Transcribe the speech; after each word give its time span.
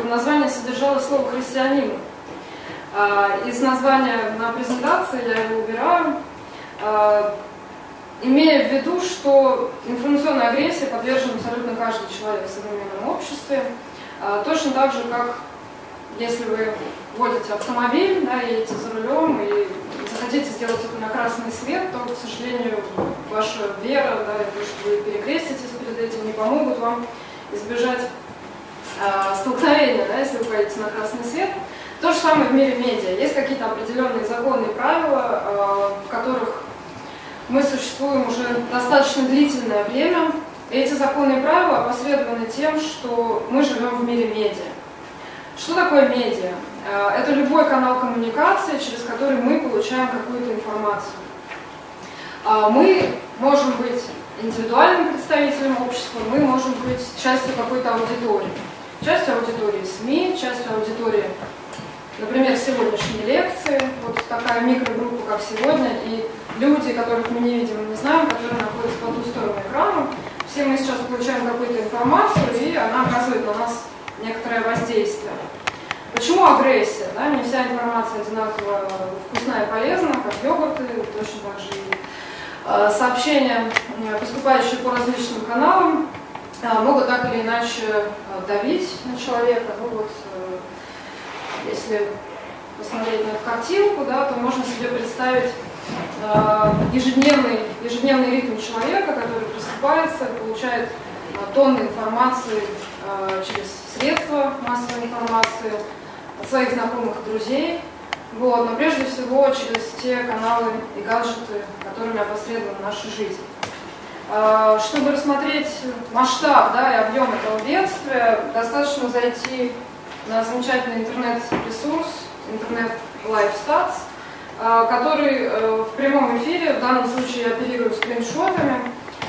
в 0.00 0.06
названии 0.08 0.48
содержалось 0.48 1.06
слово 1.06 1.30
«христианин». 1.30 1.92
А, 2.94 3.38
Из 3.46 3.60
названия 3.60 4.34
на 4.38 4.52
презентации 4.52 5.26
я 5.26 5.44
его 5.44 5.62
убираю, 5.62 6.16
а, 6.82 7.34
имея 8.22 8.68
в 8.68 8.72
виду, 8.72 9.00
что 9.00 9.72
информационная 9.86 10.50
агрессия 10.50 10.86
подвержен 10.86 11.30
абсолютно 11.36 11.74
каждый 11.74 12.06
человек 12.14 12.44
в 12.46 12.50
современном 12.50 13.08
обществе, 13.08 13.62
а, 14.20 14.42
точно 14.44 14.72
так 14.72 14.92
же, 14.92 15.04
как 15.04 15.36
если 16.18 16.44
вы 16.44 16.68
водите 17.16 17.52
автомобиль, 17.54 18.24
да, 18.26 18.42
едете 18.42 18.74
за 18.74 18.90
рулем 18.90 19.40
и 19.40 19.68
захотите 20.10 20.50
сделать 20.50 20.80
это 20.84 21.00
на 21.00 21.08
красный 21.08 21.50
свет, 21.50 21.84
то, 21.92 21.98
к 22.12 22.16
сожалению, 22.16 22.80
ваша 23.30 23.74
вера, 23.82 24.18
да, 24.26 24.42
и 24.42 24.46
то, 24.46 24.64
что 24.64 24.88
вы 24.88 24.96
перекреститесь 25.02 25.70
перед 25.80 25.98
этим, 25.98 26.26
не 26.26 26.32
помогут 26.32 26.78
вам 26.78 27.06
избежать 27.52 28.08
э, 29.00 29.34
столкновения, 29.40 30.06
да, 30.06 30.18
если 30.18 30.38
вы 30.38 30.44
поедете 30.44 30.80
на 30.80 30.88
красный 30.88 31.24
свет. 31.24 31.50
То 32.00 32.12
же 32.12 32.18
самое 32.18 32.48
в 32.48 32.54
мире 32.54 32.76
медиа. 32.76 33.10
Есть 33.10 33.34
какие-то 33.34 33.66
определенные 33.66 34.24
законы 34.24 34.66
и 34.66 34.74
правила, 34.74 35.42
э, 35.44 36.06
в 36.06 36.10
которых 36.10 36.62
мы 37.48 37.62
существуем 37.62 38.28
уже 38.28 38.44
достаточно 38.72 39.22
длительное 39.24 39.84
время. 39.84 40.32
И 40.70 40.78
эти 40.78 40.94
законы 40.94 41.38
и 41.38 41.42
правила 41.42 41.84
опосредованы 41.84 42.46
тем, 42.46 42.80
что 42.80 43.46
мы 43.50 43.62
живем 43.62 43.98
в 43.98 44.04
мире 44.04 44.28
медиа. 44.28 44.72
Что 45.56 45.74
такое 45.74 46.08
медиа? 46.08 46.52
Э, 46.90 47.10
Это 47.18 47.32
любой 47.32 47.68
канал 47.68 48.00
коммуникации, 48.00 48.78
через 48.78 49.04
который 49.04 49.36
мы 49.36 49.60
получаем 49.60 50.08
какую-то 50.08 50.54
информацию. 50.54 51.12
А 52.44 52.68
Мы 52.70 53.14
можем 53.38 53.72
быть 53.72 54.02
индивидуальным 54.42 55.12
представителем 55.12 55.76
общества, 55.82 56.20
мы 56.30 56.40
можем 56.40 56.72
быть 56.84 57.00
частью 57.22 57.54
какой-то 57.54 57.94
аудитории. 57.94 58.50
Частью 59.04 59.34
аудитории 59.34 59.84
СМИ, 59.84 60.38
частью 60.40 60.74
аудитории, 60.74 61.24
например, 62.20 62.56
сегодняшней 62.56 63.26
лекции, 63.26 63.82
вот 64.06 64.16
такая 64.28 64.60
микрогруппа, 64.60 65.32
как 65.32 65.40
сегодня, 65.40 65.90
и 66.04 66.24
люди, 66.60 66.92
которых 66.92 67.28
мы 67.32 67.40
не 67.40 67.54
видим 67.54 67.82
и 67.82 67.90
не 67.90 67.96
знаем, 67.96 68.28
которые 68.28 68.60
находятся 68.60 68.98
по 69.00 69.12
ту 69.12 69.28
сторону 69.28 69.54
экрана. 69.68 70.06
Все 70.48 70.66
мы 70.66 70.78
сейчас 70.78 70.98
получаем 71.08 71.48
какую-то 71.48 71.82
информацию, 71.82 72.44
и 72.60 72.76
она 72.76 73.02
оказывает 73.06 73.44
на 73.44 73.54
нас 73.54 73.86
некоторое 74.22 74.60
воздействие. 74.60 75.32
Почему 76.14 76.46
агрессия? 76.46 77.08
Да? 77.16 77.28
Не 77.30 77.42
вся 77.42 77.64
информация 77.64 78.20
одинаково 78.20 78.88
вкусная 79.26 79.64
и 79.64 79.70
полезна, 79.70 80.12
как 80.12 80.34
йогурты, 80.44 80.84
точно 81.18 81.40
так 81.50 81.58
же 81.58 81.70
и 81.70 81.94
э, 82.66 82.92
сообщения, 82.96 83.68
э, 83.98 84.18
поступающие 84.20 84.78
по 84.78 84.92
различным 84.92 85.40
каналам, 85.40 86.08
могут 86.62 87.06
так 87.06 87.32
или 87.32 87.42
иначе 87.42 87.82
э, 87.88 88.02
давить 88.46 88.88
на 89.04 89.16
человека. 89.18 89.72
Ну, 89.80 89.88
вот, 89.88 90.10
э, 90.34 90.58
если 91.68 92.08
посмотреть 92.78 93.26
на 93.26 93.38
картинку, 93.38 94.04
да, 94.04 94.26
то 94.26 94.38
можно 94.38 94.64
себе 94.64 94.88
представить 94.88 95.50
э, 96.22 96.72
ежедневный, 96.92 97.60
ежедневный 97.82 98.30
ритм 98.30 98.56
человека, 98.60 99.12
который 99.12 99.46
просыпается, 99.46 100.26
получает 100.40 100.88
тонны 101.54 101.80
информации 101.80 102.62
через 103.44 103.66
средства 103.96 104.54
массовой 104.66 105.06
информации, 105.06 105.72
от 106.40 106.48
своих 106.48 106.72
знакомых 106.72 107.24
друзей, 107.24 107.80
вот, 108.38 108.70
но 108.70 108.76
прежде 108.76 109.04
всего 109.04 109.48
через 109.50 109.90
те 110.02 110.18
каналы 110.24 110.72
и 110.96 111.02
гаджеты, 111.02 111.62
которыми 111.82 112.20
опосредована 112.20 112.78
наша 112.82 113.08
жизнь. 113.08 113.38
А, 114.34 114.80
Чтобы 114.80 115.10
рассмотреть 115.10 115.68
масштаб 116.10 116.72
да, 116.72 116.90
и 116.90 117.08
объем 117.08 117.28
этого 117.34 117.60
бедствия, 117.68 118.40
достаточно 118.54 119.10
зайти 119.10 119.72
на 120.26 120.42
замечательный 120.42 121.02
интернет-ресурс, 121.02 122.06
интернет 122.50 122.92
LifeStats, 123.26 123.92
а, 124.58 124.86
который 124.86 125.36
э, 125.36 125.82
в 125.82 125.90
прямом 125.96 126.38
эфире, 126.38 126.72
в 126.72 126.80
данном 126.80 127.06
случае 127.08 127.42
я 127.42 127.48
оперирую 127.48 127.92
скриншотами, 127.92 128.80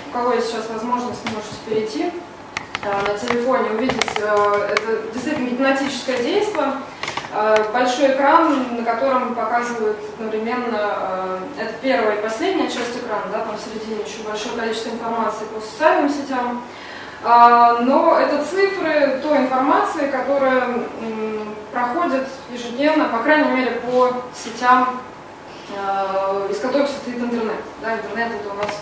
у 0.08 0.14
кого 0.14 0.36
есть 0.36 0.48
сейчас 0.48 0.70
возможность, 0.70 1.20
можете 1.26 1.56
перейти 1.68 2.12
а, 2.86 3.06
на 3.06 3.20
телефоне, 3.20 3.72
увидеть 3.72 4.00
э, 4.16 4.70
это 4.72 5.12
действительно 5.14 5.50
гипнотическое 5.50 6.24
действие. 6.24 6.76
Э, 7.36 7.56
Большой 7.74 8.12
экран, 8.12 8.78
на 8.78 8.84
котором 8.84 9.34
показывают 9.34 9.98
одновременно, 10.14 10.78
э, 10.78 11.38
это 11.62 11.74
первая 11.82 12.18
и 12.18 12.22
последняя 12.22 12.68
часть 12.68 12.96
экрана, 12.96 13.24
да, 13.32 13.40
там 13.40 13.58
в 13.58 13.60
середине 13.60 14.02
еще 14.04 14.22
большое 14.24 14.56
количество 14.56 14.90
информации 14.90 15.46
по 15.46 15.60
социальным 15.60 16.10
сетям. 16.10 16.62
А, 17.24 17.80
Но 17.80 18.20
это 18.20 18.44
цифры 18.44 19.20
той 19.24 19.38
информации, 19.38 20.12
которая 20.12 20.68
проходит 21.72 22.28
ежедневно, 22.52 23.06
по 23.06 23.20
крайней 23.20 23.52
мере, 23.52 23.72
по 23.82 24.12
сетям, 24.36 25.00
э, 25.76 26.48
из 26.52 26.60
которых 26.60 26.88
состоит 26.88 27.18
интернет. 27.18 27.62
Да, 27.82 27.96
интернет 27.96 28.32
это 28.34 28.54
у 28.54 28.58
нас 28.58 28.82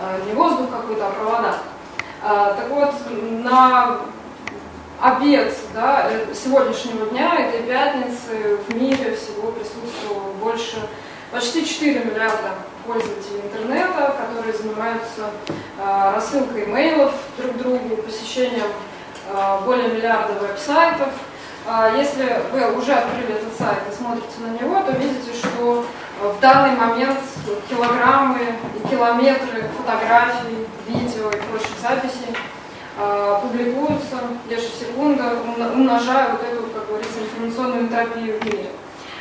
э, 0.00 0.20
не 0.26 0.32
воздух 0.32 0.68
какой-то, 0.70 1.06
а 1.06 1.10
провода. 1.10 1.54
Так 2.22 2.70
вот, 2.70 2.94
на 3.44 3.98
обед 5.04 5.54
да, 5.74 6.06
э, 6.08 6.34
сегодняшнего 6.34 7.04
дня, 7.06 7.34
этой 7.38 7.62
пятницы, 7.66 8.56
в 8.66 8.74
мире 8.74 9.14
всего 9.14 9.52
присутствовало 9.52 10.32
больше, 10.40 10.78
почти 11.30 11.66
4 11.66 12.04
миллиарда 12.06 12.54
пользователей 12.86 13.42
интернета, 13.42 14.16
которые 14.18 14.54
занимаются 14.54 15.30
э, 15.78 16.12
рассылкой 16.14 16.64
имейлов 16.64 17.12
друг 17.36 17.58
другу, 17.58 17.96
посещением 17.98 18.68
э, 19.28 19.58
более 19.66 19.88
миллиарда 19.88 20.40
веб-сайтов. 20.40 21.10
А 21.66 21.94
Если 21.96 22.38
вы 22.52 22.74
уже 22.74 22.94
открыли 22.94 23.34
этот 23.34 23.56
сайт 23.58 23.80
и 23.90 23.94
смотрите 23.94 24.40
на 24.40 24.58
него, 24.58 24.80
то 24.86 24.92
видите, 24.92 25.32
что 25.38 25.84
э, 26.22 26.28
в 26.28 26.40
данный 26.40 26.76
момент 26.76 27.18
килограммы 27.68 28.54
и 28.74 28.88
километры 28.88 29.64
фотографий, 29.76 30.66
видео 30.88 31.28
и 31.28 31.36
прочих 31.50 31.76
записей 31.82 32.32
э, 32.32 32.63
публикуются 32.96 34.16
ежесекунда, 34.48 35.24
умно- 35.44 35.72
умножая 35.72 36.28
вот 36.30 36.42
эту, 36.42 36.62
как 36.72 36.86
говорится, 36.88 37.18
информационную 37.20 37.82
энтропию 37.82 38.38
в 38.40 38.44
мире. 38.44 38.70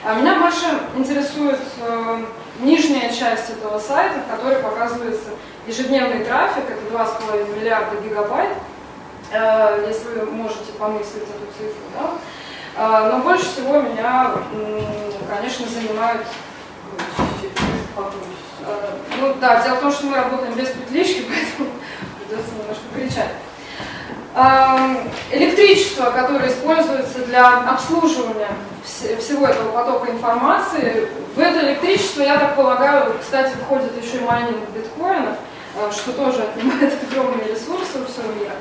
А 0.05 0.15
меня 0.15 0.39
больше 0.39 0.65
интересует 0.95 1.59
э, 1.81 2.25
нижняя 2.59 3.11
часть 3.11 3.49
этого 3.49 3.79
сайта, 3.79 4.19
в 4.19 4.31
которой 4.35 4.61
показывается 4.61 5.29
ежедневный 5.65 6.25
трафик, 6.25 6.63
это 6.69 6.93
2,5 6.93 7.57
миллиарда 7.59 7.95
гигабайт, 8.01 8.51
э, 9.31 9.85
если 9.87 10.19
вы 10.19 10.25
можете 10.31 10.71
помыслить 10.77 11.23
эту 11.23 11.47
цифру. 11.57 11.83
Да? 11.97 12.09
А, 12.75 13.11
Но 13.11 13.19
больше 13.19 13.45
всего 13.45 13.81
меня, 13.81 14.31
конечно, 15.29 15.65
занимают 15.67 16.25
Э, 18.65 18.97
Ну 19.19 19.33
да, 19.39 19.61
дело 19.63 19.75
в 19.75 19.81
том, 19.81 19.91
что 19.91 20.05
мы 20.07 20.15
работаем 20.17 20.53
без 20.53 20.69
петлички, 20.69 21.25
поэтому 21.27 21.69
придется 22.19 22.51
немножко 22.55 22.83
кричать. 22.95 23.31
Эм, 24.35 24.97
Электричество, 25.31 26.09
которое 26.09 26.49
используется 26.49 27.19
для 27.27 27.59
обслуживания 27.69 28.49
вс- 28.83 29.15
всего 29.19 29.45
этого 29.47 29.71
потока 29.71 30.11
информации, 30.11 31.07
в 31.35 31.39
это 31.39 31.59
электричество, 31.67 32.21
я 32.23 32.37
так 32.39 32.55
полагаю, 32.55 33.13
кстати, 33.21 33.53
входит 33.63 33.91
еще 34.03 34.17
и 34.17 34.21
майнинг 34.21 34.69
биткоинов, 34.75 35.35
э, 35.77 35.91
что 35.91 36.13
тоже 36.13 36.43
отнимает 36.43 36.93
огромные 37.11 37.49
ресурсы 37.49 37.99
у 38.01 38.05
всего 38.05 38.31
мира. 38.39 38.53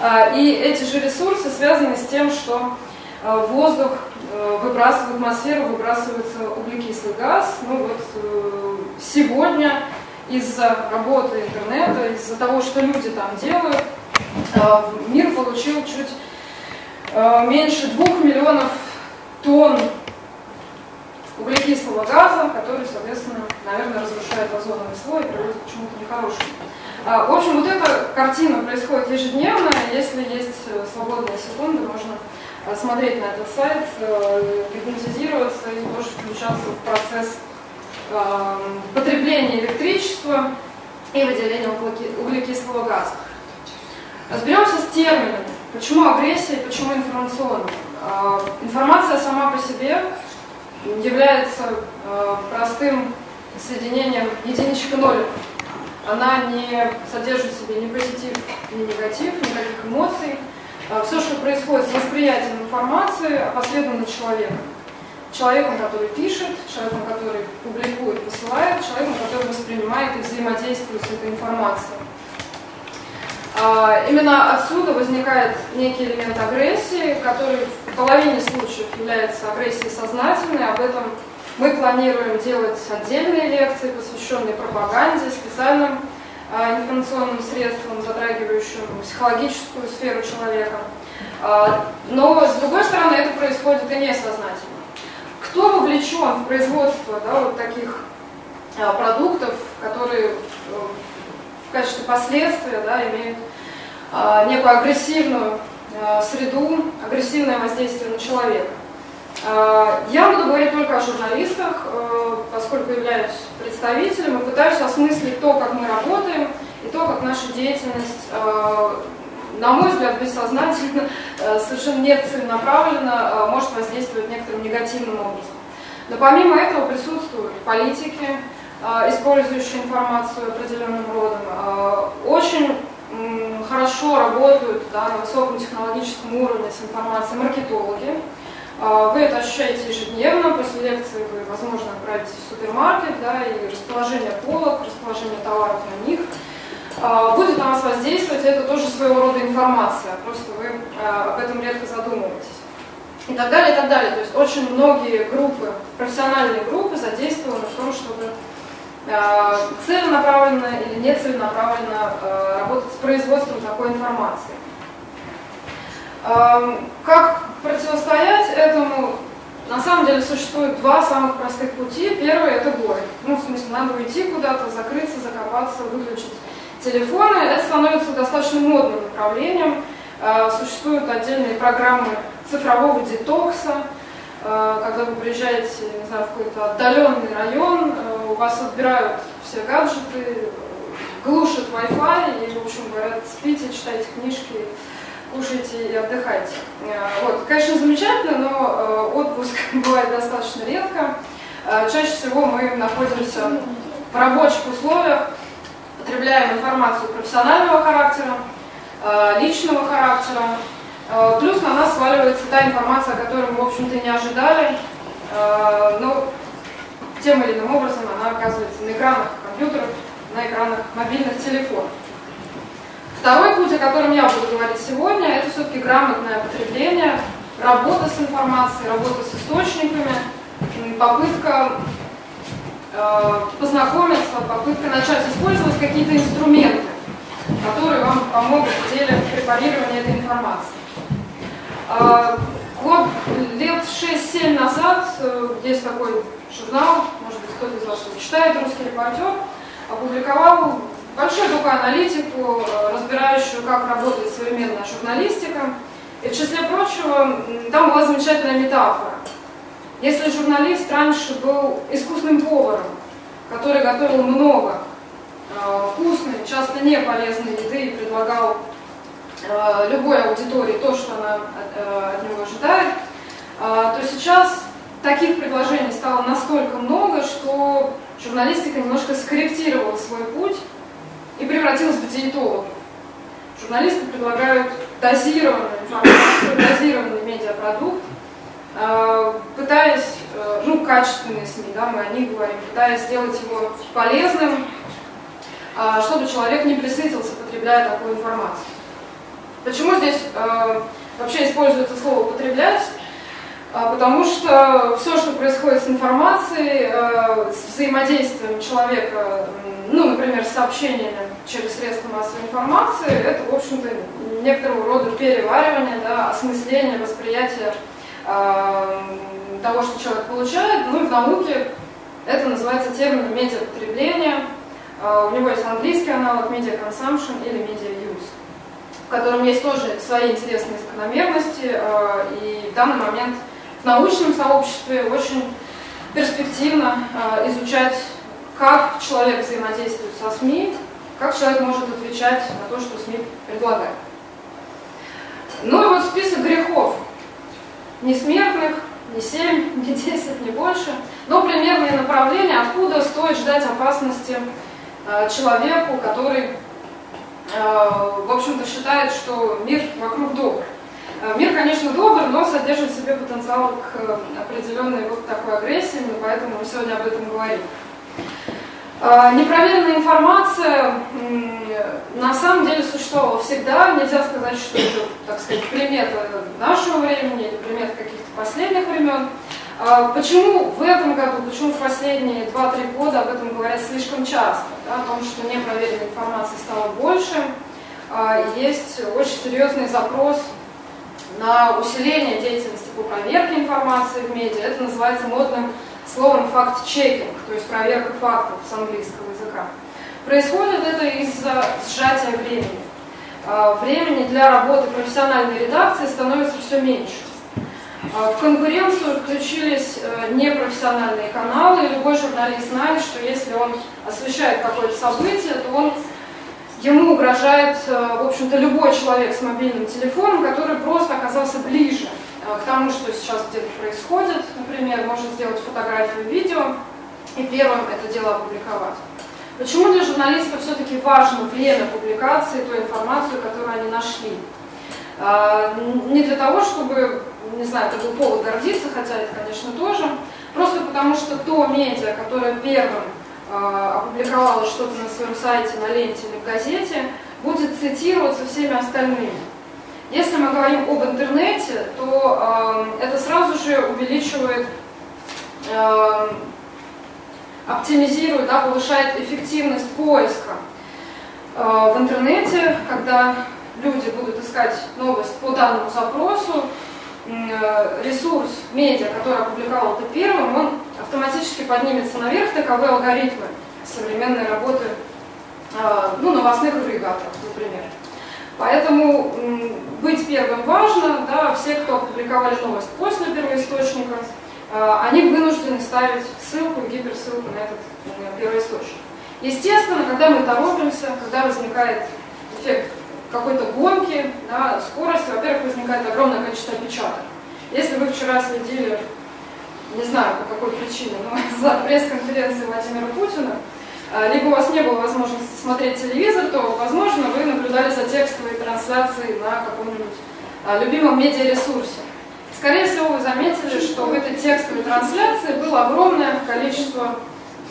Э, 0.00 0.34
И 0.38 0.50
эти 0.52 0.84
же 0.84 0.98
ресурсы 1.00 1.50
связаны 1.50 1.96
с 1.96 2.06
тем, 2.06 2.30
что 2.30 2.74
э, 3.22 3.46
воздух 3.50 3.92
выбрасывается, 4.62 5.12
в 5.12 5.14
атмосферу 5.16 5.62
выбрасывается 5.68 6.50
углекислый 6.56 7.14
газ. 7.14 7.56
Ну 7.66 7.76
вот 7.88 7.96
сегодня 9.00 9.82
из-за 10.30 10.88
работы 10.90 11.40
интернета, 11.40 12.08
из-за 12.14 12.36
того, 12.36 12.60
что 12.60 12.80
люди 12.80 13.10
там 13.10 13.30
делают, 13.40 13.82
мир 15.08 15.34
получил 15.34 15.84
чуть 15.84 16.08
меньше 17.48 17.88
двух 17.88 18.22
миллионов 18.22 18.70
тонн 19.42 19.78
углекислого 21.38 22.04
газа, 22.04 22.50
который, 22.50 22.86
соответственно, 22.86 23.40
наверное, 23.64 24.02
разрушает 24.02 24.52
озоновый 24.54 24.96
слой 25.04 25.22
и 25.22 25.26
приводит 25.26 25.56
к 25.56 25.70
чему-то 25.70 26.00
нехорошему. 26.00 26.48
А, 27.06 27.26
в 27.26 27.32
общем, 27.32 27.62
вот 27.62 27.70
эта 27.70 28.08
картина 28.14 28.62
происходит 28.64 29.10
ежедневно. 29.10 29.70
Если 29.92 30.20
есть 30.22 30.66
э, 30.66 30.84
свободные 30.92 31.38
секунды, 31.38 31.86
можно 31.86 32.14
э, 32.66 32.76
смотреть 32.76 33.20
на 33.20 33.26
этот 33.26 33.46
сайт, 33.54 33.86
э, 34.00 34.64
гипнотизироваться 34.74 35.70
и 35.70 35.80
тоже 35.94 36.08
включаться 36.10 36.66
в 36.66 36.76
процесс 36.84 37.36
потребления 38.94 39.60
электричества 39.60 40.52
и 41.12 41.24
выделения 41.24 41.68
углекислого 42.20 42.84
газа. 42.84 43.12
Разберемся 44.30 44.78
с 44.78 44.94
терминами. 44.94 45.46
Почему 45.72 46.08
агрессия 46.08 46.54
и 46.54 46.64
почему 46.66 46.94
информационная? 46.94 47.70
А, 48.02 48.40
информация 48.62 49.18
сама 49.18 49.50
по 49.50 49.58
себе 49.58 50.02
является 51.02 51.64
э, 52.04 52.36
простым 52.54 53.12
соединением 53.58 54.28
единичка 54.44 54.96
ноль. 54.96 55.24
Она 56.08 56.44
не 56.44 56.90
содержит 57.10 57.52
в 57.52 57.58
себе 57.60 57.80
ни 57.82 57.88
позитив, 57.88 58.32
ни 58.70 58.84
негатив, 58.84 59.34
никаких 59.34 59.84
эмоций. 59.84 60.38
Э, 60.88 61.02
Все, 61.06 61.20
что 61.20 61.36
происходит 61.36 61.88
с 61.88 61.92
восприятием 61.92 62.62
информации, 62.62 63.36
опосредовано 63.36 64.06
человеком. 64.06 64.56
Человеком, 65.32 65.78
который 65.78 66.08
пишет, 66.08 66.48
человеком, 66.72 67.02
который 67.06 67.42
публикует, 67.62 68.22
посылает, 68.24 68.84
человеком, 68.84 69.14
который 69.30 69.48
воспринимает 69.48 70.16
и 70.16 70.20
взаимодействует 70.20 71.02
с 71.02 71.06
этой 71.06 71.30
информацией. 71.30 71.98
А, 73.60 74.04
именно 74.08 74.54
отсюда 74.54 74.92
возникает 74.92 75.56
некий 75.74 76.04
элемент 76.04 76.38
агрессии, 76.38 77.16
который 77.22 77.66
в 77.86 77.96
половине 77.96 78.40
случаев 78.40 78.86
является 78.96 79.52
агрессией 79.52 79.90
сознательной. 79.90 80.68
Об 80.68 80.80
этом 80.80 81.04
мы 81.58 81.70
планируем 81.70 82.38
делать 82.38 82.78
отдельные 82.88 83.48
лекции, 83.48 83.90
посвященные 83.90 84.54
пропаганде, 84.54 85.28
специальным 85.30 85.98
а, 86.52 86.78
информационным 86.80 87.42
средствам, 87.42 88.00
затрагивающим 88.00 88.80
психологическую 89.02 89.88
сферу 89.88 90.22
человека. 90.22 90.78
А, 91.42 91.86
но, 92.10 92.46
с 92.46 92.54
другой 92.60 92.84
стороны, 92.84 93.14
это 93.14 93.36
происходит 93.38 93.90
и 93.90 93.96
несознательно. 93.96 94.77
Кто 95.42 95.80
вовлечен 95.80 96.42
в 96.42 96.46
производство 96.46 97.20
да, 97.24 97.40
вот 97.40 97.56
таких 97.56 98.04
продуктов, 98.76 99.54
которые 99.80 100.26
э, 100.26 100.34
в 101.68 101.72
качестве 101.72 102.04
последствия 102.04 102.80
да, 102.84 103.08
имеют 103.08 103.36
а, 104.10 104.46
некую 104.46 104.78
агрессивную 104.78 105.58
а, 106.00 106.22
среду, 106.22 106.84
агрессивное 107.04 107.58
воздействие 107.58 108.10
на 108.10 108.18
человека. 108.18 108.68
А, 109.46 110.02
я 110.10 110.30
буду 110.30 110.44
говорить 110.44 110.72
только 110.72 110.96
о 110.96 111.00
журналистах, 111.00 111.86
поскольку 112.52 112.92
являюсь 112.92 113.32
представителем 113.62 114.38
и 114.38 114.44
пытаюсь 114.44 114.80
осмыслить 114.80 115.40
то, 115.40 115.54
как 115.54 115.74
мы 115.74 115.86
работаем, 115.86 116.48
и 116.84 116.88
то, 116.88 117.06
как 117.06 117.22
наша 117.22 117.52
деятельность, 117.52 118.30
на 119.58 119.72
мой 119.72 119.90
взгляд, 119.90 120.20
бессознательно, 120.20 121.08
совершенно 121.66 122.02
не 122.02 122.16
целенаправленно 122.16 123.46
может 123.50 123.74
воздействовать 123.74 124.30
некоторым 124.30 124.62
негативным 124.62 125.20
образом. 125.20 125.56
Но 126.08 126.16
помимо 126.16 126.56
этого 126.56 126.86
присутствуют 126.86 127.52
политики, 127.64 128.28
использующие 129.08 129.82
информацию 129.82 130.48
определенным 130.48 131.04
родом. 131.12 131.40
Очень 132.26 132.76
хорошо 133.68 134.18
работают 134.18 134.82
да, 134.92 135.08
на 135.08 135.16
высоком 135.18 135.58
технологическом 135.58 136.36
уровне 136.36 136.70
с 136.70 136.82
информацией 136.84 137.40
маркетологи. 137.42 138.14
Вы 138.80 139.20
это 139.20 139.38
ощущаете 139.38 139.88
ежедневно, 139.88 140.52
после 140.52 140.90
лекции 140.90 141.24
вы, 141.32 141.44
возможно, 141.50 141.90
отправитесь 141.92 142.34
в 142.34 142.50
супермаркет, 142.50 143.20
да, 143.20 143.42
и 143.42 143.68
расположение 143.68 144.30
полок, 144.46 144.82
расположение 144.86 145.40
товаров 145.42 145.80
на 145.90 146.08
них 146.08 146.20
будет 147.36 147.58
на 147.58 147.72
вас 147.72 147.84
воздействовать, 147.84 148.44
это 148.44 148.62
тоже 148.62 148.88
своего 148.88 149.20
рода 149.20 149.40
информация, 149.40 150.12
просто 150.24 150.50
вы 150.58 150.70
а, 151.00 151.34
об 151.34 151.40
этом 151.40 151.62
редко 151.62 151.86
задумываетесь. 151.86 152.58
И 153.28 153.34
так 153.34 153.50
далее, 153.50 153.74
и 153.74 153.80
так 153.80 153.88
далее. 153.88 154.12
То 154.12 154.20
есть 154.20 154.34
очень 154.34 154.74
многие 154.74 155.24
группы, 155.24 155.72
профессиональные 155.98 156.64
группы 156.64 156.96
задействованы 156.96 157.66
в 157.66 157.76
том, 157.76 157.92
чтобы 157.92 158.32
Э, 159.10 159.56
целенаправленно 159.86 160.66
или 160.84 161.00
не 161.00 161.14
целенаправленно 161.14 162.12
э, 162.20 162.58
работать 162.60 162.92
с 162.92 162.96
производством 162.96 163.58
такой 163.62 163.88
информации. 163.88 164.52
Как 167.04 167.44
противостоять 167.62 168.50
этому? 168.54 169.14
На 169.68 169.80
самом 169.80 170.04
деле 170.04 170.20
существует 170.20 170.78
два 170.80 171.00
самых 171.00 171.36
простых 171.36 171.72
пути. 171.72 172.16
Первый 172.16 172.50
это 172.50 172.70
бой. 172.72 172.96
Ну, 173.24 173.36
в 173.36 173.40
смысле, 173.44 173.66
надо 173.70 173.94
уйти 173.94 174.24
куда-то, 174.24 174.68
закрыться, 174.68 175.20
закопаться, 175.20 175.84
выключить 175.84 176.34
телефоны. 176.82 177.38
Это 177.38 177.64
становится 177.64 178.12
достаточно 178.12 178.60
модным 178.60 179.02
направлением. 179.04 179.84
Э, 180.20 180.50
существуют 180.58 181.08
отдельные 181.08 181.54
программы 181.54 182.08
цифрового 182.50 183.02
детокса, 183.02 183.84
Э, 184.42 184.80
когда 184.84 185.04
вы 185.04 185.16
приезжаете, 185.16 185.68
не 186.00 186.06
знаю, 186.06 186.26
в 186.26 186.38
какой-то 186.38 186.72
отдаленный 186.72 187.34
район, 187.36 187.92
э, 187.92 188.26
у 188.30 188.34
вас 188.34 188.60
отбирают 188.60 189.20
все 189.44 189.62
гаджеты, 189.62 190.48
глушат 191.24 191.64
Wi-Fi 191.72 192.46
и, 192.46 192.58
в 192.58 192.64
общем, 192.64 192.88
говорят, 192.90 193.20
спите, 193.26 193.72
читайте 193.72 194.06
книжки, 194.14 194.66
кушайте 195.34 195.88
и 195.88 195.96
отдыхайте. 195.96 196.52
Вот, 197.22 197.44
конечно, 197.48 197.78
замечательно, 197.78 198.38
но 198.38 199.12
отпуск 199.14 199.52
бывает 199.72 200.10
достаточно 200.10 200.64
редко. 200.64 201.16
Чаще 201.92 202.12
всего 202.12 202.46
мы 202.46 202.76
находимся 202.76 203.60
в 204.12 204.16
рабочих 204.16 204.66
условиях, 204.72 205.30
потребляем 206.08 206.58
информацию 206.58 207.08
профессионального 207.10 207.82
характера, 207.82 208.34
личного 209.40 209.86
характера, 209.86 210.42
Э, 211.10 211.38
плюс 211.40 211.62
на 211.62 211.74
нас 211.74 211.94
сваливается 211.94 212.44
та 212.50 212.66
информация, 212.66 213.16
которую 213.16 213.52
мы, 213.52 213.64
в 213.64 213.68
общем-то, 213.68 213.96
не 213.96 214.08
ожидали, 214.10 214.76
э, 215.32 215.98
но 216.00 216.26
тем 217.22 217.42
или 217.42 217.58
иным 217.58 217.76
образом 217.76 218.00
она 218.20 218.30
оказывается 218.30 218.82
на 218.82 218.92
экранах 218.92 219.28
компьютеров, 219.42 219.88
на 220.34 220.46
экранах 220.46 220.80
мобильных 220.94 221.42
телефонов. 221.42 221.90
Второй 223.20 223.56
путь, 223.56 223.72
о 223.72 223.78
котором 223.78 224.12
я 224.12 224.28
буду 224.28 224.48
говорить 224.52 224.78
сегодня, 224.78 225.28
это 225.38 225.50
все-таки 225.50 225.78
грамотное 225.78 226.40
потребление, 226.40 227.18
работа 227.62 228.08
с 228.08 228.20
информацией, 228.20 228.90
работа 228.90 229.24
с 229.24 229.34
источниками, 229.34 230.12
попытка 230.98 231.72
э, 231.72 231.97
познакомиться, 233.58 234.40
попытка 234.48 234.88
начать 234.88 235.28
использовать 235.28 235.78
какие-то 235.78 236.16
инструменты, 236.16 236.88
которые 237.64 238.04
вам 238.04 238.24
помогут 238.32 238.70
в 238.70 238.92
деле 238.92 239.22
препарирования 239.34 240.00
этой 240.00 240.16
информации. 240.16 240.74
А, 241.88 242.38
год, 242.82 243.06
лет 243.56 243.82
6-7 243.82 244.58
назад 244.58 245.14
э, 245.20 245.48
есть 245.64 245.84
такой 245.84 246.22
журнал, 246.56 247.04
может 247.22 247.40
быть, 247.40 247.50
кто-то 247.56 247.76
из 247.76 247.86
вас 247.86 248.04
его 248.06 248.20
читает, 248.20 248.56
«Русский 248.62 248.84
репортер», 248.84 249.32
опубликовал 249.90 250.80
большую 251.16 251.48
такую 251.48 251.72
аналитику, 251.72 252.62
э, 252.66 252.92
разбирающую, 252.92 253.62
как 253.62 253.88
работает 253.88 254.32
современная 254.32 254.84
журналистика. 254.84 255.74
И 256.22 256.28
в 256.28 256.32
числе 256.32 256.58
прочего, 256.64 257.36
там 257.70 257.90
была 257.90 258.06
замечательная 258.06 258.58
метафора. 258.58 259.14
Если 260.00 260.30
журналист 260.30 260.90
раньше 260.92 261.34
был 261.42 261.80
искусным 261.90 262.40
поваром, 262.40 262.86
который 263.50 263.82
готовил 263.82 264.22
много 264.22 264.78
э, 265.50 265.88
вкусной, 265.92 266.46
часто 266.46 266.84
не 266.84 266.98
полезной 266.98 267.52
еды 267.52 267.86
и 267.86 267.90
предлагал 267.90 268.58
Э, 269.46 269.88
любой 269.90 270.20
аудитории 270.22 270.78
то, 270.78 270.94
что 270.94 271.14
она 271.14 271.38
э, 271.76 272.12
от 272.16 272.22
него 272.24 272.42
ожидает, 272.42 272.94
э, 273.60 273.62
то 273.62 274.00
сейчас 274.10 274.64
таких 275.02 275.38
предложений 275.38 275.92
стало 275.92 276.22
настолько 276.22 276.76
много, 276.78 277.22
что 277.22 277.94
журналистика 278.22 278.80
немножко 278.80 279.14
скорректировала 279.14 279.96
свой 279.96 280.24
путь 280.24 280.56
и 281.38 281.46
превратилась 281.46 281.96
в 281.96 282.10
диетологов. 282.10 282.66
Журналисты 283.60 284.06
предлагают 284.06 284.72
дозированную 285.00 285.78
информацию, 285.82 286.56
дозированный 286.56 287.22
медиапродукт, 287.22 288.02
пытаясь, 289.56 290.14
ну, 290.64 290.84
качественные 290.84 291.46
СМИ, 291.46 291.72
да, 291.74 291.86
мы 291.86 292.00
о 292.00 292.10
них 292.10 292.32
говорим, 292.32 292.56
пытаясь 292.68 293.02
сделать 293.02 293.40
его 293.42 293.72
полезным, 293.94 294.66
чтобы 296.02 296.28
человек 296.28 296.64
не 296.64 296.74
присытился, 296.74 297.32
потребляя 297.34 297.88
такую 297.90 298.14
информацию. 298.14 298.66
Почему 299.64 299.96
здесь 299.96 300.20
э, 300.34 300.80
вообще 301.18 301.50
используется 301.50 301.96
слово 301.96 302.20
«употреблять»? 302.20 302.82
А, 303.74 303.92
потому 303.92 304.24
что 304.24 304.96
все, 304.98 305.18
что 305.18 305.32
происходит 305.32 305.82
с 305.82 305.88
информацией, 305.88 306.88
э, 306.90 307.52
с 307.52 307.74
взаимодействием 307.74 308.60
человека, 308.62 309.46
ну, 309.90 310.12
например, 310.12 310.44
с 310.44 310.52
сообщениями 310.52 311.18
через 311.46 311.76
средства 311.76 312.08
массовой 312.08 312.42
информации, 312.42 313.12
это, 313.12 313.42
в 313.50 313.54
общем-то, 313.54 313.88
некоторого 314.42 314.86
рода 314.86 315.10
переваривание, 315.10 315.98
да, 316.02 316.30
осмысление, 316.30 316.98
восприятие 316.98 317.66
э, 317.66 317.72
того, 319.62 319.82
что 319.82 320.02
человек 320.02 320.24
получает. 320.24 320.86
Ну 320.92 321.02
и 321.02 321.06
в 321.06 321.10
науке 321.10 321.68
это 322.26 322.48
называется 322.48 322.90
термином 322.90 323.34
медиапотребление. 323.34 324.44
Э, 325.02 325.28
у 325.32 325.34
него 325.34 325.48
есть 325.48 325.64
английский 325.64 326.10
аналог 326.10 326.50
media 326.50 326.78
consumption 326.78 327.42
или 327.48 327.60
media 327.60 327.90
use, 327.90 328.26
в 329.06 329.10
котором 329.10 329.44
есть 329.44 329.62
тоже 329.62 329.98
свои 330.06 330.32
интересные 330.32 330.78
закономерности, 330.78 331.70
э, 331.72 332.26
и 332.42 332.70
в 332.70 332.74
данный 332.74 332.96
момент 332.96 333.36
в 333.82 333.86
научном 333.86 334.34
сообществе 334.34 335.04
очень 335.04 335.54
перспективно 336.12 336.98
э, 337.14 337.50
изучать, 337.50 337.96
как 338.58 338.96
человек 339.00 339.46
взаимодействует 339.46 340.12
со 340.20 340.30
СМИ, 340.30 340.76
как 341.18 341.34
человек 341.38 341.62
может 341.62 341.88
отвечать 341.88 342.42
на 342.60 342.76
то, 342.76 342.80
что 342.82 342.98
СМИ 342.98 343.20
предлагает. 343.46 343.94
Ну 345.62 345.82
и 345.82 345.86
вот 345.94 346.04
список 346.04 346.40
грехов. 346.42 346.96
Не 348.02 348.14
смертных, 348.14 348.76
не 349.14 349.20
7, 349.20 349.84
не 349.84 349.94
10, 349.94 350.42
не 350.42 350.50
больше, 350.50 350.94
но 351.26 351.42
примерные 351.42 351.92
направления, 351.92 352.60
откуда 352.60 353.00
стоит 353.02 353.36
ждать 353.36 353.64
опасности 353.64 354.36
э, 355.06 355.28
человеку, 355.28 355.98
который, 355.98 356.44
э, 356.44 356.52
в 357.54 358.30
общем-то, 358.30 358.66
считает, 358.66 359.10
что 359.12 359.60
мир 359.64 359.82
вокруг 359.98 360.34
добр. 360.34 360.62
Э, 361.22 361.34
мир, 361.36 361.54
конечно, 361.54 361.90
добр, 361.90 362.28
но 362.28 362.44
содержит 362.44 362.90
в 362.90 362.96
себе 362.96 363.16
потенциал 363.16 363.74
к 363.92 364.20
определенной 364.40 365.08
вот 365.08 365.26
такой 365.26 365.56
агрессии, 365.56 365.98
именно 365.98 366.18
поэтому 366.22 366.56
мы 366.60 366.64
сегодня 366.64 366.94
об 366.94 367.06
этом 367.06 367.24
говорим. 367.24 367.60
Э, 369.00 369.32
непроверенная 369.34 369.96
информация 369.96 370.94
на 372.16 372.34
самом 372.34 372.66
деле 372.66 372.82
существовала 372.82 373.40
всегда. 373.40 373.92
Нельзя 373.92 374.24
сказать, 374.24 374.58
что 374.58 374.78
это, 374.78 375.08
так 375.26 375.40
сказать, 375.40 375.64
примета 375.68 376.28
нашего 376.58 376.98
времени 376.98 377.48
или 377.48 377.56
примета 377.58 377.92
каких-то 377.96 378.30
последних 378.36 378.88
времен. 378.88 379.28
Э, 379.80 380.10
почему 380.14 380.70
в 380.70 380.82
этом 380.82 381.14
году, 381.14 381.42
почему 381.48 381.72
в 381.72 381.78
последние 381.78 382.46
2-3 382.46 382.96
года 382.96 383.20
об 383.20 383.28
этом 383.28 383.50
говорят 383.54 383.80
слишком 383.80 384.26
часто? 384.26 384.64
Да, 384.86 384.96
о 384.96 385.06
том, 385.06 385.22
что 385.22 385.46
непроверенной 385.46 386.08
информации 386.08 386.56
стало 386.64 386.92
больше. 386.92 387.36
Есть 388.56 389.02
очень 389.16 389.38
серьезный 389.44 389.86
запрос 389.86 390.40
на 391.38 391.78
усиление 391.78 392.40
деятельности 392.40 392.88
по 392.96 393.02
проверке 393.02 393.60
информации 393.60 394.22
в 394.22 394.34
медиа. 394.34 394.62
Это 394.62 394.84
называется 394.84 395.28
модным 395.28 395.70
словом 396.14 396.50
факт-чекинг, 396.50 397.34
то 397.46 397.54
есть 397.54 397.66
проверка 397.66 398.12
фактов 398.20 398.58
с 398.68 398.72
английского 398.72 399.30
языка. 399.30 399.66
Происходит 400.24 400.86
это 400.86 401.06
из-за 401.06 401.64
сжатия 401.88 402.36
времени. 402.36 402.80
А, 403.46 403.74
времени 403.74 404.26
для 404.28 404.50
работы 404.50 404.88
профессиональной 404.90 405.66
редакции 405.66 406.06
становится 406.06 406.56
все 406.58 406.80
меньше. 406.80 407.14
А, 408.14 408.32
в 408.32 408.40
конкуренцию 408.40 409.20
включились 409.20 409.98
э, 410.02 410.32
непрофессиональные 410.32 411.28
каналы, 411.30 411.86
и 411.86 411.94
любой 411.94 412.16
журналист 412.16 412.70
знает, 412.70 413.00
что 413.00 413.24
если 413.24 413.54
он 413.54 413.74
освещает 414.06 414.62
какое-то 414.62 414.96
событие, 414.96 415.54
то 415.54 415.74
он 415.74 415.92
ему 416.82 417.14
угрожает, 417.14 417.76
э, 417.86 418.18
в 418.22 418.26
общем-то, 418.26 418.56
любой 418.56 418.94
человек 418.94 419.34
с 419.34 419.42
мобильным 419.42 419.86
телефоном, 419.86 420.42
который 420.42 420.76
просто 420.76 421.16
оказался 421.16 421.58
ближе 421.58 422.08
к 422.56 422.64
тому, 422.64 422.90
что 422.90 423.12
сейчас 423.12 423.46
где-то 423.50 423.68
происходит, 423.80 424.44
например, 424.56 425.06
может 425.06 425.30
сделать 425.32 425.60
фотографию, 425.60 426.24
видео 426.24 426.76
и 427.36 427.44
первым 427.44 427.80
это 427.88 428.12
дело 428.12 428.36
опубликовать. 428.36 428.94
Почему 429.58 429.92
для 429.92 430.04
журналистов 430.04 430.60
все-таки 430.60 430.98
важно 430.98 431.44
время 431.44 431.86
публикации 431.86 432.64
той 432.64 432.78
информации, 432.78 433.36
которую 433.42 433.80
они 433.80 433.90
нашли? 433.90 434.38
А, 435.18 435.74
не 436.06 436.22
для 436.22 436.36
того, 436.36 436.60
чтобы, 436.60 437.22
не 437.56 437.64
знаю, 437.64 437.90
это 437.90 438.06
был 438.06 438.12
повод 438.12 438.44
гордиться, 438.44 438.88
хотя 438.94 439.16
это, 439.16 439.34
конечно, 439.34 439.72
тоже, 439.72 440.08
просто 440.54 440.80
потому 440.80 441.14
что 441.14 441.36
то 441.38 441.66
медиа, 441.66 442.14
которое 442.14 442.54
первым 442.54 443.02
а, 443.50 444.04
опубликовала 444.04 444.64
что-то 444.64 444.94
на 445.02 445.08
своем 445.08 445.34
сайте, 445.34 445.76
на 445.80 445.92
ленте 445.92 446.28
или 446.28 446.38
в 446.38 446.44
газете, 446.44 447.06
будет 447.42 447.76
цитироваться 447.78 448.46
всеми 448.46 448.78
остальными. 448.78 449.40
Если 450.10 450.36
мы 450.36 450.52
говорим 450.52 450.88
об 450.88 451.04
интернете, 451.04 451.86
то 451.98 452.86
э, 453.00 453.04
это 453.04 453.18
сразу 453.18 453.58
же 453.58 453.78
увеличивает, 453.88 454.66
э, 455.70 456.28
оптимизирует, 457.66 458.46
да, 458.46 458.60
повышает 458.60 459.20
эффективность 459.20 459.90
поиска 459.90 460.54
э, 461.56 461.62
в 461.62 461.98
интернете, 461.98 462.78
когда 462.88 463.34
люди 463.82 464.08
будут 464.10 464.42
искать 464.42 464.80
новость 464.96 465.36
по 465.40 465.50
данному 465.50 465.90
запросу, 465.90 466.64
э, 467.26 468.02
ресурс 468.02 468.50
медиа, 468.72 469.08
который 469.08 469.42
опубликовал 469.42 469.98
это 469.98 470.04
первым, 470.14 470.56
он 470.56 470.70
автоматически 470.98 471.62
поднимется 471.62 472.16
наверх, 472.16 472.54
таковы 472.54 472.86
алгоритмы 472.86 473.46
современной 473.84 474.46
работы 474.46 474.84
а, 475.76 476.16
ну, 476.20 476.32
новостных 476.32 476.74
агрегаторов, 476.74 477.32
например. 477.44 477.82
Поэтому 478.58 479.32
быть 480.02 480.26
первым 480.26 480.62
важно, 480.64 481.26
да, 481.30 481.54
все, 481.54 481.76
кто 481.76 481.96
опубликовали 481.96 482.56
новость 482.60 482.90
после 482.98 483.26
первоисточника, 483.26 484.16
а, 484.72 485.08
они 485.08 485.30
вынуждены 485.30 485.80
ставить 485.80 486.24
ссылку, 486.42 486.82
гиперссылку 486.90 487.48
на 487.54 487.60
этот 487.60 488.38
первоисточник. 488.38 488.98
Естественно, 489.40 490.04
когда 490.04 490.30
мы 490.30 490.44
торопимся, 490.44 491.12
когда 491.22 491.46
возникает 491.46 492.02
эффект 492.60 492.90
какой-то 493.30 493.64
гонки, 493.72 494.30
да, 494.50 494.80
скорости, 494.80 495.30
во-первых, 495.32 495.64
возникает 495.64 496.08
огромное 496.08 496.44
количество 496.44 496.74
опечаток. 496.74 497.22
Если 497.70 497.96
вы 497.96 498.08
вчера 498.08 498.42
следили 498.42 498.98
не 499.96 500.04
знаю 500.04 500.36
по 500.36 500.54
какой 500.54 500.76
причине, 500.76 501.16
но 501.24 501.38
за 501.60 501.80
пресс-конференцией 501.86 502.66
Владимира 502.66 503.06
Путина, 503.06 503.56
либо 504.32 504.46
у 504.46 504.50
вас 504.50 504.70
не 504.70 504.80
было 504.80 505.00
возможности 505.00 505.60
смотреть 505.60 506.00
телевизор, 506.00 506.46
то, 506.46 506.76
возможно, 506.78 507.24
вы 507.36 507.44
наблюдали 507.44 507.90
за 507.94 508.04
текстовой 508.04 508.54
трансляцией 508.54 509.38
на 509.40 509.64
каком-нибудь 509.66 510.14
а, 510.66 510.78
любимом 510.78 511.18
медиаресурсе. 511.18 512.00
Скорее 512.56 512.86
всего, 512.86 513.08
вы 513.08 513.22
заметили, 513.22 513.80
что 513.80 514.06
в 514.06 514.12
этой 514.12 514.34
текстовой 514.34 514.82
трансляции 514.82 515.60
было 515.60 515.86
огромное 515.86 516.40
количество 516.46 517.16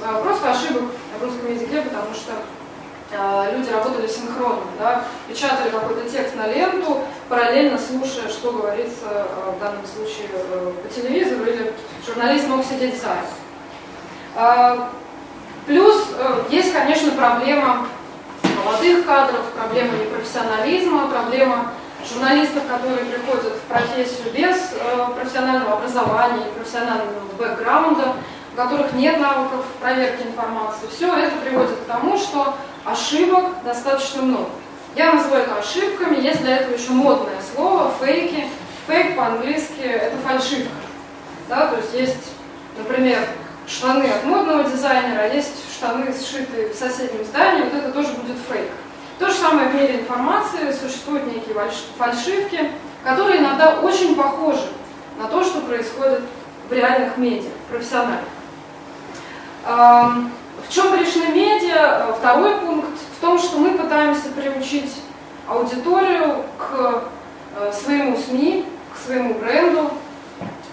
а, 0.04 0.22
просто 0.22 0.52
ошибок 0.52 0.84
в 1.20 1.24
русском 1.24 1.52
языке, 1.52 1.82
потому 1.82 2.14
что 2.14 2.34
а, 3.16 3.52
люди 3.52 3.70
работали 3.70 4.08
синхронно, 4.08 4.64
да, 4.80 5.04
печатали 5.28 5.70
какой-то 5.70 6.10
текст 6.10 6.36
на 6.36 6.48
ленту, 6.48 7.02
параллельно 7.30 7.78
слушая, 7.78 8.30
что 8.30 8.52
говорится 8.52 9.06
а, 9.06 9.56
в 9.56 9.60
данном 9.60 9.86
случае 9.86 10.28
э, 10.34 10.72
по 10.84 10.94
телевизору, 10.94 11.46
или 11.46 11.74
журналист 12.06 12.48
мог 12.48 12.66
сидеть. 12.66 13.02
А, 14.36 14.90
плюс 15.68 16.08
э, 16.18 16.44
есть, 16.50 16.74
конечно, 16.74 17.12
проблема 17.12 17.88
молодых 18.66 19.06
кадров, 19.06 19.42
проблема 19.56 19.98
непрофессионализма, 19.98 21.08
проблема 21.08 21.72
журналистов, 22.08 22.64
которые 22.68 23.06
приходят 23.06 23.54
в 23.54 23.62
профессию 23.68 24.32
без 24.34 24.74
э, 24.74 25.08
профессионального 25.16 25.74
образования 25.74 26.48
и 26.48 26.58
профессионального 26.58 27.12
бэкграунда, 27.38 28.14
у 28.54 28.56
которых 28.56 28.94
нет 28.94 29.20
навыков 29.20 29.66
проверки 29.80 30.24
информации. 30.24 30.88
Все 30.90 31.14
это 31.14 31.36
приводит 31.38 31.78
к 31.78 31.86
тому, 31.86 32.18
что 32.18 32.56
ошибок 32.86 33.46
достаточно 33.64 34.22
много. 34.22 34.50
Я 34.96 35.14
называю 35.14 35.44
это 35.44 35.58
ошибками, 35.58 36.22
есть 36.22 36.42
для 36.42 36.58
этого 36.58 36.76
еще 36.76 36.92
модное 36.92 37.38
слово, 37.54 37.92
фейки. 38.02 38.46
Фейк 38.88 39.18
по-английски 39.18 39.82
это 39.82 40.16
фальшивка. 40.26 40.72
Да, 41.50 41.68
то 41.68 41.78
есть 41.78 41.94
есть, 41.94 42.32
например, 42.78 43.20
штаны 43.68 44.06
от 44.06 44.24
модного 44.24 44.64
дизайнера, 44.64 45.24
а 45.24 45.28
есть 45.28 45.54
штаны, 45.72 46.14
сшитые 46.14 46.70
в 46.70 46.76
соседнем 46.76 47.24
здании, 47.26 47.64
вот 47.64 47.74
это 47.74 47.92
тоже 47.92 48.10
будет 48.14 48.38
фейк. 48.50 48.70
То 49.20 49.28
же 49.28 49.36
самое 49.36 49.70
в 49.70 49.76
мире 49.76 50.02
информации, 50.02 50.72
существуют 50.72 51.26
некие 51.28 51.56
фальшивки, 51.98 52.72
которые 53.04 53.40
иногда 53.40 53.80
очень 53.82 54.16
похожи 54.16 54.68
на 55.20 55.28
то, 55.28 55.44
что 55.44 55.62
происходит 55.62 56.22
в 56.70 56.74
реальных 56.74 57.18
медиа, 57.18 57.50
профессиональных. 57.70 58.26
В 59.66 60.70
чем 60.70 60.92
грешны 60.92 61.28
медиа? 61.34 62.14
Второй 62.18 62.56
пункт 62.58 63.00
в 63.18 63.22
том, 63.22 63.40
что 63.40 63.58
мы 63.58 63.72
пытаемся 63.72 64.30
приучить 64.30 64.94
аудиторию 65.48 66.44
к 66.58 67.04
э, 67.56 67.72
своему 67.72 68.18
СМИ, 68.18 68.66
к 68.94 69.06
своему 69.06 69.36
бренду. 69.36 69.92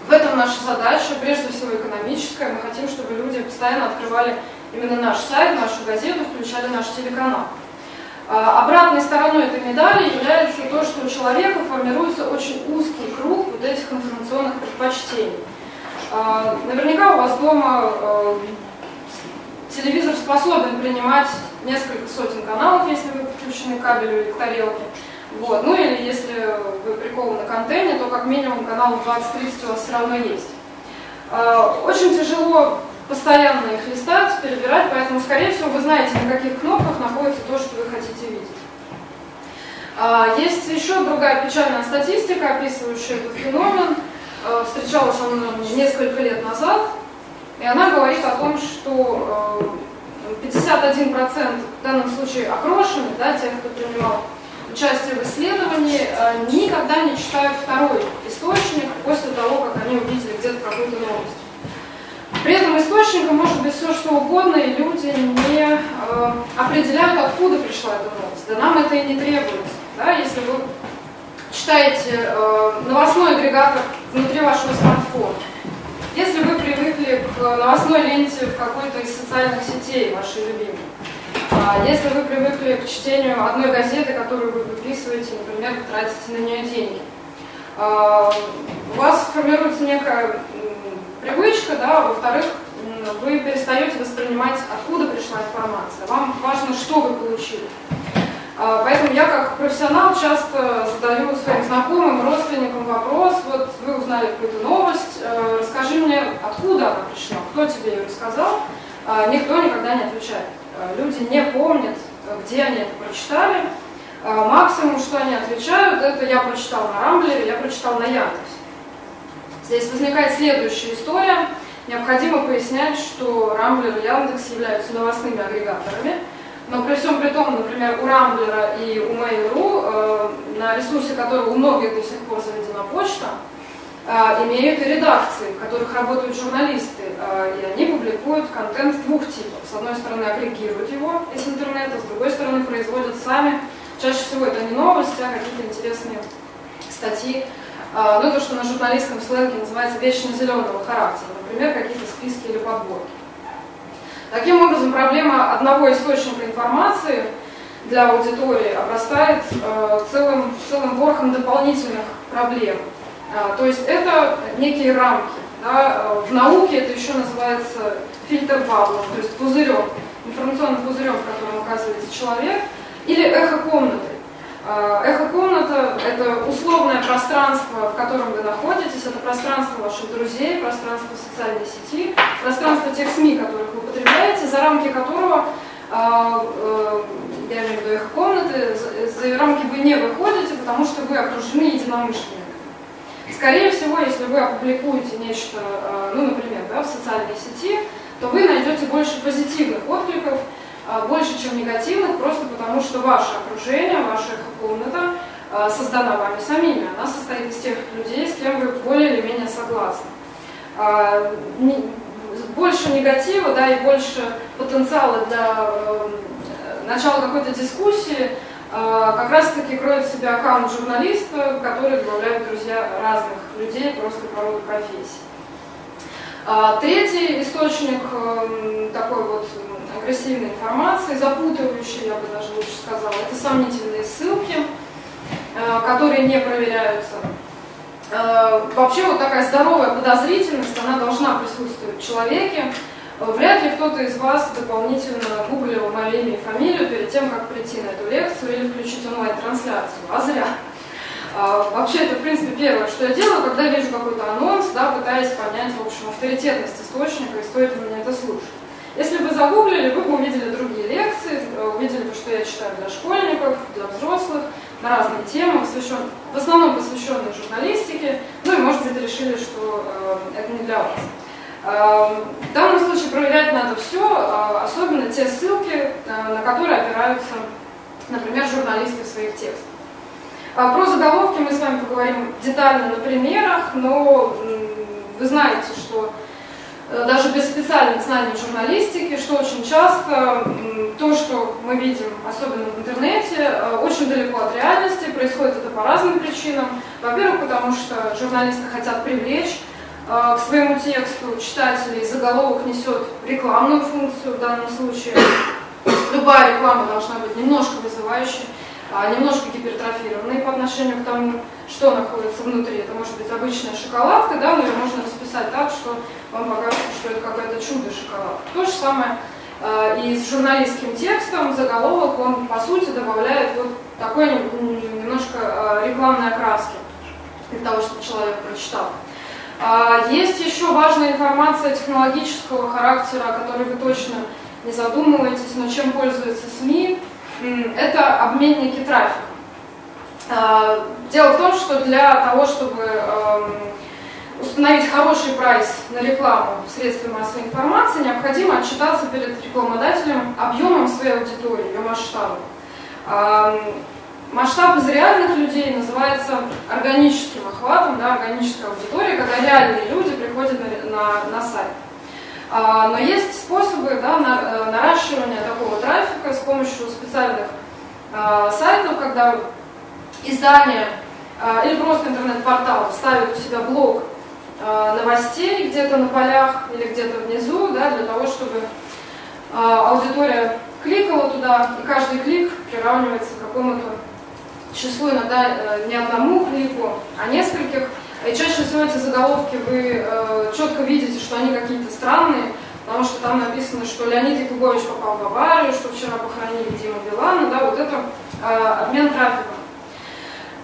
В 0.07 0.11
этом 0.11 0.37
наша 0.37 0.63
задача, 0.63 1.15
прежде 1.19 1.47
всего 1.49 1.73
экономическая. 1.73 2.53
Мы 2.53 2.59
хотим, 2.61 2.87
чтобы 2.87 3.15
люди 3.15 3.41
постоянно 3.41 3.87
открывали 3.87 4.35
именно 4.71 5.01
наш 5.01 5.17
сайт, 5.17 5.59
нашу 5.59 5.83
газету, 5.83 6.19
включали 6.25 6.67
наш 6.67 6.85
телеканал. 6.95 7.47
А, 8.27 8.63
обратной 8.65 9.01
стороной 9.01 9.45
этой 9.45 9.61
медали 9.61 10.13
является 10.15 10.61
то, 10.69 10.83
что 10.83 11.05
у 11.05 11.09
человека 11.09 11.59
формируется 11.67 12.29
очень 12.29 12.63
узкий 12.69 13.15
круг 13.19 13.47
вот 13.51 13.63
этих 13.63 13.91
информационных 13.91 14.53
предпочтений. 14.55 15.39
А, 16.11 16.55
наверняка 16.67 17.15
у 17.15 17.17
вас 17.17 17.39
дома 17.39 17.63
а, 17.83 18.39
телевизор 19.69 20.15
способен 20.15 20.81
принимать 20.81 21.29
несколько 21.63 22.07
сотен 22.07 22.43
каналов, 22.43 22.87
если 22.89 23.09
вы 23.09 23.23
подключены 23.23 23.79
к 23.79 23.81
кабелю 23.81 24.23
или 24.23 24.31
к 24.31 24.37
тарелке. 24.37 24.83
Вот. 25.39 25.63
Ну 25.63 25.75
или 25.75 26.03
если 26.03 26.55
вы 26.85 26.93
прикованы 26.95 27.45
к 27.45 27.51
антенне, 27.51 27.99
то 27.99 28.05
как 28.07 28.25
минимум 28.25 28.65
каналов 28.65 29.05
20-30 29.05 29.65
у 29.65 29.67
вас 29.69 29.83
все 29.83 29.91
равно 29.93 30.15
есть. 30.15 30.49
Очень 31.85 32.17
тяжело 32.17 32.79
постоянно 33.07 33.71
их 33.71 33.87
листать, 33.87 34.41
перебирать, 34.41 34.87
поэтому, 34.91 35.19
скорее 35.19 35.51
всего, 35.51 35.69
вы 35.69 35.81
знаете, 35.81 36.15
на 36.23 36.31
каких 36.31 36.59
кнопках 36.59 36.99
находится 36.99 37.41
то, 37.47 37.57
что 37.57 37.75
вы 37.75 37.89
хотите 37.89 38.27
видеть. 38.29 38.47
А, 39.97 40.35
есть 40.37 40.67
еще 40.67 41.03
другая 41.03 41.45
печальная 41.45 41.83
статистика, 41.83 42.55
описывающая 42.55 43.17
этот 43.17 43.33
феномен. 43.33 43.95
А, 44.45 44.65
встречалась 44.65 45.15
он 45.21 45.61
несколько 45.75 46.21
лет 46.21 46.43
назад, 46.43 46.81
и 47.59 47.65
она 47.65 47.91
говорит 47.91 48.23
о 48.25 48.35
том, 48.35 48.57
что 48.57 49.77
51% 50.43 51.15
а, 51.15 51.29
в 51.31 51.83
данном 51.83 52.09
случае 52.09 52.49
окрошенных, 52.49 53.17
да, 53.17 53.33
тех, 53.33 53.51
кто 53.59 53.69
принимал 53.69 54.23
участие 54.71 55.15
в 55.15 55.23
исследовании, 55.23 56.01
никогда 56.51 57.03
не 57.03 57.17
читают 57.17 57.57
второй 57.63 58.03
источник 58.27 58.91
после 59.03 59.31
того, 59.31 59.65
как 59.65 59.85
они 59.85 59.97
увидели 59.97 60.37
где-то 60.37 60.59
какую-то 60.59 60.99
новость. 60.99 61.35
При 62.45 62.53
этом 62.53 62.77
источником 62.77 63.37
может 63.37 63.59
быть 63.63 63.73
все 63.73 63.91
что 63.91 64.09
угодно, 64.11 64.55
и 64.57 64.75
люди 64.75 65.07
не 65.07 65.61
э, 65.61 66.31
определяют, 66.55 67.19
откуда 67.19 67.57
пришла 67.57 67.95
эта 67.95 68.11
новость. 68.21 68.47
Да 68.47 68.59
нам 68.59 68.77
это 68.77 68.93
и 68.93 69.07
не 69.07 69.19
требуется. 69.19 69.73
Да? 69.97 70.11
Если 70.11 70.41
вы 70.41 70.61
читаете 71.51 72.11
э, 72.11 72.81
новостной 72.87 73.37
агрегатор 73.37 73.81
внутри 74.13 74.41
вашего 74.41 74.73
смартфона, 74.73 75.35
если 76.15 76.43
вы 76.43 76.59
привыкли 76.59 77.25
к 77.35 77.41
новостной 77.41 78.03
ленте 78.03 78.45
в 78.45 78.57
какой-то 78.57 78.99
из 78.99 79.17
социальных 79.17 79.63
сетей 79.63 80.13
вашей 80.13 80.45
любимой, 80.45 80.77
а 81.57 81.85
если 81.85 82.09
вы 82.09 82.23
привыкли 82.23 82.73
к 82.73 82.87
чтению 82.87 83.43
одной 83.45 83.71
газеты, 83.71 84.13
которую 84.13 84.51
вы 84.51 84.63
выписываете, 84.63 85.33
например, 85.45 85.73
тратите 85.91 86.31
на 86.33 86.37
нее 86.45 86.63
деньги, 86.63 87.01
э, 87.77 88.31
у 88.93 88.97
вас 88.97 89.31
формируется 89.33 89.83
некая 89.83 90.39
привычка, 91.21 91.75
да, 91.77 91.97
а 91.97 92.07
во-вторых, 92.09 92.45
вы 93.21 93.39
перестаете 93.39 93.99
воспринимать, 93.99 94.59
откуда 94.71 95.07
пришла 95.07 95.39
информация. 95.39 96.07
Вам 96.07 96.35
важно, 96.41 96.73
что 96.73 97.01
вы 97.01 97.13
получили. 97.15 97.67
А, 98.57 98.83
поэтому 98.83 99.13
я 99.13 99.25
как 99.25 99.57
профессионал 99.57 100.15
часто 100.15 100.87
задаю 100.99 101.35
своим 101.35 101.63
знакомым, 101.65 102.25
родственникам 102.25 102.85
вопрос, 102.85 103.35
вот 103.51 103.69
вы 103.85 103.97
узнали 103.97 104.27
какую-то 104.27 104.63
новость, 104.63 105.19
э, 105.21 105.57
расскажи 105.59 105.95
мне, 105.95 106.23
откуда 106.41 106.87
она 106.87 106.99
пришла, 107.13 107.37
кто 107.51 107.65
тебе 107.65 107.95
ее 107.95 108.05
рассказал. 108.05 108.61
А, 109.05 109.27
никто 109.27 109.61
никогда 109.61 109.95
не 109.95 110.03
отвечает. 110.03 110.45
Люди 110.97 111.23
не 111.29 111.41
помнят, 111.51 111.97
где 112.43 112.63
они 112.63 112.77
это 112.77 112.91
прочитали. 112.95 113.63
Максимум, 114.23 114.99
что 114.99 115.17
они 115.17 115.35
отвечают, 115.35 116.01
это 116.01 116.25
я 116.25 116.39
прочитал 116.39 116.89
на 116.93 117.01
Рамблере, 117.01 117.47
я 117.47 117.53
прочитал 117.57 117.99
на 117.99 118.05
Яндексе. 118.05 118.57
Здесь 119.65 119.91
возникает 119.91 120.33
следующая 120.33 120.93
история. 120.93 121.47
Необходимо 121.87 122.43
пояснять, 122.43 122.97
что 122.97 123.55
Рамблер 123.57 123.97
и 123.97 124.05
Яндекс 124.05 124.49
являются 124.51 124.93
новостными 124.93 125.39
агрегаторами, 125.39 126.15
но 126.69 126.81
при 126.83 126.95
всем 126.95 127.21
при 127.21 127.29
том, 127.29 127.55
например, 127.55 127.99
у 128.01 128.07
Рамблера 128.07 128.75
и 128.79 128.97
у 128.97 129.13
Mail.ru, 129.13 129.83
э, 129.85 130.29
на 130.59 130.77
ресурсе 130.77 131.13
которого 131.13 131.51
у 131.51 131.57
многих 131.57 131.93
до 131.93 132.01
сих 132.01 132.17
пор 132.21 132.41
заведена 132.41 132.83
почта, 132.91 133.25
э, 134.07 134.47
имеют 134.47 134.81
и 134.81 134.95
редакции, 134.95 135.51
в 135.51 135.59
которых 135.63 135.93
работают 135.93 136.35
журналисты, 136.35 137.03
э, 137.03 137.04
и 137.17 137.65
они 137.73 137.85
публикуют 137.91 138.49
контент 138.51 139.05
двух 139.05 139.21
типов. 139.27 139.59
С 139.69 139.75
одной 139.75 139.95
стороны, 139.95 140.23
агрегируют 140.23 140.91
его 140.91 141.21
из 141.33 141.47
интернета, 141.47 141.99
с 141.99 142.03
другой 142.09 142.31
стороны, 142.31 142.63
производят 142.63 143.15
сами. 143.23 143.59
Чаще 144.01 144.19
всего 144.19 144.45
это 144.45 144.61
не 144.63 144.71
новости, 144.71 145.21
а 145.21 145.31
какие-то 145.33 145.73
интересные 145.73 146.19
статьи 146.89 147.45
а, 147.93 148.19
ну, 148.21 148.29
то, 148.31 148.41
что 148.41 148.55
на 148.55 148.63
журналистском 148.63 149.21
сленге 149.21 149.57
называется 149.57 149.99
вечно 149.99 150.33
зеленого 150.33 150.83
характера, 150.83 151.29
например, 151.41 151.73
какие-то 151.73 152.05
списки 152.05 152.47
или 152.49 152.57
подборки. 152.57 153.07
Таким 154.31 154.61
образом, 154.61 154.91
проблема 154.91 155.53
одного 155.53 155.89
источника 155.93 156.45
информации 156.45 157.23
для 157.85 158.09
аудитории 158.09 158.73
обрастает 158.73 159.43
э, 159.51 159.99
целым, 160.11 160.53
целым 160.69 160.97
ворохом 160.97 161.31
дополнительных 161.31 162.03
проблем. 162.31 162.77
То 163.57 163.65
есть 163.65 163.81
это 163.87 164.37
некие 164.57 164.95
рамки. 164.95 165.44
Да? 165.65 166.21
В 166.27 166.31
науке 166.31 166.77
это 166.77 166.93
еще 166.93 167.13
называется 167.13 167.97
фильтр 168.29 168.59
баблом, 168.69 169.01
то 169.13 169.17
есть 169.17 169.35
пузырем, 169.35 169.89
информационным 170.27 170.83
пузырем, 170.83 171.13
в 171.13 171.25
котором 171.25 171.63
оказывается 171.63 172.13
человек, 172.13 172.61
или 173.07 173.23
эхо 173.23 173.57
комнаты. 173.57 174.15
Э, 174.67 175.01
эхо-комната– 175.05 175.97
это 176.07 176.45
условное 176.45 177.01
пространство, 177.03 177.89
в 177.91 177.95
котором 177.95 178.31
вы 178.31 178.43
находитесь, 178.43 179.05
это 179.05 179.17
пространство 179.19 179.83
ваших 179.83 180.11
друзей, 180.13 180.59
пространство 180.59 181.09
социальной 181.15 181.65
сети, 181.65 182.15
пространство 182.43 182.91
тех 182.91 183.09
СМИ, 183.09 183.37
которых 183.37 183.73
вы 183.73 183.81
потребляете, 183.81 184.47
за 184.47 184.57
рамки 184.57 184.89
которого, 184.89 185.45
э, 185.91 185.95
э, 185.95 187.01
я 187.49 187.65
имею 187.65 187.79
в 187.79 187.81
виду 187.81 187.95
эхо-комнаты, 187.95 188.77
за 189.19 189.37
рамки 189.37 189.65
вы 189.65 189.77
не 189.79 189.95
выходите, 189.95 190.53
потому 190.55 190.85
что 190.85 191.01
вы 191.03 191.17
окружены 191.17 191.63
единомышленниками. 191.63 192.44
Скорее 193.33 193.71
всего, 193.71 193.99
если 193.99 194.25
вы 194.25 194.39
опубликуете 194.39 195.17
нечто, 195.17 195.57
ну, 196.13 196.27
например, 196.27 196.61
да, 196.69 196.83
в 196.83 196.85
социальной 196.85 197.35
сети, 197.35 197.79
то 198.19 198.27
вы 198.27 198.45
найдете 198.45 198.85
больше 198.85 199.21
позитивных 199.21 199.89
откликов, 199.89 200.39
а, 200.87 201.07
больше, 201.07 201.41
чем 201.41 201.57
негативных, 201.57 202.17
просто 202.17 202.45
потому 202.45 202.79
что 202.79 202.99
ваше 202.99 203.31
окружение, 203.37 204.01
ваша 204.03 204.33
комната 204.61 205.15
а, 205.51 205.69
создана 205.69 206.15
вами 206.17 206.39
самими. 206.39 206.87
Она 206.95 207.07
состоит 207.07 207.51
из 207.51 207.57
тех 207.57 207.77
людей, 207.95 208.27
с 208.27 208.35
кем 208.35 208.59
вы 208.59 208.67
более 208.79 209.17
или 209.17 209.27
менее 209.27 209.47
согласны. 209.47 210.05
Больше 212.55 212.89
негатива, 212.89 213.53
да, 213.53 213.69
и 213.69 213.81
больше 213.81 214.35
потенциала 214.57 215.25
для 215.25 215.55
э, 215.57 216.09
начала 216.85 217.21
какой-то 217.21 217.57
дискуссии 217.57 218.31
как 218.71 219.29
раз 219.29 219.51
таки 219.51 219.77
кроет 219.77 220.05
в 220.05 220.11
себе 220.11 220.29
аккаунт 220.29 220.71
журналиста, 220.71 221.59
который 221.63 221.99
добавляют 222.03 222.47
друзья 222.47 222.87
разных 223.01 223.37
людей 223.57 223.93
просто 223.93 224.21
по 224.27 224.41
роду 224.41 224.59
профессии. 224.59 225.21
Третий 226.81 227.41
источник 227.41 228.01
эм, 228.11 228.91
такой 228.91 229.23
вот 229.23 229.47
агрессивной 230.05 230.49
информации, 230.49 231.15
запутывающей, 231.15 232.07
я 232.07 232.13
бы 232.15 232.27
даже 232.31 232.53
лучше 232.53 232.71
сказала. 232.85 233.13
Это 233.13 233.35
сомнительные 233.35 234.03
ссылки, 234.03 234.55
э, 235.55 235.81
которые 235.85 236.27
не 236.27 236.39
проверяются. 236.39 237.15
Э, 238.11 238.61
вообще 238.75 239.03
вот 239.05 239.17
такая 239.17 239.47
здоровая 239.47 239.95
подозрительность, 239.95 240.77
она 240.85 240.99
должна 240.99 241.39
присутствовать 241.39 241.97
в 241.97 242.07
человеке. 242.07 242.65
Вряд 243.19 243.63
ли 243.63 243.69
кто-то 243.71 244.01
из 244.03 244.17
вас 244.17 244.51
дополнительно 244.59 245.45
гуглил 245.49 245.89
мое 245.89 246.11
имя 246.11 246.33
и 246.33 246.41
фамилию 246.41 246.89
перед 246.89 247.09
тем, 247.09 247.29
как 247.29 247.47
прийти 247.47 247.81
на 247.81 247.87
эту 247.87 248.09
лекцию 248.09 248.57
или 248.57 248.67
включить 248.67 249.05
онлайн-трансляцию, 249.07 250.01
а 250.09 250.21
зря. 250.21 250.47
А, 251.37 251.69
вообще, 251.69 251.99
это, 251.99 252.15
в 252.15 252.21
принципе, 252.21 252.55
первое, 252.57 252.87
что 252.87 253.07
я 253.07 253.13
делаю, 253.13 253.43
когда 253.43 253.69
вижу 253.69 253.89
какой-то 253.89 254.33
анонс, 254.33 254.67
да, 254.73 254.91
пытаясь 254.91 255.29
понять, 255.29 255.73
в 255.77 255.85
общем, 255.85 256.09
авторитетность 256.09 256.81
источника 256.81 257.39
и 257.39 257.43
стоит 257.43 257.75
ли 257.75 257.81
мне 257.83 258.01
это 258.01 258.13
слушать. 258.13 258.49
Если 258.97 259.17
бы 259.17 259.33
загуглили, 259.33 259.93
вы 259.93 260.01
бы 260.01 260.15
увидели 260.15 260.49
другие 260.49 260.87
лекции, 260.87 261.41
увидели 261.75 262.03
бы, 262.03 262.13
что 262.13 262.31
я 262.31 262.45
читаю 262.45 262.71
для 262.77 262.89
школьников, 262.89 263.57
для 263.75 263.85
взрослых, 263.87 264.43
на 264.81 264.97
разные 264.97 265.23
темы, 265.31 265.59
посвящен, 265.59 265.97
в 266.33 266.37
основном 266.37 266.75
посвященные 266.75 267.33
журналистике, 267.33 268.19
ну 268.43 268.53
и, 268.53 268.57
может 268.57 268.83
быть, 268.83 269.01
решили, 269.01 269.35
что 269.35 269.85
э, 270.35 270.39
это 270.39 270.51
не 270.51 270.59
для 270.59 270.79
вас. 270.79 270.91
Э, 271.65 272.23
в 272.49 272.53
данном 272.53 272.79
случае 272.79 273.09
проверять 273.09 273.53
надо 273.53 273.75
все, 273.75 273.99
э, 273.99 274.63
особенно 274.63 275.11
те 275.11 275.25
ссылки, 275.25 275.73
э, 275.73 275.93
на 276.05 276.41
которые 276.41 276.81
опираются, 276.81 277.33
например, 278.09 278.45
журналисты 278.47 279.03
в 279.03 279.07
своих 279.07 279.31
текстах. 279.31 279.65
А 280.55 280.73
про 280.73 280.85
заголовки 280.85 281.41
мы 281.41 281.51
с 281.51 281.59
вами 281.59 281.79
поговорим 281.79 282.33
детально 282.41 282.89
на 282.89 282.95
примерах, 282.95 283.71
но 283.73 284.37
вы 285.19 285.25
знаете, 285.25 285.67
что 285.75 286.13
Э, 286.87 287.05
даже 287.07 287.29
без 287.29 287.45
специальных 287.45 288.03
знаний 288.03 288.33
журналистики, 288.39 289.17
что 289.17 289.37
очень 289.37 289.63
часто 289.63 290.43
то, 290.99 291.15
что 291.15 291.57
мы 291.65 291.75
видим, 291.77 292.05
особенно 292.27 292.65
в 292.65 292.79
интернете, 292.79 293.51
очень 293.81 294.07
далеко 294.07 294.43
от 294.43 294.55
реальности, 294.55 295.09
происходит 295.09 295.57
это 295.57 295.69
по 295.71 295.83
разным 295.83 296.19
причинам. 296.19 296.67
Во-первых, 297.01 297.41
потому 297.41 297.73
что 297.73 298.15
журналисты 298.17 298.63
хотят 298.71 299.03
привлечь 299.03 299.59
к 300.07 300.39
своему 300.47 300.79
тексту 300.79 301.35
читателей, 301.39 302.05
заголовок 302.05 302.65
несет 302.65 303.07
рекламную 303.25 303.81
функцию 303.81 304.35
в 304.35 304.39
данном 304.39 304.69
случае. 304.69 305.15
любая 306.13 306.55
реклама 306.55 306.85
должна 306.85 307.15
быть 307.19 307.35
немножко 307.35 307.75
вызывающей, 307.83 308.45
а, 308.93 309.09
немножко 309.09 309.49
гипертрофированной 309.53 310.41
по 310.41 310.51
отношению 310.51 310.97
к 310.97 311.05
тому, 311.05 311.41
что 311.67 311.95
находится 311.95 312.43
внутри. 312.43 312.77
Это 312.77 312.93
может 312.93 313.17
быть 313.17 313.29
обычная 313.31 313.75
шоколадка, 313.75 314.35
да, 314.35 314.55
но 314.55 314.63
ее 314.63 314.73
можно 314.73 315.03
расписать 315.03 315.51
так, 315.51 315.71
что 315.71 315.95
вам 316.31 316.49
покажется, 316.49 316.83
что 316.99 317.09
это 317.11 317.21
какое-то 317.21 317.59
чудо 317.59 317.89
шоколад. 317.91 318.39
То 318.53 318.65
же 318.65 318.71
самое 318.71 319.17
э, 319.61 320.01
и 320.03 320.15
с 320.17 320.29
журналистским 320.29 320.95
текстом, 320.95 321.55
заголовок, 321.55 322.19
он 322.19 322.47
по 322.47 322.59
сути 322.59 322.91
добавляет 322.91 323.57
вот 323.57 323.69
такой 323.99 324.27
немножко 324.29 325.81
рекламной 325.85 326.31
окраски 326.31 326.75
для 327.51 327.67
того, 327.67 327.81
чтобы 327.81 328.03
человек 328.03 328.35
прочитал. 328.41 328.91
Э, 329.59 330.07
есть 330.11 330.39
еще 330.39 330.71
важная 330.71 331.13
информация 331.13 331.75
технологического 331.75 332.71
характера, 332.71 333.23
о 333.29 333.39
которой 333.39 333.63
вы 333.63 333.75
точно 333.75 334.15
не 334.65 334.71
задумываетесь, 334.71 335.55
но 335.55 335.69
чем 335.69 335.91
пользуются 335.91 336.45
СМИ, 336.59 336.99
это 337.77 338.23
обменники 338.23 338.79
трафика. 338.85 339.19
А, 340.29 340.85
дело 341.11 341.33
в 341.33 341.37
том, 341.37 341.53
что 341.53 341.81
для 341.81 342.25
того, 342.25 342.47
чтобы 342.47 342.81
эм, 342.81 343.51
установить 344.41 344.89
хороший 344.89 345.33
прайс 345.33 345.83
на 345.91 345.99
рекламу 345.99 346.63
в 346.67 346.71
средстве 346.71 347.11
массовой 347.11 347.43
информации, 347.43 348.03
необходимо 348.03 348.57
отчитаться 348.57 349.05
перед 349.07 349.43
рекламодателем 349.43 350.35
объемом 350.39 350.87
своей 350.87 351.13
аудитории, 351.13 351.67
ее 351.67 351.79
масштабом. 351.81 352.39
Масштаб 354.35 354.79
из 354.79 354.89
реальных 354.89 355.37
людей 355.37 355.73
называется 355.73 356.39
органическим 356.69 357.47
охватом, 357.47 357.97
да, 357.97 358.15
органическая 358.15 358.69
аудитория, 358.69 359.15
когда 359.15 359.39
реальные 359.39 359.85
люди 359.87 360.09
приходят 360.09 360.59
на, 360.59 360.89
на, 360.89 361.23
на 361.31 361.41
сайт. 361.41 361.71
А, 362.51 362.89
но 362.89 362.97
есть 362.97 363.33
способы 363.33 363.97
да, 364.01 364.17
на, 364.17 364.71
наращивания 364.71 365.39
такого 365.41 365.79
трафика 365.79 366.33
с 366.33 366.39
помощью 366.39 366.89
специальных 366.89 367.47
а, 368.11 368.51
сайтов, 368.51 368.99
когда 368.99 369.37
издание 370.25 370.87
а, 371.41 371.65
или 371.65 371.77
просто 371.77 372.09
интернет-портал 372.09 372.91
ставит 372.91 373.37
у 373.37 373.39
себя 373.39 373.61
блок 373.61 374.03
а, 374.61 374.97
новостей 374.97 375.69
где-то 375.69 375.95
на 375.95 376.09
полях 376.09 376.63
или 376.73 376.91
где-то 376.91 377.19
внизу, 377.19 377.69
да, 377.69 377.91
для 377.91 378.05
того, 378.05 378.27
чтобы 378.27 378.63
а, 379.53 379.91
аудитория 379.91 380.59
кликала 380.83 381.29
туда, 381.29 381.77
и 381.81 381.87
каждый 381.87 382.19
клик 382.19 382.51
приравнивается 382.69 383.29
к 383.35 383.47
какому-то 383.47 383.95
числу, 384.75 385.09
иногда 385.09 385.57
э, 385.57 385.87
не 385.87 385.95
одному 385.95 386.45
клику, 386.45 386.99
а 387.17 387.27
нескольких. 387.31 387.89
И 388.27 388.35
чаще 388.35 388.63
всего 388.63 388.83
эти 388.83 388.97
заголовки 388.97 389.55
вы 389.67 390.03
э, 390.05 390.53
четко 390.55 390.83
видите, 390.83 391.19
что 391.19 391.37
они 391.37 391.55
какие-то 391.55 391.91
странные, 391.91 392.53
потому 392.85 393.03
что 393.03 393.21
там 393.21 393.39
написано, 393.39 393.85
что 393.85 394.05
Леонид 394.05 394.39
Якубович 394.39 394.83
попал 394.83 395.17
в 395.17 395.25
аварию, 395.25 395.73
что 395.73 395.89
вчера 395.89 396.17
похоронили 396.17 396.77
Дима 396.81 396.97
Билана, 397.09 397.49
да, 397.49 397.65
вот 397.69 397.79
это 397.79 398.05
э, 398.43 398.67
обмен 398.83 399.09
трафиком. 399.09 399.55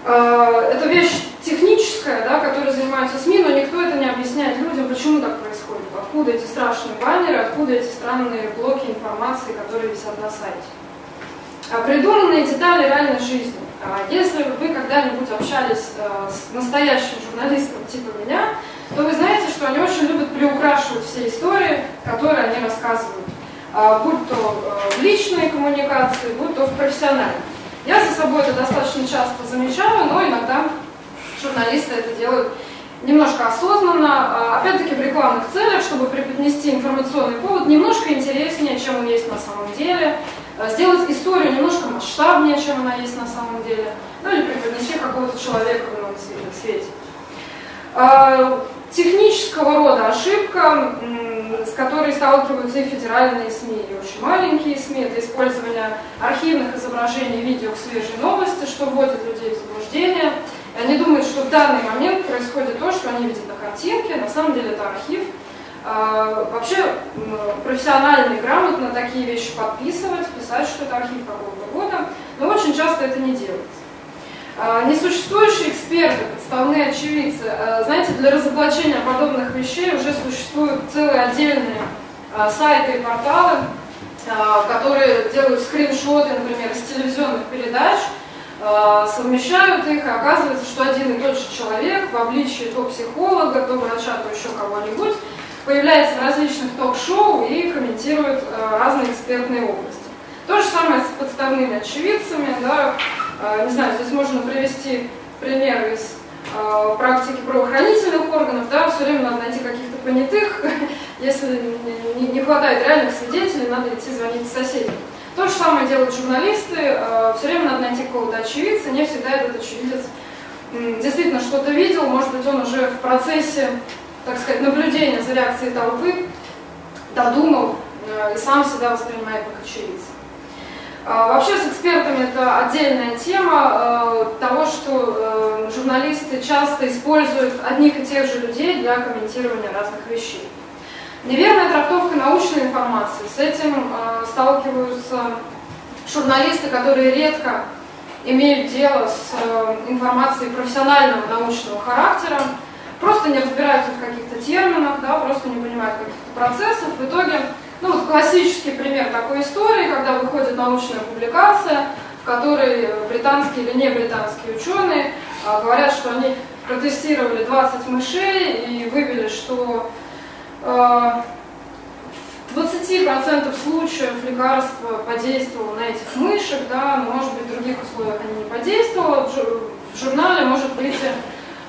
Это 0.04 0.88
вещь 0.88 1.28
техническая, 1.44 2.28
да, 2.28 2.40
которой 2.40 2.74
занимаются 2.74 3.20
СМИ, 3.20 3.44
но 3.44 3.52
никто 3.52 3.80
это 3.84 4.00
не 4.00 4.10
объясняет 4.10 4.58
людям, 4.58 4.90
почему 4.90 5.22
так 5.22 5.40
происходит, 5.42 5.84
откуда 5.96 6.32
эти 6.32 6.44
страшные 6.44 6.96
баннеры, 7.00 7.38
откуда 7.38 7.74
эти 7.74 7.86
странные 7.86 8.50
блоки 8.58 8.88
информации, 8.88 9.54
которые 9.54 9.92
висят 9.92 10.20
на 10.20 10.32
сайте. 10.32 10.81
А 11.74 11.82
придуманные 11.84 12.46
детали 12.46 12.88
реальной 12.88 13.20
жизни. 13.20 13.54
А 13.82 14.02
если 14.12 14.44
вы 14.44 14.74
когда-нибудь 14.74 15.32
общались 15.32 15.92
э, 15.98 16.30
с 16.30 16.54
настоящим 16.54 17.16
журналистом 17.30 17.78
типа 17.90 18.12
меня, 18.24 18.50
то 18.94 19.04
вы 19.04 19.14
знаете, 19.14 19.48
что 19.50 19.68
они 19.68 19.80
очень 19.80 20.08
любят 20.08 20.34
приукрашивать 20.34 21.06
все 21.06 21.30
истории, 21.30 21.80
которые 22.04 22.44
они 22.44 22.66
рассказывают, 22.66 23.26
а, 23.74 24.00
будь 24.00 24.28
то 24.28 24.36
э, 24.36 25.00
в 25.00 25.02
личной 25.02 25.50
коммуникации, 25.50 26.34
будь 26.38 26.56
то 26.56 26.66
в 26.66 26.74
профессиональной. 26.76 27.42
Я 27.86 28.04
за 28.04 28.12
собой 28.14 28.42
это 28.42 28.52
достаточно 28.52 29.08
часто 29.08 29.48
замечаю, 29.50 30.06
но 30.12 30.28
иногда 30.28 30.66
журналисты 31.42 31.96
это 31.96 32.14
делают 32.16 32.50
немножко 33.02 33.48
осознанно, 33.48 34.58
опять-таки 34.58 34.94
в 34.94 35.02
рекламных 35.02 35.46
целях, 35.52 35.82
чтобы 35.82 36.06
преподнести 36.08 36.72
информационный 36.72 37.40
повод 37.40 37.68
немножко 37.68 38.14
интереснее, 38.14 38.80
чем 38.80 39.00
он 39.00 39.08
есть 39.08 39.32
на 39.32 39.40
самом 39.40 39.74
деле, 39.76 40.18
сделать 40.70 41.10
историю 41.10 41.54
немножко 41.54 41.88
масштабнее, 41.88 42.62
чем 42.62 42.82
она 42.82 42.96
есть 42.96 43.18
на 43.18 43.28
самом 43.28 43.64
деле, 43.64 43.94
ну 44.24 44.30
или 44.30 44.44
преподнести 44.44 44.98
какого-то 44.98 45.38
человека 45.38 45.86
в 45.86 46.00
ином 46.00 46.16
свете. 46.62 46.86
Э, 47.96 48.60
технического 48.92 49.76
рода 49.76 50.08
ошибка, 50.08 50.96
с 51.66 51.74
которой 51.74 52.14
сталкиваются 52.14 52.80
и 52.80 52.90
федеральные 52.90 53.50
СМИ, 53.50 53.86
и 53.90 53.94
очень 53.94 54.22
маленькие 54.22 54.78
СМИ, 54.78 55.04
это 55.04 55.20
использование 55.20 55.98
архивных 56.20 56.76
изображений 56.76 57.42
видео 57.42 57.72
к 57.72 57.78
свежей 57.78 58.18
новости, 58.22 58.66
что 58.66 58.86
вводит 58.86 59.24
людей 59.26 59.56
в 59.56 59.60
заблуждение. 59.60 60.32
И 60.78 60.84
они 60.84 60.98
думают, 60.98 61.26
что 61.26 61.44
в 61.44 61.50
данный 61.50 61.84
момент 61.84 62.26
происходит 62.26 62.80
то, 62.80 62.92
что 62.92 63.10
они 63.10 63.28
видят 63.28 63.48
на 63.48 63.56
картинке, 63.56 64.16
на 64.16 64.30
самом 64.30 64.54
деле 64.54 64.72
это 64.72 64.90
архив, 64.90 65.22
вообще 65.84 66.96
профессионально 67.64 68.36
и 68.36 68.42
грамотно 68.42 68.92
такие 68.92 69.26
вещи 69.26 69.56
подписывать, 69.56 70.28
писать, 70.28 70.68
что 70.68 70.86
это 70.86 70.98
архив 70.98 71.26
какого-то 71.26 71.72
года, 71.74 72.10
но 72.40 72.50
очень 72.50 72.76
часто 72.76 73.06
это 73.06 73.20
не 73.20 73.36
делается. 73.36 73.82
А, 74.58 74.84
несуществующие 74.84 75.70
эксперты, 75.70 76.26
подставные 76.36 76.90
очевидцы, 76.90 77.46
а, 77.48 77.84
знаете, 77.84 78.12
для 78.14 78.32
разоблачения 78.32 79.00
подобных 79.00 79.56
вещей 79.56 79.96
уже 79.96 80.14
существуют 80.14 80.82
целые 80.94 81.22
отдельные 81.22 81.82
сайты 82.58 83.00
и 83.00 83.02
порталы, 83.02 83.58
которые 84.70 85.30
делают 85.34 85.60
скриншоты, 85.60 86.30
например, 86.30 86.72
из 86.72 86.82
телевизионных 86.84 87.44
передач, 87.46 88.00
совмещают 89.14 89.86
их, 89.88 90.06
и 90.06 90.10
оказывается, 90.10 90.64
что 90.64 90.84
один 90.84 91.16
и 91.16 91.20
тот 91.20 91.38
же 91.38 91.46
человек 91.58 92.10
в 92.10 92.16
обличии 92.16 92.72
то 92.74 92.84
психолога, 92.86 93.64
то 93.64 93.74
врача, 93.74 94.20
то 94.24 94.34
еще 94.34 94.48
кого-нибудь 94.58 95.16
появляется 95.66 96.20
в 96.20 96.24
различных 96.24 96.72
ток-шоу 96.78 97.46
и 97.46 97.72
комментирует 97.72 98.44
э, 98.44 98.78
разные 98.80 99.12
экспертные 99.12 99.64
области. 99.64 100.02
То 100.48 100.62
же 100.62 100.68
самое 100.68 101.02
с 101.02 101.20
подставными 101.20 101.78
очевидцами. 101.78 102.56
Да, 102.62 102.96
э, 103.42 103.66
не 103.66 103.72
знаю, 103.72 103.94
здесь 104.00 104.12
можно 104.12 104.42
привести 104.42 105.10
пример 105.40 105.94
из 105.94 106.16
э, 106.56 106.96
практики 106.98 107.38
правоохранительных 107.46 108.34
органов. 108.34 108.70
Да, 108.72 108.90
все 108.90 109.06
время 109.06 109.22
надо 109.22 109.38
найти 109.38 109.60
каких-то 109.60 109.98
понятых. 110.04 110.64
Если 111.20 111.78
не, 112.16 112.42
хватает 112.42 112.86
реальных 112.86 113.14
свидетелей, 113.14 113.68
надо 113.70 113.90
идти 113.90 114.12
звонить 114.12 114.52
соседям. 114.52 114.96
То 115.36 115.48
же 115.48 115.54
самое 115.54 115.88
делают 115.88 116.14
журналисты. 116.14 116.98
Все 117.38 117.48
время 117.48 117.66
надо 117.66 117.84
найти 117.84 118.04
какого-то 118.04 118.38
очевидца. 118.38 118.90
Не 118.90 119.06
всегда 119.06 119.32
этот 119.32 119.62
очевидец 119.62 120.02
действительно 121.02 121.40
что-то 121.40 121.72
видел. 121.72 122.08
Может 122.08 122.36
быть, 122.36 122.46
он 122.46 122.62
уже 122.62 122.88
в 122.88 122.98
процессе 122.98 123.70
так 124.26 124.38
сказать, 124.38 124.62
наблюдение 124.62 125.22
за 125.22 125.34
реакцией 125.34 125.72
толпы, 125.72 126.28
додумал 127.16 127.76
э, 128.08 128.36
и 128.36 128.38
сам 128.38 128.64
себя 128.64 128.92
воспринимает 128.92 129.46
как 129.46 129.64
очевидца. 129.64 130.06
А, 131.04 131.30
вообще 131.30 131.58
с 131.58 131.68
экспертами 131.68 132.30
это 132.30 132.60
отдельная 132.60 133.18
тема 133.18 133.72
э, 133.74 134.26
того, 134.40 134.66
что 134.66 135.18
э, 135.18 135.72
журналисты 135.76 136.42
часто 136.42 136.88
используют 136.88 137.54
одних 137.66 138.00
и 138.00 138.06
тех 138.06 138.28
же 138.28 138.40
людей 138.40 138.82
для 138.82 138.98
комментирования 138.98 139.72
разных 139.72 140.06
вещей. 140.08 140.48
Неверная 141.24 141.70
трактовка 141.70 142.16
научной 142.16 142.64
информации. 142.64 143.26
С 143.36 143.40
этим 143.40 143.76
сталкиваются 144.26 145.20
журналисты, 146.12 146.68
которые 146.70 147.12
редко 147.12 147.66
имеют 148.26 148.72
дело 148.72 149.08
с 149.08 149.32
информацией 149.88 150.50
профессионального 150.50 151.28
научного 151.28 151.80
характера, 151.82 152.40
просто 153.02 153.30
не 153.30 153.40
разбираются 153.40 153.92
в 153.92 154.00
каких-то 154.00 154.42
терминах, 154.42 155.02
да, 155.02 155.20
просто 155.20 155.50
не 155.50 155.62
понимают 155.62 155.96
каких-то 155.98 156.32
процессов. 156.36 156.90
В 156.98 157.06
итоге, 157.06 157.42
ну 157.82 157.92
вот 157.92 158.08
классический 158.08 158.72
пример 158.72 159.10
такой 159.12 159.42
истории, 159.42 159.92
когда 159.92 160.20
выходит 160.20 160.56
научная 160.56 161.00
публикация, 161.00 161.88
в 162.22 162.26
которой 162.26 162.90
британские 163.10 163.66
или 163.66 163.78
не 163.78 163.90
британские 163.90 164.56
ученые 164.56 165.14
а, 165.46 165.62
говорят, 165.62 165.92
что 165.92 166.12
они 166.12 166.36
протестировали 166.68 167.44
20 167.44 167.88
мышей 167.88 168.54
и 168.68 168.90
вывели, 168.90 169.28
что 169.28 169.92
а, 170.64 171.26
в 172.54 172.58
20% 172.58 173.56
случаев 173.64 174.24
лекарство 174.30 174.98
подействовало 175.08 175.76
на 175.76 175.88
этих 175.88 176.16
мышек, 176.16 176.60
да, 176.70 176.98
может 176.98 177.34
быть, 177.34 177.48
в 177.48 177.54
других 177.54 177.78
условиях 177.82 178.20
они 178.22 178.44
не 178.44 178.50
подействовало. 178.50 179.28
В 179.94 179.98
журнале 179.98 180.46
может 180.46 180.72
быть 180.74 180.96
а, 181.04 181.14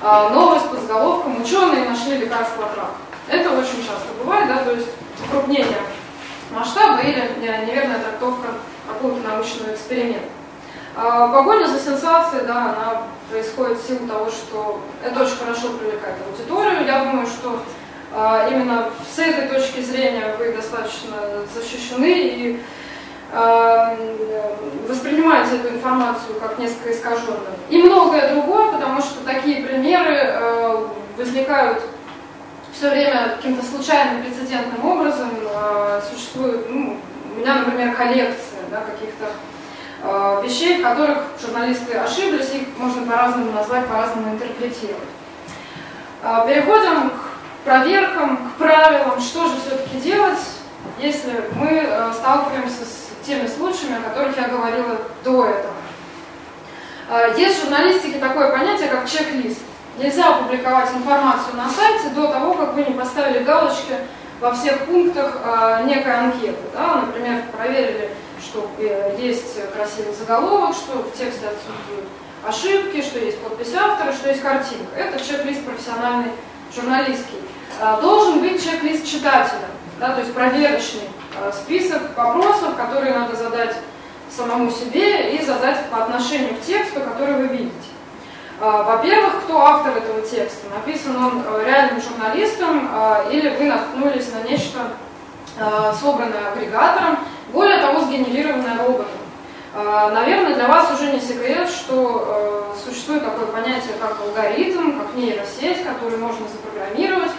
новость 0.03 0.69
под 0.69 0.81
заголовком 0.81 1.41
«Ученые 1.41 1.89
нашли 1.89 2.17
лекарство 2.17 2.65
от 2.65 2.77
рака». 2.77 2.91
Это 3.29 3.51
очень 3.51 3.77
часто 3.77 4.07
бывает, 4.19 4.47
да, 4.47 4.57
то 4.57 4.71
есть 4.71 4.89
укрупнение 5.25 5.77
масштаба 6.51 6.99
или 7.01 7.31
неверная 7.41 7.99
трактовка 7.99 8.49
какого-то 8.87 9.27
научного 9.27 9.73
эксперимента. 9.73 10.27
А, 10.95 11.27
погоня 11.29 11.65
за 11.65 11.79
сенсацией, 11.79 12.45
да, 12.45 12.65
она 12.65 13.01
происходит 13.29 13.79
в 13.79 13.87
силу 13.87 14.07
того, 14.07 14.29
что 14.29 14.81
это 15.03 15.23
очень 15.23 15.37
хорошо 15.37 15.69
привлекает 15.69 16.15
аудиторию. 16.29 16.85
Я 16.85 17.05
думаю, 17.05 17.25
что 17.25 17.59
а, 18.13 18.47
именно 18.49 18.89
с 19.15 19.17
этой 19.17 19.47
точки 19.47 19.81
зрения 19.81 20.35
вы 20.37 20.51
достаточно 20.51 21.17
защищены 21.53 22.11
и 22.11 22.61
воспринимаете 24.87 25.55
эту 25.55 25.75
информацию 25.75 26.39
как 26.39 26.59
несколько 26.59 26.91
искаженную. 26.91 27.39
И 27.69 27.81
многое 27.81 28.33
другое, 28.33 28.71
потому 28.71 29.01
что 29.01 29.25
такие 29.25 29.65
примеры 29.65 30.35
возникают 31.17 31.81
все 32.71 32.91
время 32.91 33.35
каким-то 33.35 33.65
случайным 33.65 34.21
прецедентным 34.23 34.85
образом. 34.85 35.29
Существует, 36.11 36.69
ну, 36.69 36.97
у 37.35 37.39
меня, 37.39 37.55
например, 37.55 37.95
коллекция 37.95 38.59
да, 38.69 38.81
каких-то 38.81 39.25
Э, 40.05 40.41
вещей, 40.43 40.79
в 40.79 40.83
которых 40.83 41.19
журналисты 41.41 41.95
ошиблись, 41.95 42.53
их 42.53 42.77
можно 42.77 43.09
по-разному 43.09 43.53
назвать, 43.53 43.87
по-разному 43.87 44.33
интерпретировать. 44.33 45.07
Э, 46.21 46.43
переходим 46.45 47.09
к 47.09 47.63
проверкам, 47.63 48.37
к 48.49 48.57
правилам, 48.57 49.21
что 49.21 49.47
же 49.47 49.55
все-таки 49.65 50.01
делать, 50.01 50.39
если 50.99 51.49
мы 51.55 51.69
э, 51.69 52.11
сталкиваемся 52.13 52.83
с 52.83 53.02
теми 53.25 53.47
случаями, 53.47 53.97
о 53.97 54.09
которых 54.09 54.37
я 54.37 54.47
говорила 54.47 54.97
до 55.23 55.45
этого. 55.45 55.73
Есть 57.37 57.59
в 57.59 57.63
журналистике 57.63 58.19
такое 58.19 58.49
понятие, 58.49 58.87
как 58.87 59.09
чек-лист. 59.09 59.59
Нельзя 59.97 60.35
опубликовать 60.35 60.89
информацию 60.91 61.55
на 61.55 61.69
сайте 61.69 62.09
до 62.15 62.27
того, 62.27 62.53
как 62.55 62.73
вы 62.73 62.83
не 62.83 62.93
поставили 62.93 63.43
галочки 63.43 63.93
во 64.39 64.53
всех 64.53 64.85
пунктах 64.85 65.37
некой 65.85 66.13
анкеты. 66.13 66.63
Да? 66.73 67.03
Например, 67.05 67.43
проверили 67.55 68.09
что 68.43 68.69
э, 68.77 69.17
есть 69.19 69.59
красивый 69.73 70.13
заголовок, 70.13 70.75
что 70.75 70.99
в 70.99 71.17
тексте 71.17 71.47
отсутствуют 71.47 72.05
ошибки, 72.45 73.01
что 73.01 73.19
есть 73.19 73.39
подпись 73.39 73.73
автора, 73.73 74.13
что 74.13 74.29
есть 74.29 74.41
картинка. 74.41 74.95
Это 74.95 75.23
чек-лист 75.23 75.65
профессиональный, 75.65 76.31
журналистский. 76.75 77.39
А, 77.79 77.99
должен 78.01 78.41
быть 78.41 78.63
чек-лист 78.63 79.05
читателя, 79.05 79.67
да, 80.03 80.15
то 80.15 80.19
есть 80.19 80.33
проверочный 80.33 81.07
а, 81.39 81.49
список 81.53 82.01
вопросов, 82.17 82.75
которые 82.75 83.13
надо 83.13 83.37
задать 83.37 83.77
самому 84.29 84.69
себе 84.69 85.33
и 85.33 85.45
задать 85.45 85.89
по 85.89 86.03
отношению 86.03 86.55
к 86.55 86.61
тексту, 86.61 86.99
который 86.99 87.35
вы 87.35 87.47
видите. 87.47 87.87
А, 88.59 88.83
во-первых, 88.83 89.43
кто 89.45 89.61
автор 89.61 89.95
этого 89.95 90.19
текста? 90.21 90.67
Написан 90.75 91.15
он 91.15 91.41
э, 91.45 91.63
реальным 91.65 92.01
журналистом 92.01 92.89
или 93.31 93.55
вы 93.57 93.65
наткнулись 93.65 94.29
на 94.33 94.47
нечто 94.47 94.79
собранное 96.01 96.51
агрегатором, 96.51 97.19
более 97.53 97.79
того, 97.79 98.01
сгенерированная 98.01 98.75
роботом. 98.79 99.19
Наверное, 99.75 100.55
для 100.55 100.67
вас 100.67 100.91
уже 100.91 101.13
не 101.13 101.19
секрет, 101.19 101.69
что 101.69 102.73
э, 102.75 102.79
существует 102.83 103.23
такое 103.23 103.45
понятие, 103.47 103.93
как 104.01 104.17
алгоритм, 104.19 104.99
как 104.99 105.13
нейросеть, 105.13 105.83
который 105.83 106.17
можно 106.17 106.47
запрограммировать, 106.47 107.31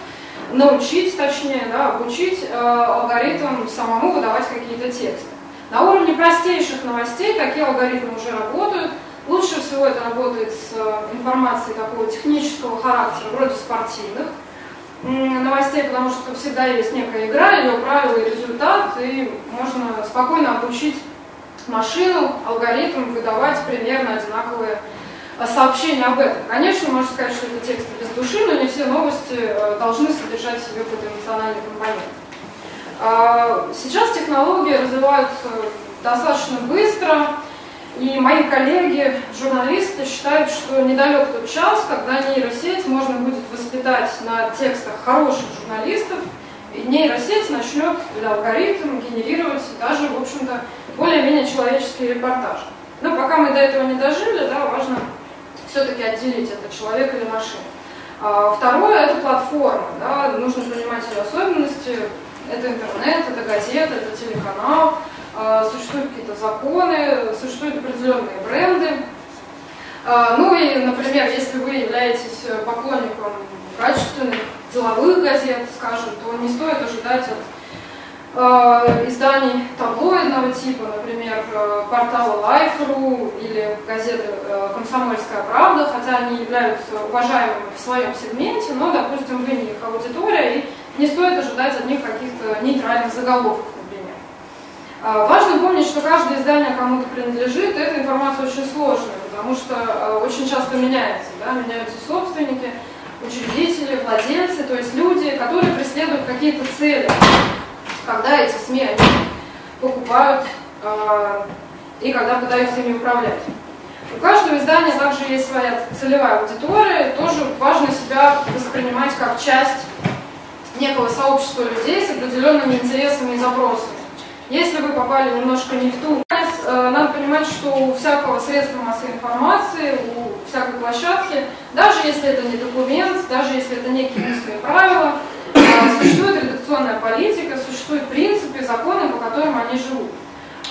научить, 0.54 1.16
точнее, 1.16 1.68
да, 1.70 1.94
обучить 1.94 2.46
э, 2.48 2.56
алгоритм 2.56 3.68
самому 3.68 4.12
выдавать 4.12 4.48
какие-то 4.48 4.86
тексты. 4.86 5.26
На 5.70 5.82
уровне 5.82 6.14
простейших 6.14 6.84
новостей 6.84 7.34
такие 7.34 7.64
алгоритмы 7.64 8.14
уже 8.14 8.36
работают. 8.36 8.92
Лучше 9.26 9.60
всего 9.60 9.86
это 9.86 10.04
работает 10.04 10.52
с 10.52 10.76
э, 10.76 11.16
информацией 11.16 11.76
такого 11.76 12.06
технического 12.06 12.80
характера, 12.80 13.30
вроде 13.32 13.54
спортивных 13.54 14.26
новостей, 15.02 15.84
потому 15.84 16.08
что 16.08 16.34
всегда 16.34 16.64
есть 16.64 16.94
некая 16.94 17.26
игра, 17.26 17.58
ее 17.58 17.72
правила 17.72 18.16
и 18.16 18.30
результат, 18.30 18.92
и 19.00 19.38
можно 19.50 20.02
спокойно 20.02 20.58
обучить 20.58 20.96
машину, 21.68 22.32
алгоритм 22.46 23.12
выдавать 23.12 23.58
примерно 23.66 24.14
одинаковые 24.14 24.78
э, 25.38 25.46
сообщения 25.46 26.04
об 26.04 26.18
этом. 26.18 26.42
Конечно, 26.48 26.90
можно 26.90 27.10
сказать, 27.10 27.32
что 27.32 27.46
это 27.46 27.66
тексты 27.66 27.90
без 28.00 28.08
души, 28.10 28.46
но 28.46 28.60
не 28.60 28.68
все 28.68 28.86
новости 28.86 29.38
э, 29.38 29.78
должны 29.78 30.08
содержать 30.12 30.60
в 30.60 30.70
себе 30.70 30.84
какой-то 30.84 31.06
эмоциональный 31.06 31.62
компонент. 31.62 32.04
А, 33.00 33.68
сейчас 33.74 34.12
технологии 34.12 34.74
развиваются 34.74 35.48
достаточно 36.02 36.58
быстро, 36.60 37.28
и 37.98 38.18
мои 38.18 38.44
коллеги, 38.44 39.20
журналисты, 39.40 40.04
считают, 40.04 40.50
что 40.50 40.82
недалек 40.82 41.28
тот 41.28 41.48
час, 41.48 41.86
когда 41.88 42.20
нейросеть 42.28 42.86
можно 42.86 43.18
будет 43.18 43.40
воспитать 43.52 44.10
на 44.24 44.50
текстах 44.50 44.94
хороших 45.04 45.44
журналистов, 45.60 46.18
и 46.74 46.80
нейросеть 46.88 47.50
начнет 47.50 47.96
для 48.18 48.34
алгоритма 48.34 49.00
генерировать 49.00 49.62
даже, 49.78 50.08
в 50.08 50.20
общем-то, 50.20 50.62
более-менее 50.96 51.46
человеческий 51.46 52.08
репортаж. 52.08 52.58
Но 53.00 53.16
пока 53.16 53.36
мы 53.36 53.50
до 53.50 53.60
этого 53.60 53.84
не 53.84 53.94
дожили, 53.94 54.48
да, 54.48 54.66
важно 54.66 54.98
все-таки 55.74 56.04
отделить, 56.04 56.50
это 56.50 56.72
человек 56.72 57.12
или 57.14 57.24
машина. 57.24 57.64
Второе– 58.56 58.98
это 59.06 59.20
платформа. 59.20 59.88
Да, 59.98 60.28
нужно 60.38 60.62
понимать 60.62 61.02
ее 61.12 61.22
особенности. 61.22 61.98
Это 62.48 62.68
интернет, 62.68 63.24
это 63.28 63.42
газета, 63.42 63.94
это 63.94 64.16
телеканал– 64.16 64.98
а, 65.36 65.68
существуют 65.68 66.10
какие-то 66.10 66.34
законы, 66.36 67.34
существуют 67.40 67.78
определенные 67.78 68.38
бренды. 68.46 68.90
А, 70.06 70.36
ну 70.36 70.54
и, 70.54 70.76
например, 70.76 71.28
если 71.28 71.58
вы 71.58 71.70
являетесь 71.70 72.46
поклонником 72.64 73.32
качественных 73.76 74.38
деловых 74.72 75.22
газет, 75.24 75.58
скажем, 75.76 76.10
то 76.24 76.36
не 76.38 76.48
стоит 76.48 76.80
ожидать 76.82 77.24
от 77.24 77.38
изданий 78.34 79.64
таблоидного 79.78 80.52
типа, 80.52 80.86
например, 80.96 81.44
портала 81.88 82.42
Life.ru 82.42 83.32
или 83.40 83.78
газеты 83.86 84.24
э, 84.26 84.68
«Комсомольская 84.74 85.44
правда», 85.48 85.88
хотя 85.92 86.26
они 86.26 86.38
являются 86.38 87.00
уважаемыми 87.08 87.70
в 87.76 87.80
своем 87.80 88.12
сегменте, 88.14 88.72
но, 88.74 88.90
допустим, 88.90 89.44
вы 89.44 89.52
не 89.52 89.70
их 89.70 89.76
аудитория, 89.84 90.56
и 90.56 90.64
не 90.98 91.06
стоит 91.06 91.38
ожидать 91.38 91.78
от 91.78 91.86
них 91.86 92.00
каких-то 92.02 92.64
нейтральных 92.64 93.14
заголовков. 93.14 93.66
А, 95.06 95.26
важно 95.26 95.58
помнить, 95.58 95.86
что 95.86 96.00
каждое 96.00 96.40
издание 96.40 96.74
кому-то 96.78 97.06
принадлежит, 97.10 97.76
эта 97.76 98.00
информация 98.00 98.46
очень 98.46 98.64
сложная, 98.74 99.14
потому 99.30 99.54
что 99.54 100.18
очень 100.24 100.48
часто 100.48 100.78
меняется, 100.78 101.28
да, 101.44 101.52
меняются 101.52 101.96
собственники, 102.08 102.70
учредители, 103.20 104.00
владельцы, 104.02 104.64
то 104.64 104.74
есть 104.74 104.94
люди, 104.94 105.36
которые 105.36 105.74
преследуют 105.74 106.24
какие-то 106.24 106.64
цели, 106.78 107.06
когда 108.06 108.38
эти 108.40 108.54
СМИ 108.66 108.80
они 108.80 109.08
покупают 109.80 110.44
э, 110.82 111.42
и 112.00 112.12
когда 112.12 112.36
пытаются 112.36 112.80
ими 112.80 112.96
управлять. 112.96 113.40
У 114.16 114.20
каждого 114.20 114.58
издания 114.58 114.92
также 114.92 115.24
есть 115.24 115.50
своя 115.50 115.80
целевая 115.98 116.40
аудитория, 116.40 117.14
тоже 117.16 117.44
важно 117.58 117.88
себя 117.88 118.38
воспринимать 118.54 119.12
как 119.18 119.40
часть 119.40 119.86
некого 120.78 121.08
сообщества 121.08 121.62
людей 121.62 122.06
с 122.06 122.10
определенными 122.10 122.74
интересами 122.74 123.34
и 123.34 123.38
запросами. 123.38 123.94
Если 124.50 124.80
вы 124.82 124.92
попали 124.92 125.38
немножко 125.38 125.74
не 125.76 125.90
в 125.90 125.96
ту 126.02 126.22
э, 126.30 126.90
надо 126.90 127.12
понимать, 127.14 127.46
что 127.46 127.74
у 127.74 127.94
всякого 127.94 128.38
средства 128.38 128.82
массовой 128.82 129.14
информации, 129.14 129.98
у 130.16 130.48
всякой 130.48 130.74
площадки, 130.74 131.44
даже 131.72 132.06
если 132.06 132.28
это 132.28 132.42
не 132.46 132.58
документ, 132.58 133.26
даже 133.28 133.54
если 133.54 133.78
это 133.78 133.90
некие 133.90 134.34
устные 134.34 134.58
правила, 134.58 135.14
политика, 137.04 137.58
существуют 137.58 138.08
принципы, 138.08 138.64
законы, 138.64 139.10
по 139.10 139.18
которым 139.18 139.56
они 139.58 139.78
живут. 139.78 140.10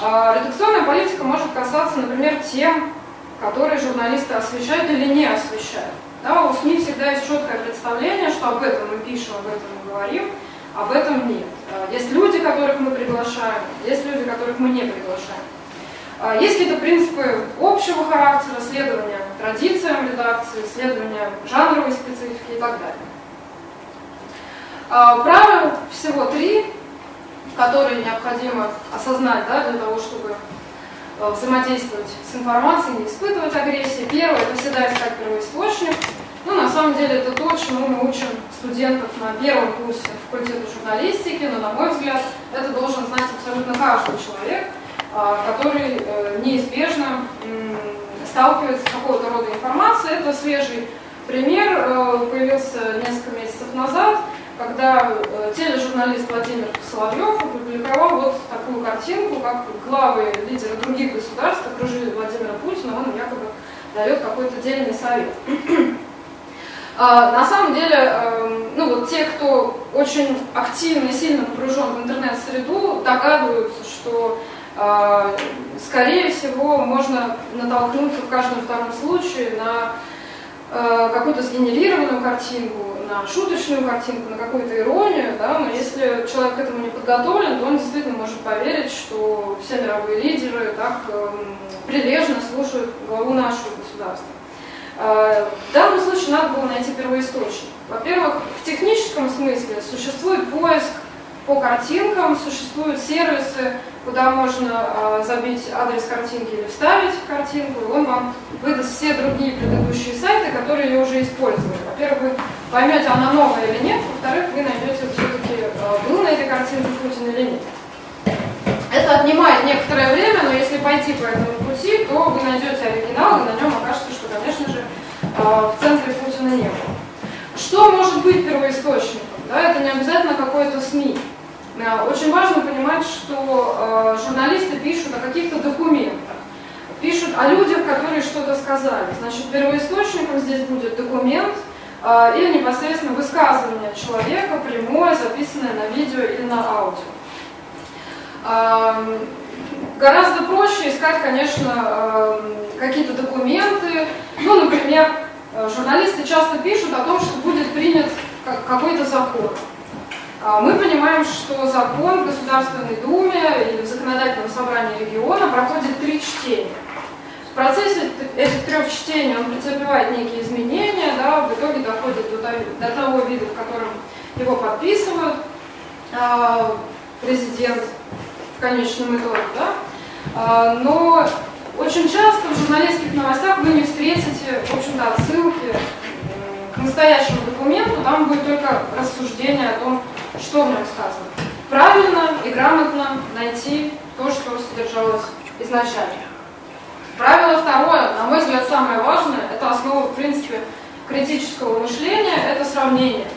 А 0.02 0.36
редакционная 0.40 0.84
политика 0.84 1.24
может 1.24 1.54
касаться, 1.54 2.00
например, 2.00 2.42
тем, 2.52 2.92
которые 3.40 3.80
журналисты 3.80 4.34
освещают 4.34 4.90
или 4.90 5.14
не 5.14 5.26
освещают. 5.26 5.94
Да, 6.24 6.46
у 6.46 6.54
СМИ 6.54 6.82
всегда 6.82 7.12
есть 7.12 7.28
четкое 7.28 7.60
представление, 7.60 8.32
что 8.32 8.50
об 8.50 8.64
этом 8.64 8.90
мы 8.90 8.98
пишем, 9.00 9.36
об 9.36 9.48
этом 9.48 9.68
мы 9.78 9.92
говорим, 9.92 10.32
об 10.76 10.92
этом 10.92 11.28
нет. 11.28 11.46
А, 11.72 11.92
есть 11.92 12.12
люди, 12.12 12.40
которых 12.40 12.80
мы 12.80 12.92
приглашаем, 12.92 13.62
есть 13.86 14.06
люди, 14.06 14.24
которых 14.24 14.58
мы 14.58 14.70
не 14.70 14.82
приглашаем. 14.82 15.46
А, 16.20 16.38
есть 16.38 16.58
какие-то 16.58 16.80
принципы 16.80 17.46
общего 17.62 18.06
характера, 18.06 18.56
следования 18.60 19.20
традициям 19.40 20.10
редакции, 20.10 20.64
следования 20.74 21.30
жанровой 21.48 21.92
специфики 21.92 22.54
и 22.56 22.60
так 22.60 22.80
далее. 22.80 23.13
А, 24.96 25.18
правил 25.24 25.72
всего 25.92 26.26
три, 26.26 26.68
которые 27.58 28.06
необходимо 28.06 28.70
осознать 28.96 29.46
да, 29.50 29.72
для 29.72 29.80
того, 29.80 29.98
чтобы 29.98 30.36
взаимодействовать 31.20 32.06
с 32.32 32.36
информацией, 32.36 32.98
не 33.00 33.06
испытывать 33.08 33.56
агрессии. 33.56 34.08
Первое– 34.08 34.42
это 34.42 34.56
всегда 34.56 34.94
искать 34.94 35.18
первоисточник. 35.18 35.96
Ну, 36.46 36.62
на 36.62 36.70
самом 36.70 36.94
деле, 36.94 37.16
это 37.16 37.32
то, 37.32 37.58
чему 37.58 37.88
мы 37.88 38.08
учим 38.08 38.28
студентов 38.56 39.10
на 39.20 39.34
первом 39.44 39.74
курсе 39.74 40.04
факультета 40.30 40.62
журналистики, 40.72 41.50
но, 41.52 41.58
на 41.58 41.74
мой 41.74 41.90
взгляд, 41.90 42.22
это 42.54 42.70
должен 42.70 43.08
знать 43.08 43.30
абсолютно 43.36 43.74
каждый 43.74 44.14
человек, 44.24 44.68
а, 45.16 45.44
который 45.48 46.04
э, 46.06 46.40
неизбежно 46.46 47.22
сталкивается 48.30 48.88
с 48.88 48.92
какого-то 48.92 49.28
рода 49.32 49.52
информацией. 49.52 50.20
Это 50.20 50.34
свежий 50.34 50.88
пример, 51.26 51.80
э, 51.80 52.28
появился 52.30 53.02
несколько 53.08 53.40
месяцев 53.40 53.74
назад, 53.74 54.20
когда 54.58 55.12
э, 55.12 55.54
тележурналист 55.56 56.30
Владимир 56.30 56.68
Соловьев 56.90 57.42
опубликовал 57.42 58.22
вот 58.22 58.36
такую 58.50 58.84
картинку, 58.84 59.40
как 59.42 59.66
главы 59.88 60.32
лидеры 60.50 60.76
других 60.78 61.14
государств 61.14 61.66
окружили 61.68 62.12
Владимира 62.12 62.54
Путина, 62.64 62.98
он 62.98 63.16
якобы 63.16 63.48
дает 63.96 64.22
какой-то 64.22 64.62
дельный 64.62 64.94
совет. 64.94 65.30
А, 66.96 67.32
на 67.32 67.44
самом 67.44 67.74
деле, 67.74 67.96
эм, 67.96 68.70
ну 68.76 68.88
вот 68.88 69.10
те, 69.10 69.26
кто 69.26 69.84
очень 69.96 70.38
активно 70.54 71.10
и 71.10 71.12
сильно 71.12 71.44
погружен 71.44 71.96
в 71.96 72.04
интернет-среду, 72.04 73.02
догадываются, 73.04 73.84
что 73.84 74.38
а, 74.76 75.36
скорее 75.80 76.30
всего, 76.32 76.78
можно 76.78 77.36
натолкнуться 77.54 78.22
в 78.22 78.30
каждом 78.30 78.62
втором 78.62 78.94
случае 78.94 79.52
на 79.58 79.94
какую-то 80.74 81.42
сгенерированную 81.44 82.22
картинку, 82.22 82.94
на 83.08 83.28
шуточную 83.28 83.88
картинку, 83.88 84.30
на 84.30 84.38
какую-то 84.38 84.78
иронию, 84.78 85.34
да, 85.38 85.60
но 85.60 85.70
если 85.70 86.26
человек 86.32 86.56
к 86.56 86.60
этому 86.60 86.80
не 86.80 86.90
подготовлен, 86.90 87.60
то 87.60 87.66
он 87.66 87.78
действительно 87.78 88.18
может 88.18 88.40
поверить, 88.40 88.92
что 88.92 89.60
все 89.64 89.82
мировые 89.82 90.22
лидеры 90.22 90.74
так 90.76 91.02
эм, 91.10 91.58
прилежно 91.86 92.38
слушают 92.54 92.92
главу 93.08 93.34
нашего 93.34 93.70
государства. 93.78 94.28
А, 94.98 95.50
в 95.70 95.74
данном 95.74 96.00
случае 96.00 96.32
надо 96.32 96.50
было 96.50 96.66
найти 96.66 96.92
первоисточник. 96.94 97.70
Во-первых, 97.90 98.36
в 98.62 98.66
техническом 98.66 99.30
смысле 99.30 99.82
существует 99.82 100.50
поиск 100.50 100.92
по 101.46 101.60
картинкам, 101.60 102.38
существуют 102.38 103.00
сервисы, 103.02 103.74
куда 104.06 104.32
можно 104.32 104.88
э, 104.96 105.24
забить 105.26 105.64
адрес 105.74 106.04
картинки 106.06 106.54
или 106.54 106.68
вставить 106.68 107.14
картинку, 107.28 107.82
и 107.82 107.92
он 107.92 108.06
вам 108.06 108.36
выдаст 108.62 108.98
все 108.98 109.14
другие 109.14 109.54
предыдущие 109.54 110.16
сайты, 110.16 110.52
которые 110.52 110.90
ее 110.90 111.02
уже 111.02 111.22
использовали. 111.22 111.78
Во-первых, 111.90 112.22
вы 112.22 112.32
поймете, 112.72 113.08
она 113.08 113.34
новая 113.34 113.66
или 113.66 113.84
нет, 113.84 114.02
во-вторых, 114.14 114.50
вы 114.54 114.62
найдете 114.62 115.04
все-таки, 115.14 115.54
э, 115.60 116.10
был 116.10 116.24
на 116.24 116.30
этой 116.30 116.48
картинке 116.48 116.90
Путин 117.02 117.30
или 117.32 117.52
нет. 117.52 117.62
Это 118.94 119.20
отнимает 119.20 119.66
некоторое 119.66 120.14
время, 120.14 120.44
но 120.44 120.52
если 120.52 120.78
пойти 120.78 121.14
по 121.14 121.26
этому 121.26 121.46
пути, 121.70 122.06
то 122.06 122.30
вы 122.30 122.42
найдете 122.42 122.86
оригинал, 122.86 123.42
и 123.42 123.46
на 123.46 123.60
нем 123.60 123.74
окажется, 123.76 124.12
что, 124.12 124.28
конечно 124.30 124.72
же, 124.72 124.84
э, 124.84 125.42
в 125.42 125.76
центре 125.82 126.14
Путина 126.14 126.50
не 126.50 126.64
было. 126.64 126.96
Что 127.58 127.92
может 127.92 128.22
быть 128.24 128.46
первоисточником? 128.46 129.33
Да, 129.54 129.70
это 129.70 129.82
не 129.82 129.90
обязательно 129.92 130.34
какой-то 130.34 130.82
СМИ. 130.82 131.16
Э, 131.78 132.10
очень 132.10 132.34
важно 132.34 132.64
понимать, 132.64 133.06
что 133.06 134.16
э, 134.18 134.26
журналисты 134.26 134.78
пишут 134.78 135.14
о 135.16 135.20
каких-то 135.20 135.60
документах, 135.60 136.38
пишут 137.00 137.36
о 137.38 137.50
людях, 137.50 137.86
которые 137.86 138.24
что-то 138.24 138.56
сказали. 138.56 139.06
Значит, 139.20 139.52
первоисточником 139.52 140.40
здесь 140.40 140.62
будет 140.62 140.96
документ 140.96 141.54
э, 142.04 142.34
или 142.40 142.58
непосредственно 142.58 143.14
высказывание 143.14 143.94
человека, 143.94 144.60
прямое, 144.68 145.16
записанное 145.16 145.74
на 145.74 145.96
видео 145.96 146.24
или 146.24 146.48
на 146.48 146.68
аудио. 146.68 147.04
Э, 148.50 149.20
гораздо 150.00 150.46
проще 150.46 150.90
искать, 150.90 151.22
конечно, 151.22 151.72
э, 151.86 152.40
какие-то 152.80 153.14
документы. 153.14 154.08
Ну, 154.40 154.64
например, 154.64 155.12
журналисты 155.76 156.24
часто 156.24 156.58
пишут 156.58 156.92
о 156.96 157.04
том, 157.04 157.20
что 157.20 157.38
будет 157.44 157.72
принят 157.74 158.08
какой-то 158.46 159.06
закон. 159.06 159.52
А, 160.46 160.60
мы 160.60 160.74
понимаем, 160.76 161.24
что 161.24 161.66
закон 161.68 162.24
в 162.24 162.26
Государственной 162.26 162.98
Думе 162.98 163.72
или 163.72 163.82
в 163.82 163.88
Законодательном 163.88 164.50
собрании 164.50 165.06
региона 165.06 165.48
проходит 165.48 166.00
три 166.00 166.20
чтения. 166.20 166.72
В 167.52 167.56
процессе 167.56 168.12
этих 168.36 168.66
трех 168.66 168.92
чтений 168.92 169.38
он 169.38 169.46
претерпевает 169.46 170.18
некие 170.18 170.42
изменения, 170.42 171.14
да, 171.18 171.42
в 171.48 171.54
итоге 171.54 171.86
доходит 171.86 172.30
до, 172.32 172.86
до 172.86 172.96
того 172.96 173.20
вида, 173.20 173.46
в 173.46 173.54
котором 173.54 173.90
его 174.36 174.56
подписывают 174.56 175.36
э, 176.12 176.72
президент 177.22 177.84
в 178.58 178.62
конечном 178.62 179.18
итоге. 179.18 179.44
Да? 179.56 180.74
Э, 180.74 180.80
но 180.80 181.28
очень 181.78 182.10
часто 182.12 182.50
в 182.50 182.58
журналистских 182.58 183.14
новостях 183.14 183.60
вы 183.60 183.74
не 183.74 183.84
встретите, 183.84 184.62
в 184.66 184.74
общем-то, 184.74 185.14
отсылки 185.14 185.76
к 186.74 186.78
настоящему 186.78 187.42
документу, 187.46 188.02
там 188.04 188.26
будет 188.26 188.46
только 188.46 188.84
рассуждение 188.98 189.70
о 189.70 189.80
том, 189.80 190.02
что 190.40 190.64
в 190.64 190.70
нем 190.70 190.86
сказано? 190.86 191.26
Правильно 191.70 192.30
и 192.44 192.50
грамотно 192.50 193.18
найти 193.36 193.94
то, 194.18 194.30
что 194.30 194.58
содержалось 194.58 195.24
изначально. 195.60 196.24
Правило 197.18 197.62
второе, 197.62 198.14
на 198.18 198.26
мой 198.26 198.40
взгляд, 198.40 198.68
самое 198.68 199.02
важное, 199.02 199.42
это 199.54 199.70
основа, 199.70 200.08
в 200.08 200.16
принципе, 200.16 200.62
критического 201.08 201.80
мышления, 201.80 202.38
это 202.50 202.66
сравнение. 202.66 203.28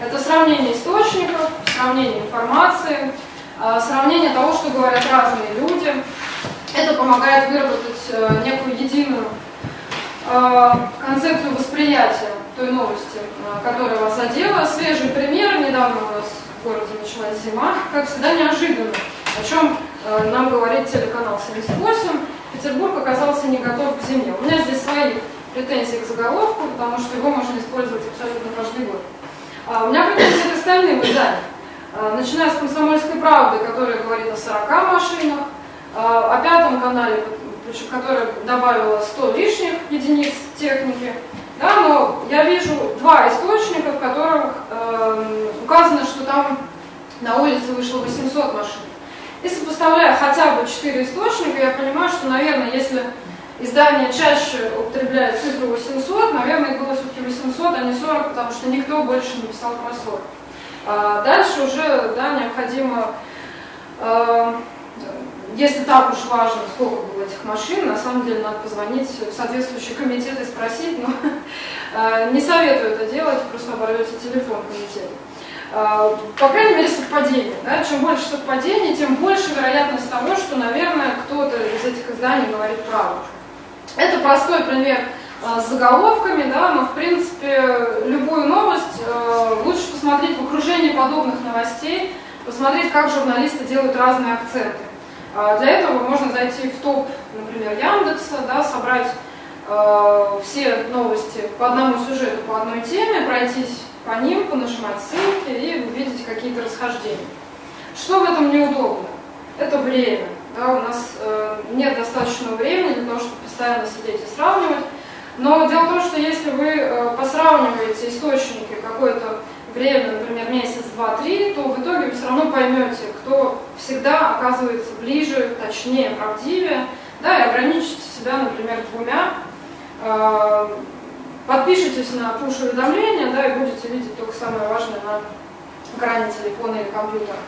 Это 0.00 0.18
сравнение 0.18 0.74
источников, 0.74 1.50
сравнение 1.76 2.20
информации, 2.20 3.12
а, 3.60 3.80
сравнение 3.80 4.30
того, 4.30 4.52
что 4.52 4.70
говорят 4.70 5.04
разные 5.10 5.54
люди. 5.60 5.94
Это 6.74 6.94
помогает 6.94 7.50
выработать 7.50 8.00
э, 8.10 8.42
некую 8.44 8.76
единую 8.76 9.26
а, 10.28 10.90
концепцию 11.06 11.54
восприятия 11.54 12.30
той 12.56 12.70
новости, 12.70 13.18
э, 13.18 13.68
которая 13.68 13.98
вас 13.98 14.16
задела. 14.16 14.64
Свежий 14.64 15.08
пример. 15.08 15.58
Недавно 15.58 15.96
у 15.96 16.14
нас 16.14 16.30
в 16.60 16.64
городе 16.64 16.94
началась 17.00 17.38
зима. 17.44 17.74
Как 17.92 18.08
всегда, 18.08 18.34
неожиданно. 18.34 18.90
О 19.38 19.44
чем 19.48 19.76
э, 20.06 20.30
нам 20.30 20.50
говорит 20.50 20.90
телеканал 20.90 21.40
78. 21.46 22.10
Петербург 22.52 22.96
оказался 22.98 23.48
не 23.48 23.58
готов 23.58 23.98
к 23.98 24.06
зиме. 24.06 24.34
У 24.38 24.44
меня 24.44 24.62
здесь 24.62 24.82
свои 24.82 25.14
претензии 25.54 25.96
к 25.96 26.06
заголовку, 26.06 26.62
потому 26.76 26.98
что 26.98 27.16
его 27.16 27.30
можно 27.30 27.58
использовать 27.58 28.02
абсолютно 28.08 28.50
каждый 28.56 28.86
год. 28.86 29.02
А 29.66 29.84
у 29.84 29.88
меня 29.88 30.06
претензии 30.06 30.50
к 30.50 30.58
остальным 30.58 31.02
изданиям. 31.02 31.40
А, 31.96 32.16
начиная 32.16 32.50
с 32.50 32.58
«Комсомольской 32.58 33.20
правды», 33.20 33.64
которая 33.64 33.98
говорит 34.02 34.32
о 34.32 34.36
40 34.36 34.92
машинах, 34.92 35.40
а, 35.94 36.36
о 36.36 36.42
пятом 36.42 36.80
канале, 36.80 37.22
которая 37.90 38.28
добавила 38.44 39.00
100 39.00 39.32
лишних 39.32 39.74
единиц 39.90 40.34
техники, 40.58 41.12
да, 41.60 41.80
но 41.80 42.24
я 42.30 42.44
вижу 42.44 42.74
два 42.98 43.28
источника, 43.28 43.92
в 43.92 44.00
которых 44.00 44.54
э, 44.70 45.50
указано, 45.64 46.04
что 46.04 46.24
там 46.24 46.58
на 47.20 47.36
улице 47.36 47.72
вышло 47.72 47.98
800 47.98 48.54
машин. 48.54 48.80
Если 49.42 49.60
сопоставляю 49.60 50.16
хотя 50.18 50.56
бы 50.56 50.66
4 50.66 51.04
источника, 51.04 51.62
я 51.62 51.70
понимаю, 51.70 52.08
что, 52.08 52.28
наверное, 52.28 52.72
если 52.72 53.02
издание 53.60 54.12
чаще 54.12 54.72
употребляет 54.78 55.40
цифру 55.40 55.68
800, 55.68 56.34
наверное, 56.34 56.72
их 56.72 56.80
было 56.80 56.94
все-таки 56.94 57.20
800, 57.20 57.74
а 57.74 57.80
не 57.82 57.94
40, 57.94 58.28
потому 58.30 58.50
что 58.50 58.68
никто 58.68 59.02
больше 59.04 59.36
не 59.36 59.48
писал 59.48 59.72
про 59.76 59.94
40. 59.94 60.20
А 60.86 61.22
дальше 61.22 61.62
уже 61.62 62.12
да, 62.16 62.40
необходимо 62.40 63.12
э, 64.00 64.54
если 65.56 65.84
так 65.84 66.12
уж 66.12 66.24
важно, 66.28 66.62
сколько 66.74 67.02
было 67.06 67.22
этих 67.22 67.44
машин, 67.44 67.86
на 67.86 67.96
самом 67.96 68.26
деле 68.26 68.42
надо 68.42 68.58
позвонить 68.58 69.08
в 69.08 69.32
соответствующий 69.32 69.94
комитет 69.94 70.40
и 70.40 70.44
спросить, 70.44 70.98
но 70.98 71.08
э, 71.94 72.32
не 72.32 72.40
советую 72.40 72.92
это 72.92 73.06
делать, 73.06 73.40
просто 73.50 73.72
оборвете 73.72 74.10
телефон 74.20 74.62
комитета. 74.66 75.12
Э, 75.72 76.16
по 76.38 76.48
крайней 76.48 76.76
мере, 76.76 76.88
совпадение. 76.88 77.54
Да? 77.64 77.84
Чем 77.84 78.00
больше 78.00 78.24
совпадений, 78.24 78.96
тем 78.96 79.14
больше 79.16 79.54
вероятность 79.54 80.10
того, 80.10 80.34
что, 80.34 80.56
наверное, 80.56 81.14
кто-то 81.24 81.56
из 81.56 81.84
этих 81.84 82.10
изданий 82.10 82.50
говорит 82.50 82.82
правду. 82.86 83.20
Это 83.96 84.18
простой 84.18 84.64
пример 84.64 85.02
э, 85.42 85.60
с 85.60 85.68
заголовками, 85.68 86.50
да, 86.50 86.72
но, 86.72 86.86
в 86.86 86.94
принципе, 86.94 87.78
любую 88.06 88.48
новость 88.48 89.02
лучше 89.64 89.92
посмотреть 89.92 90.36
в 90.36 90.44
окружении 90.46 90.90
подобных 90.90 91.36
новостей, 91.44 92.12
посмотреть, 92.44 92.90
как 92.90 93.08
журналисты 93.08 93.64
делают 93.64 93.96
разные 93.96 94.34
акценты. 94.34 94.78
А, 95.36 95.58
для 95.58 95.80
этого 95.80 96.08
можно 96.08 96.32
зайти 96.32 96.68
в 96.68 96.80
топ, 96.80 97.08
например, 97.36 97.72
Яндекса, 97.72 98.38
да, 98.46 98.62
собрать 98.62 99.08
э, 99.66 100.40
все 100.44 100.84
новости 100.92 101.48
по 101.58 101.68
одному 101.68 101.96
сюжету, 102.04 102.42
по 102.46 102.62
одной 102.62 102.82
теме, 102.82 103.26
пройтись 103.26 103.82
по 104.04 104.20
ним, 104.20 104.46
понажимать 104.46 104.96
ссылки 105.00 105.58
и 105.58 105.84
увидеть 105.84 106.24
какие-то 106.24 106.62
расхождения. 106.62 107.26
Что 107.96 108.20
в 108.20 108.24
этом 108.24 108.52
неудобно? 108.52 109.08
Это 109.58 109.78
время. 109.78 110.26
Да, 110.56 110.68
у 110.68 110.82
нас 110.82 111.14
э, 111.18 111.56
нет 111.72 111.96
достаточного 111.96 112.54
времени 112.54 112.94
для 112.94 113.06
того, 113.06 113.18
чтобы 113.18 113.36
постоянно 113.42 113.86
сидеть 113.88 114.20
и 114.22 114.36
сравнивать. 114.36 114.84
Но 115.38 115.66
дело 115.68 115.84
в 115.84 115.88
том, 115.88 116.00
что 116.00 116.20
если 116.20 116.50
вы 116.50 116.68
э, 116.68 117.16
посравниваете 117.16 118.08
источники 118.08 118.74
какой-то 118.80 119.33
время, 119.74 120.12
например, 120.12 120.50
месяц, 120.50 120.84
два, 120.94 121.16
три, 121.16 121.52
то 121.54 121.62
в 121.62 121.80
итоге 121.80 122.06
вы 122.06 122.10
все 122.12 122.26
равно 122.26 122.50
поймете, 122.50 123.02
кто 123.22 123.62
всегда 123.76 124.36
оказывается 124.36 124.92
ближе, 125.00 125.56
точнее, 125.60 126.10
правдивее, 126.10 126.86
да, 127.20 127.38
и 127.38 127.48
ограничите 127.50 128.02
себя, 128.18 128.38
например, 128.38 128.78
двумя, 128.92 129.34
э, 130.02 130.68
подпишитесь 131.46 132.12
на 132.14 132.36
push-уведомления, 132.40 133.32
да, 133.32 133.46
и 133.46 133.58
будете 133.58 133.88
видеть 133.88 134.16
только 134.16 134.32
самое 134.32 134.68
важное 134.68 135.00
на 135.00 135.20
экране 135.96 136.32
телефона 136.32 136.76
или 136.76 136.90
компьютера. 136.90 137.38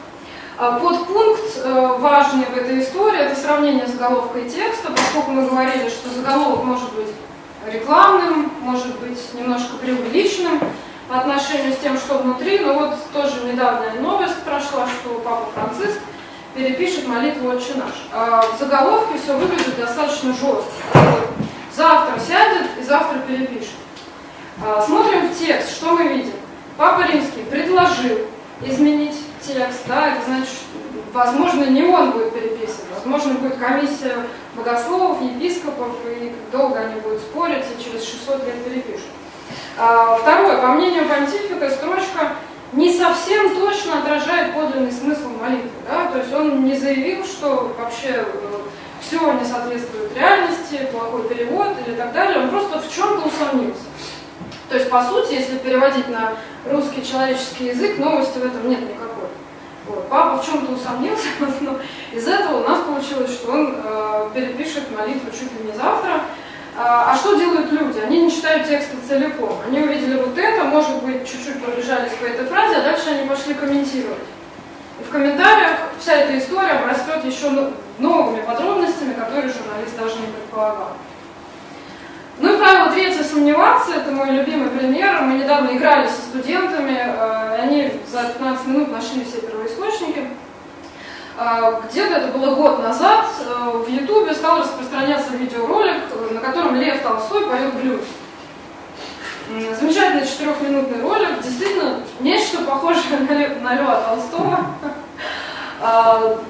А 0.58 0.78
подпункт 0.78 1.42
э, 1.62 1.96
важный 1.98 2.46
в 2.46 2.56
этой 2.56 2.80
истории– 2.80 3.20
это 3.20 3.38
сравнение 3.38 3.86
заголовка 3.86 4.38
и 4.38 4.48
текста, 4.48 4.90
поскольку 4.90 5.30
мы 5.30 5.46
говорили, 5.46 5.88
что 5.88 6.08
заголовок 6.08 6.64
может 6.64 6.92
быть 6.94 7.08
рекламным, 7.70 8.50
может 8.62 8.98
быть 9.00 9.18
немножко 9.34 9.76
преувеличенным, 9.76 10.60
по 11.08 11.18
отношению 11.18 11.72
с 11.72 11.78
тем, 11.78 11.96
что 11.96 12.18
внутри. 12.18 12.58
Но 12.60 12.74
вот 12.74 12.96
тоже 13.12 13.44
недавняя 13.44 14.00
новость 14.00 14.42
прошла, 14.42 14.86
что 14.86 15.20
Папа 15.24 15.48
Франциск 15.54 16.00
перепишет 16.54 17.06
молитву 17.06 17.50
«Отче 17.50 17.74
наш». 17.74 17.94
А 18.12 18.42
в 18.42 18.58
заголовке 18.58 19.18
все 19.18 19.36
выглядит 19.36 19.76
достаточно 19.78 20.32
жестко. 20.32 20.72
Завтра 21.74 22.18
сядет 22.20 22.66
и 22.80 22.82
завтра 22.82 23.18
перепишет. 23.18 23.74
А, 24.64 24.80
смотрим 24.80 25.28
в 25.28 25.38
текст, 25.38 25.76
что 25.76 25.92
мы 25.92 26.08
видим. 26.08 26.32
Папа 26.78 27.06
Римский 27.06 27.42
предложил 27.42 28.18
изменить 28.62 29.16
текст, 29.40 29.86
да, 29.86 30.08
это 30.08 30.24
значит, 30.26 30.56
возможно, 31.12 31.64
не 31.64 31.82
он 31.82 32.12
будет 32.12 32.32
переписывать, 32.32 32.86
Возможно, 32.94 33.34
будет 33.34 33.56
комиссия 33.58 34.16
богословов, 34.54 35.22
епископов, 35.22 35.88
и 36.06 36.32
долго 36.50 36.80
они 36.80 37.00
будут 37.00 37.20
спорить, 37.20 37.64
и 37.78 37.82
через 37.82 38.04
600 38.04 38.44
лет 38.46 38.64
перепишут. 38.64 39.06
А, 39.78 40.16
второе. 40.16 40.60
По 40.60 40.68
мнению 40.68 41.08
понтифика, 41.08 41.70
строчка 41.70 42.32
не 42.72 42.92
совсем 42.92 43.54
точно 43.54 43.98
отражает 43.98 44.54
подлинный 44.54 44.92
смысл 44.92 45.28
молитвы. 45.40 45.70
Да? 45.88 46.06
То 46.06 46.18
есть 46.18 46.32
он 46.32 46.64
не 46.64 46.76
заявил, 46.76 47.24
что 47.24 47.74
вообще 47.78 48.24
э, 48.26 48.56
все 49.00 49.32
не 49.32 49.44
соответствует 49.44 50.16
реальности, 50.16 50.88
плохой 50.90 51.28
перевод 51.28 51.68
или 51.86 51.94
так 51.94 52.12
далее. 52.12 52.40
Он 52.40 52.50
просто 52.50 52.80
в 52.80 52.92
чем-то 52.92 53.28
усомнился. 53.28 53.84
То 54.68 54.76
есть, 54.76 54.90
по 54.90 55.04
сути, 55.04 55.34
если 55.34 55.58
переводить 55.58 56.08
на 56.08 56.32
русский 56.68 57.04
человеческий 57.04 57.66
язык, 57.66 57.98
новости 57.98 58.38
в 58.38 58.44
этом 58.44 58.68
нет 58.68 58.80
никакой. 58.80 59.28
Вот. 59.86 60.08
Папа 60.08 60.42
в 60.42 60.46
чем-то 60.46 60.72
усомнился, 60.72 61.28
но 61.60 61.78
из 62.12 62.26
этого 62.26 62.64
у 62.64 62.68
нас 62.68 62.80
получилось, 62.80 63.30
что 63.32 63.52
он 63.52 63.76
э, 63.76 64.30
перепишет 64.34 64.90
молитву 64.96 65.30
чуть 65.30 65.52
ли 65.52 65.70
не 65.70 65.76
завтра. 65.76 66.22
А, 66.78 67.12
а 67.12 67.16
что 67.16 67.36
делают 67.36 67.72
люди? 67.72 67.98
Они 67.98 68.24
не 68.24 68.30
читают 68.30 68.68
тексты 68.68 68.96
целиком. 69.08 69.58
Они 69.66 69.80
увидели 69.80 70.20
вот 70.20 70.36
это, 70.36 70.64
может 70.64 71.02
быть, 71.02 71.28
чуть-чуть 71.28 71.62
пробежались 71.62 72.12
по 72.12 72.24
этой 72.24 72.46
фразе, 72.46 72.76
а 72.76 72.82
дальше 72.82 73.10
они 73.10 73.28
пошли 73.28 73.54
комментировать. 73.54 74.18
И 75.00 75.04
в 75.04 75.10
комментариях 75.10 75.78
вся 75.98 76.12
эта 76.14 76.38
история 76.38 76.72
обрастет 76.72 77.24
еще 77.24 77.50
новыми 77.98 78.42
подробностями, 78.42 79.14
которые 79.14 79.52
журналист 79.52 79.96
даже 79.98 80.16
не 80.16 80.26
предполагал. 80.26 80.92
Ну 82.38 82.54
и 82.54 82.58
правило 82.58 82.90
третье 82.90 83.24
сомневаться, 83.24 83.94
это 83.94 84.10
мой 84.10 84.30
любимый 84.30 84.68
пример. 84.68 85.22
Мы 85.22 85.38
недавно 85.38 85.74
играли 85.74 86.06
со 86.06 86.20
студентами, 86.20 86.98
э, 86.98 87.62
они 87.62 87.92
за 88.10 88.24
15 88.24 88.66
минут 88.66 88.92
нашли 88.92 89.24
все 89.24 89.40
первоисточники. 89.40 90.28
Где-то 91.90 92.14
это 92.14 92.38
было 92.38 92.54
год 92.54 92.82
назад, 92.82 93.26
э, 93.40 93.70
в 93.84 93.88
Ютубе 93.88 94.34
стал 94.34 94.60
распространяться 94.60 95.32
видеоролик, 95.36 96.02
на 96.30 96.40
котором 96.40 96.76
Лев 96.76 97.02
Толстой 97.02 97.46
поет 97.46 97.74
блюз. 97.74 98.00
Замечательный 99.78 100.26
четырехминутный 100.26 101.02
ролик, 101.02 101.40
действительно 101.42 102.00
нечто 102.20 102.62
похожее 102.62 103.20
на, 103.20 103.32
Лев, 103.34 103.62
на 103.62 103.74
Льва 103.74 104.00
Толстого. 104.08 104.58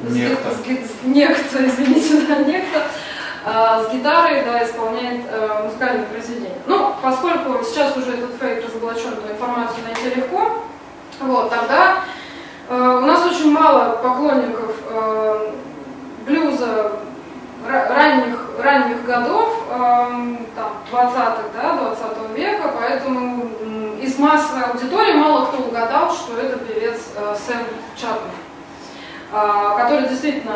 Некто. 0.04 0.48
Некто, 1.02 1.66
извините, 1.66 2.26
да, 2.28 2.36
некто. 2.36 2.82
А, 3.48 3.84
с 3.84 3.92
гитарой 3.92 4.42
да, 4.42 4.64
исполняет 4.64 5.20
э, 5.30 5.62
музыкальное 5.62 6.04
произведение. 6.06 6.58
Ну, 6.66 6.92
поскольку 7.00 7.62
сейчас 7.62 7.96
уже 7.96 8.14
этот 8.14 8.40
фейк 8.40 8.66
разоблачен, 8.66 9.12
то 9.12 9.32
информацию 9.32 9.84
найти 9.84 10.16
легко, 10.16 10.64
вот, 11.20 11.48
тогда 11.48 11.98
э, 12.68 12.74
у 12.74 13.06
нас 13.06 13.24
очень 13.24 13.52
мало 13.52 13.98
поклонников 14.02 14.74
э, 14.90 15.52
блюза 16.26 16.94
ранних, 17.64 18.36
ранних 18.58 19.04
годов, 19.04 19.62
э, 19.70 19.76
там, 20.56 20.72
20-х, 20.90 21.42
да, 21.54 21.72
20 21.74 22.36
века, 22.36 22.72
поэтому 22.76 23.48
э, 23.60 23.98
из 24.02 24.18
массовой 24.18 24.64
аудитории 24.64 25.12
мало 25.12 25.46
кто 25.46 25.58
угадал, 25.58 26.12
что 26.12 26.36
это 26.36 26.58
певец 26.58 26.98
э, 27.14 27.36
Сэм 27.46 27.62
Чапман. 27.96 28.32
А, 29.32 29.76
который 29.76 30.08
действительно 30.08 30.54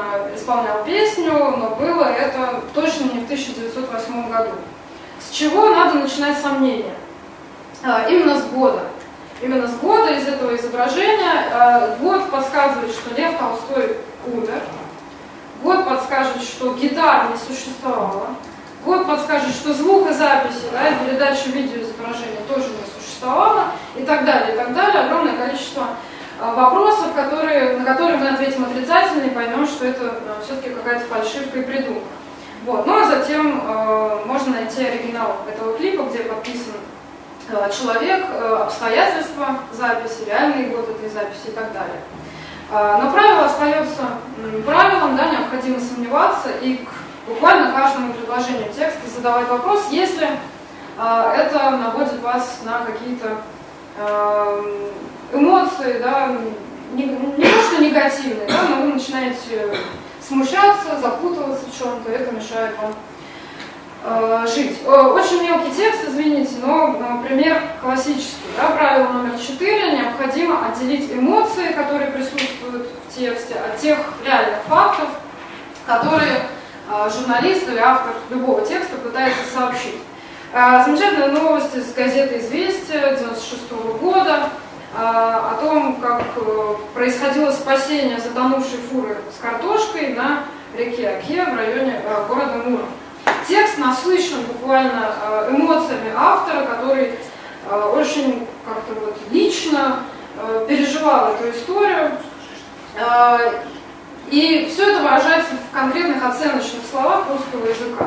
исполнял 0.50 0.84
песню, 0.84 1.32
но 1.32 1.76
было 1.78 2.04
это 2.04 2.60
точно 2.74 3.04
не 3.04 3.20
в 3.20 3.24
1908 3.24 4.30
году. 4.30 4.50
С 5.20 5.30
чего 5.32 5.70
надо 5.70 6.00
начинать 6.00 6.38
сомнения? 6.38 6.94
А, 7.84 8.06
именно 8.08 8.38
с 8.38 8.44
года. 8.46 8.82
Именно 9.40 9.68
с 9.68 9.76
года 9.76 10.12
из 10.12 10.26
этого 10.26 10.54
изображения 10.56 11.46
а, 11.52 11.96
год 12.00 12.30
подсказывает, 12.30 12.90
что 12.90 13.14
Лев 13.14 13.38
Толстой 13.38 13.96
умер, 14.26 14.60
год 15.62 15.84
подскажет, 15.86 16.42
что 16.42 16.74
гитар 16.74 17.28
не 17.30 17.54
существовало, 17.54 18.28
год 18.84 19.06
подскажет, 19.06 19.54
что 19.54 19.72
звукозаписи 19.72 20.64
да, 20.72 20.92
передача 21.04 21.48
видеоизображения 21.48 22.40
тоже 22.52 22.66
не 22.66 23.00
существовало, 23.00 23.66
и 23.96 24.02
так 24.02 24.24
далее, 24.24 24.54
и 24.54 24.56
так 24.56 24.74
далее. 24.74 25.04
Огромное 25.04 25.36
количество 25.36 25.86
вопросов, 26.40 27.12
которые, 27.14 27.76
на 27.78 27.84
которые 27.84 28.18
мы 28.18 28.28
ответим 28.28 28.64
отрицательно 28.64 29.24
и 29.24 29.30
поймем, 29.30 29.66
что 29.66 29.86
это 29.86 30.14
а, 30.26 30.42
все-таки 30.44 30.74
какая-то 30.74 31.06
фальшивка 31.06 31.58
и 31.58 31.62
придумка. 31.62 32.06
Вот. 32.64 32.86
Ну 32.86 33.00
а 33.00 33.04
затем 33.06 33.62
э, 33.64 34.18
можно 34.26 34.52
найти 34.52 34.84
оригинал 34.84 35.36
этого 35.48 35.76
клипа, 35.78 36.02
где 36.02 36.24
подписан 36.24 36.74
э, 37.48 37.70
человек, 37.70 38.26
э, 38.30 38.56
обстоятельства 38.64 39.60
записи, 39.72 40.24
реальный 40.26 40.66
год 40.66 40.90
этой 40.90 41.08
записи 41.08 41.48
и 41.48 41.52
так 41.52 41.72
далее. 41.72 42.00
Э, 42.70 42.98
но 43.02 43.10
правило 43.10 43.46
остается 43.46 44.02
э, 44.36 44.62
правилом, 44.62 45.16
да, 45.16 45.30
необходимо 45.30 45.80
сомневаться 45.80 46.50
и 46.60 46.76
к 46.76 46.88
буквально 47.26 47.72
каждому 47.72 48.12
предложению 48.12 48.72
текста 48.76 49.08
задавать 49.08 49.48
вопрос, 49.48 49.86
если 49.90 50.26
э, 50.26 51.32
это 51.34 51.70
наводит 51.70 52.20
вас 52.20 52.60
на 52.64 52.84
какие-то 52.84 53.38
э, 53.96 54.90
эмоции, 55.32 55.98
да, 56.00 56.36
не, 56.94 57.04
не 57.04 57.44
то 57.44 57.62
что 57.62 57.82
негативные, 57.82 58.48
да, 58.48 58.62
но 58.68 58.82
вы 58.82 58.94
начинаете 58.94 59.74
смущаться, 60.26 61.00
запутываться 61.00 61.64
в 61.66 61.78
чем-то, 61.78 62.10
это 62.10 62.32
мешает 62.32 62.74
вам 62.80 62.94
э, 64.04 64.46
жить. 64.46 64.78
Очень 64.86 65.42
мелкий 65.42 65.72
текст, 65.74 66.08
извините, 66.08 66.54
но, 66.64 66.98
например, 66.98 67.60
классический. 67.82 68.36
Да, 68.56 68.70
правило 68.70 69.12
номер 69.12 69.38
четыре. 69.38 69.98
Необходимо 69.98 70.66
отделить 70.66 71.12
эмоции, 71.12 71.72
которые 71.72 72.10
присутствуют 72.10 72.88
в 73.08 73.14
тексте, 73.14 73.54
от 73.54 73.78
тех 73.78 73.98
реальных 74.24 74.58
фактов, 74.68 75.08
которые 75.86 76.42
э, 76.88 77.10
журналист 77.10 77.68
или 77.68 77.78
автор 77.78 78.14
любого 78.30 78.64
текста 78.66 78.96
пытается 78.96 79.40
сообщить. 79.52 79.98
Э, 80.52 80.82
замечательная 80.84 81.32
новость 81.32 81.74
из 81.76 81.92
газеты 81.94 82.38
«Известия» 82.38 83.16
96 83.16 83.72
года. 84.00 84.48
А, 84.92 85.52
о 85.52 85.64
том, 85.64 86.00
как 86.00 86.24
э, 86.34 86.74
происходило 86.94 87.52
спасение 87.52 88.18
затонувшей 88.18 88.78
фуры 88.90 89.18
с 89.32 89.40
картошкой 89.40 90.14
на 90.14 90.42
реке 90.76 91.10
Оке 91.10 91.44
в 91.44 91.56
районе 91.56 92.02
э, 92.04 92.26
города 92.28 92.54
Мура. 92.66 92.82
Текст 93.46 93.78
насыщен 93.78 94.42
буквально 94.42 95.12
э, 95.22 95.50
эмоциями 95.50 96.12
автора, 96.16 96.64
который 96.64 97.14
очень 97.94 98.48
как-то 98.66 98.98
вот 98.98 99.16
лично 99.30 99.98
переживал 100.66 101.34
эту 101.34 101.50
историю. 101.50 102.12
И 104.28 104.68
все 104.72 104.90
это 104.90 105.02
выражается 105.02 105.50
в 105.52 105.74
конкретных 105.74 106.24
оценочных 106.24 106.82
словах 106.90 107.26
русского 107.30 107.68
языка. 107.68 108.06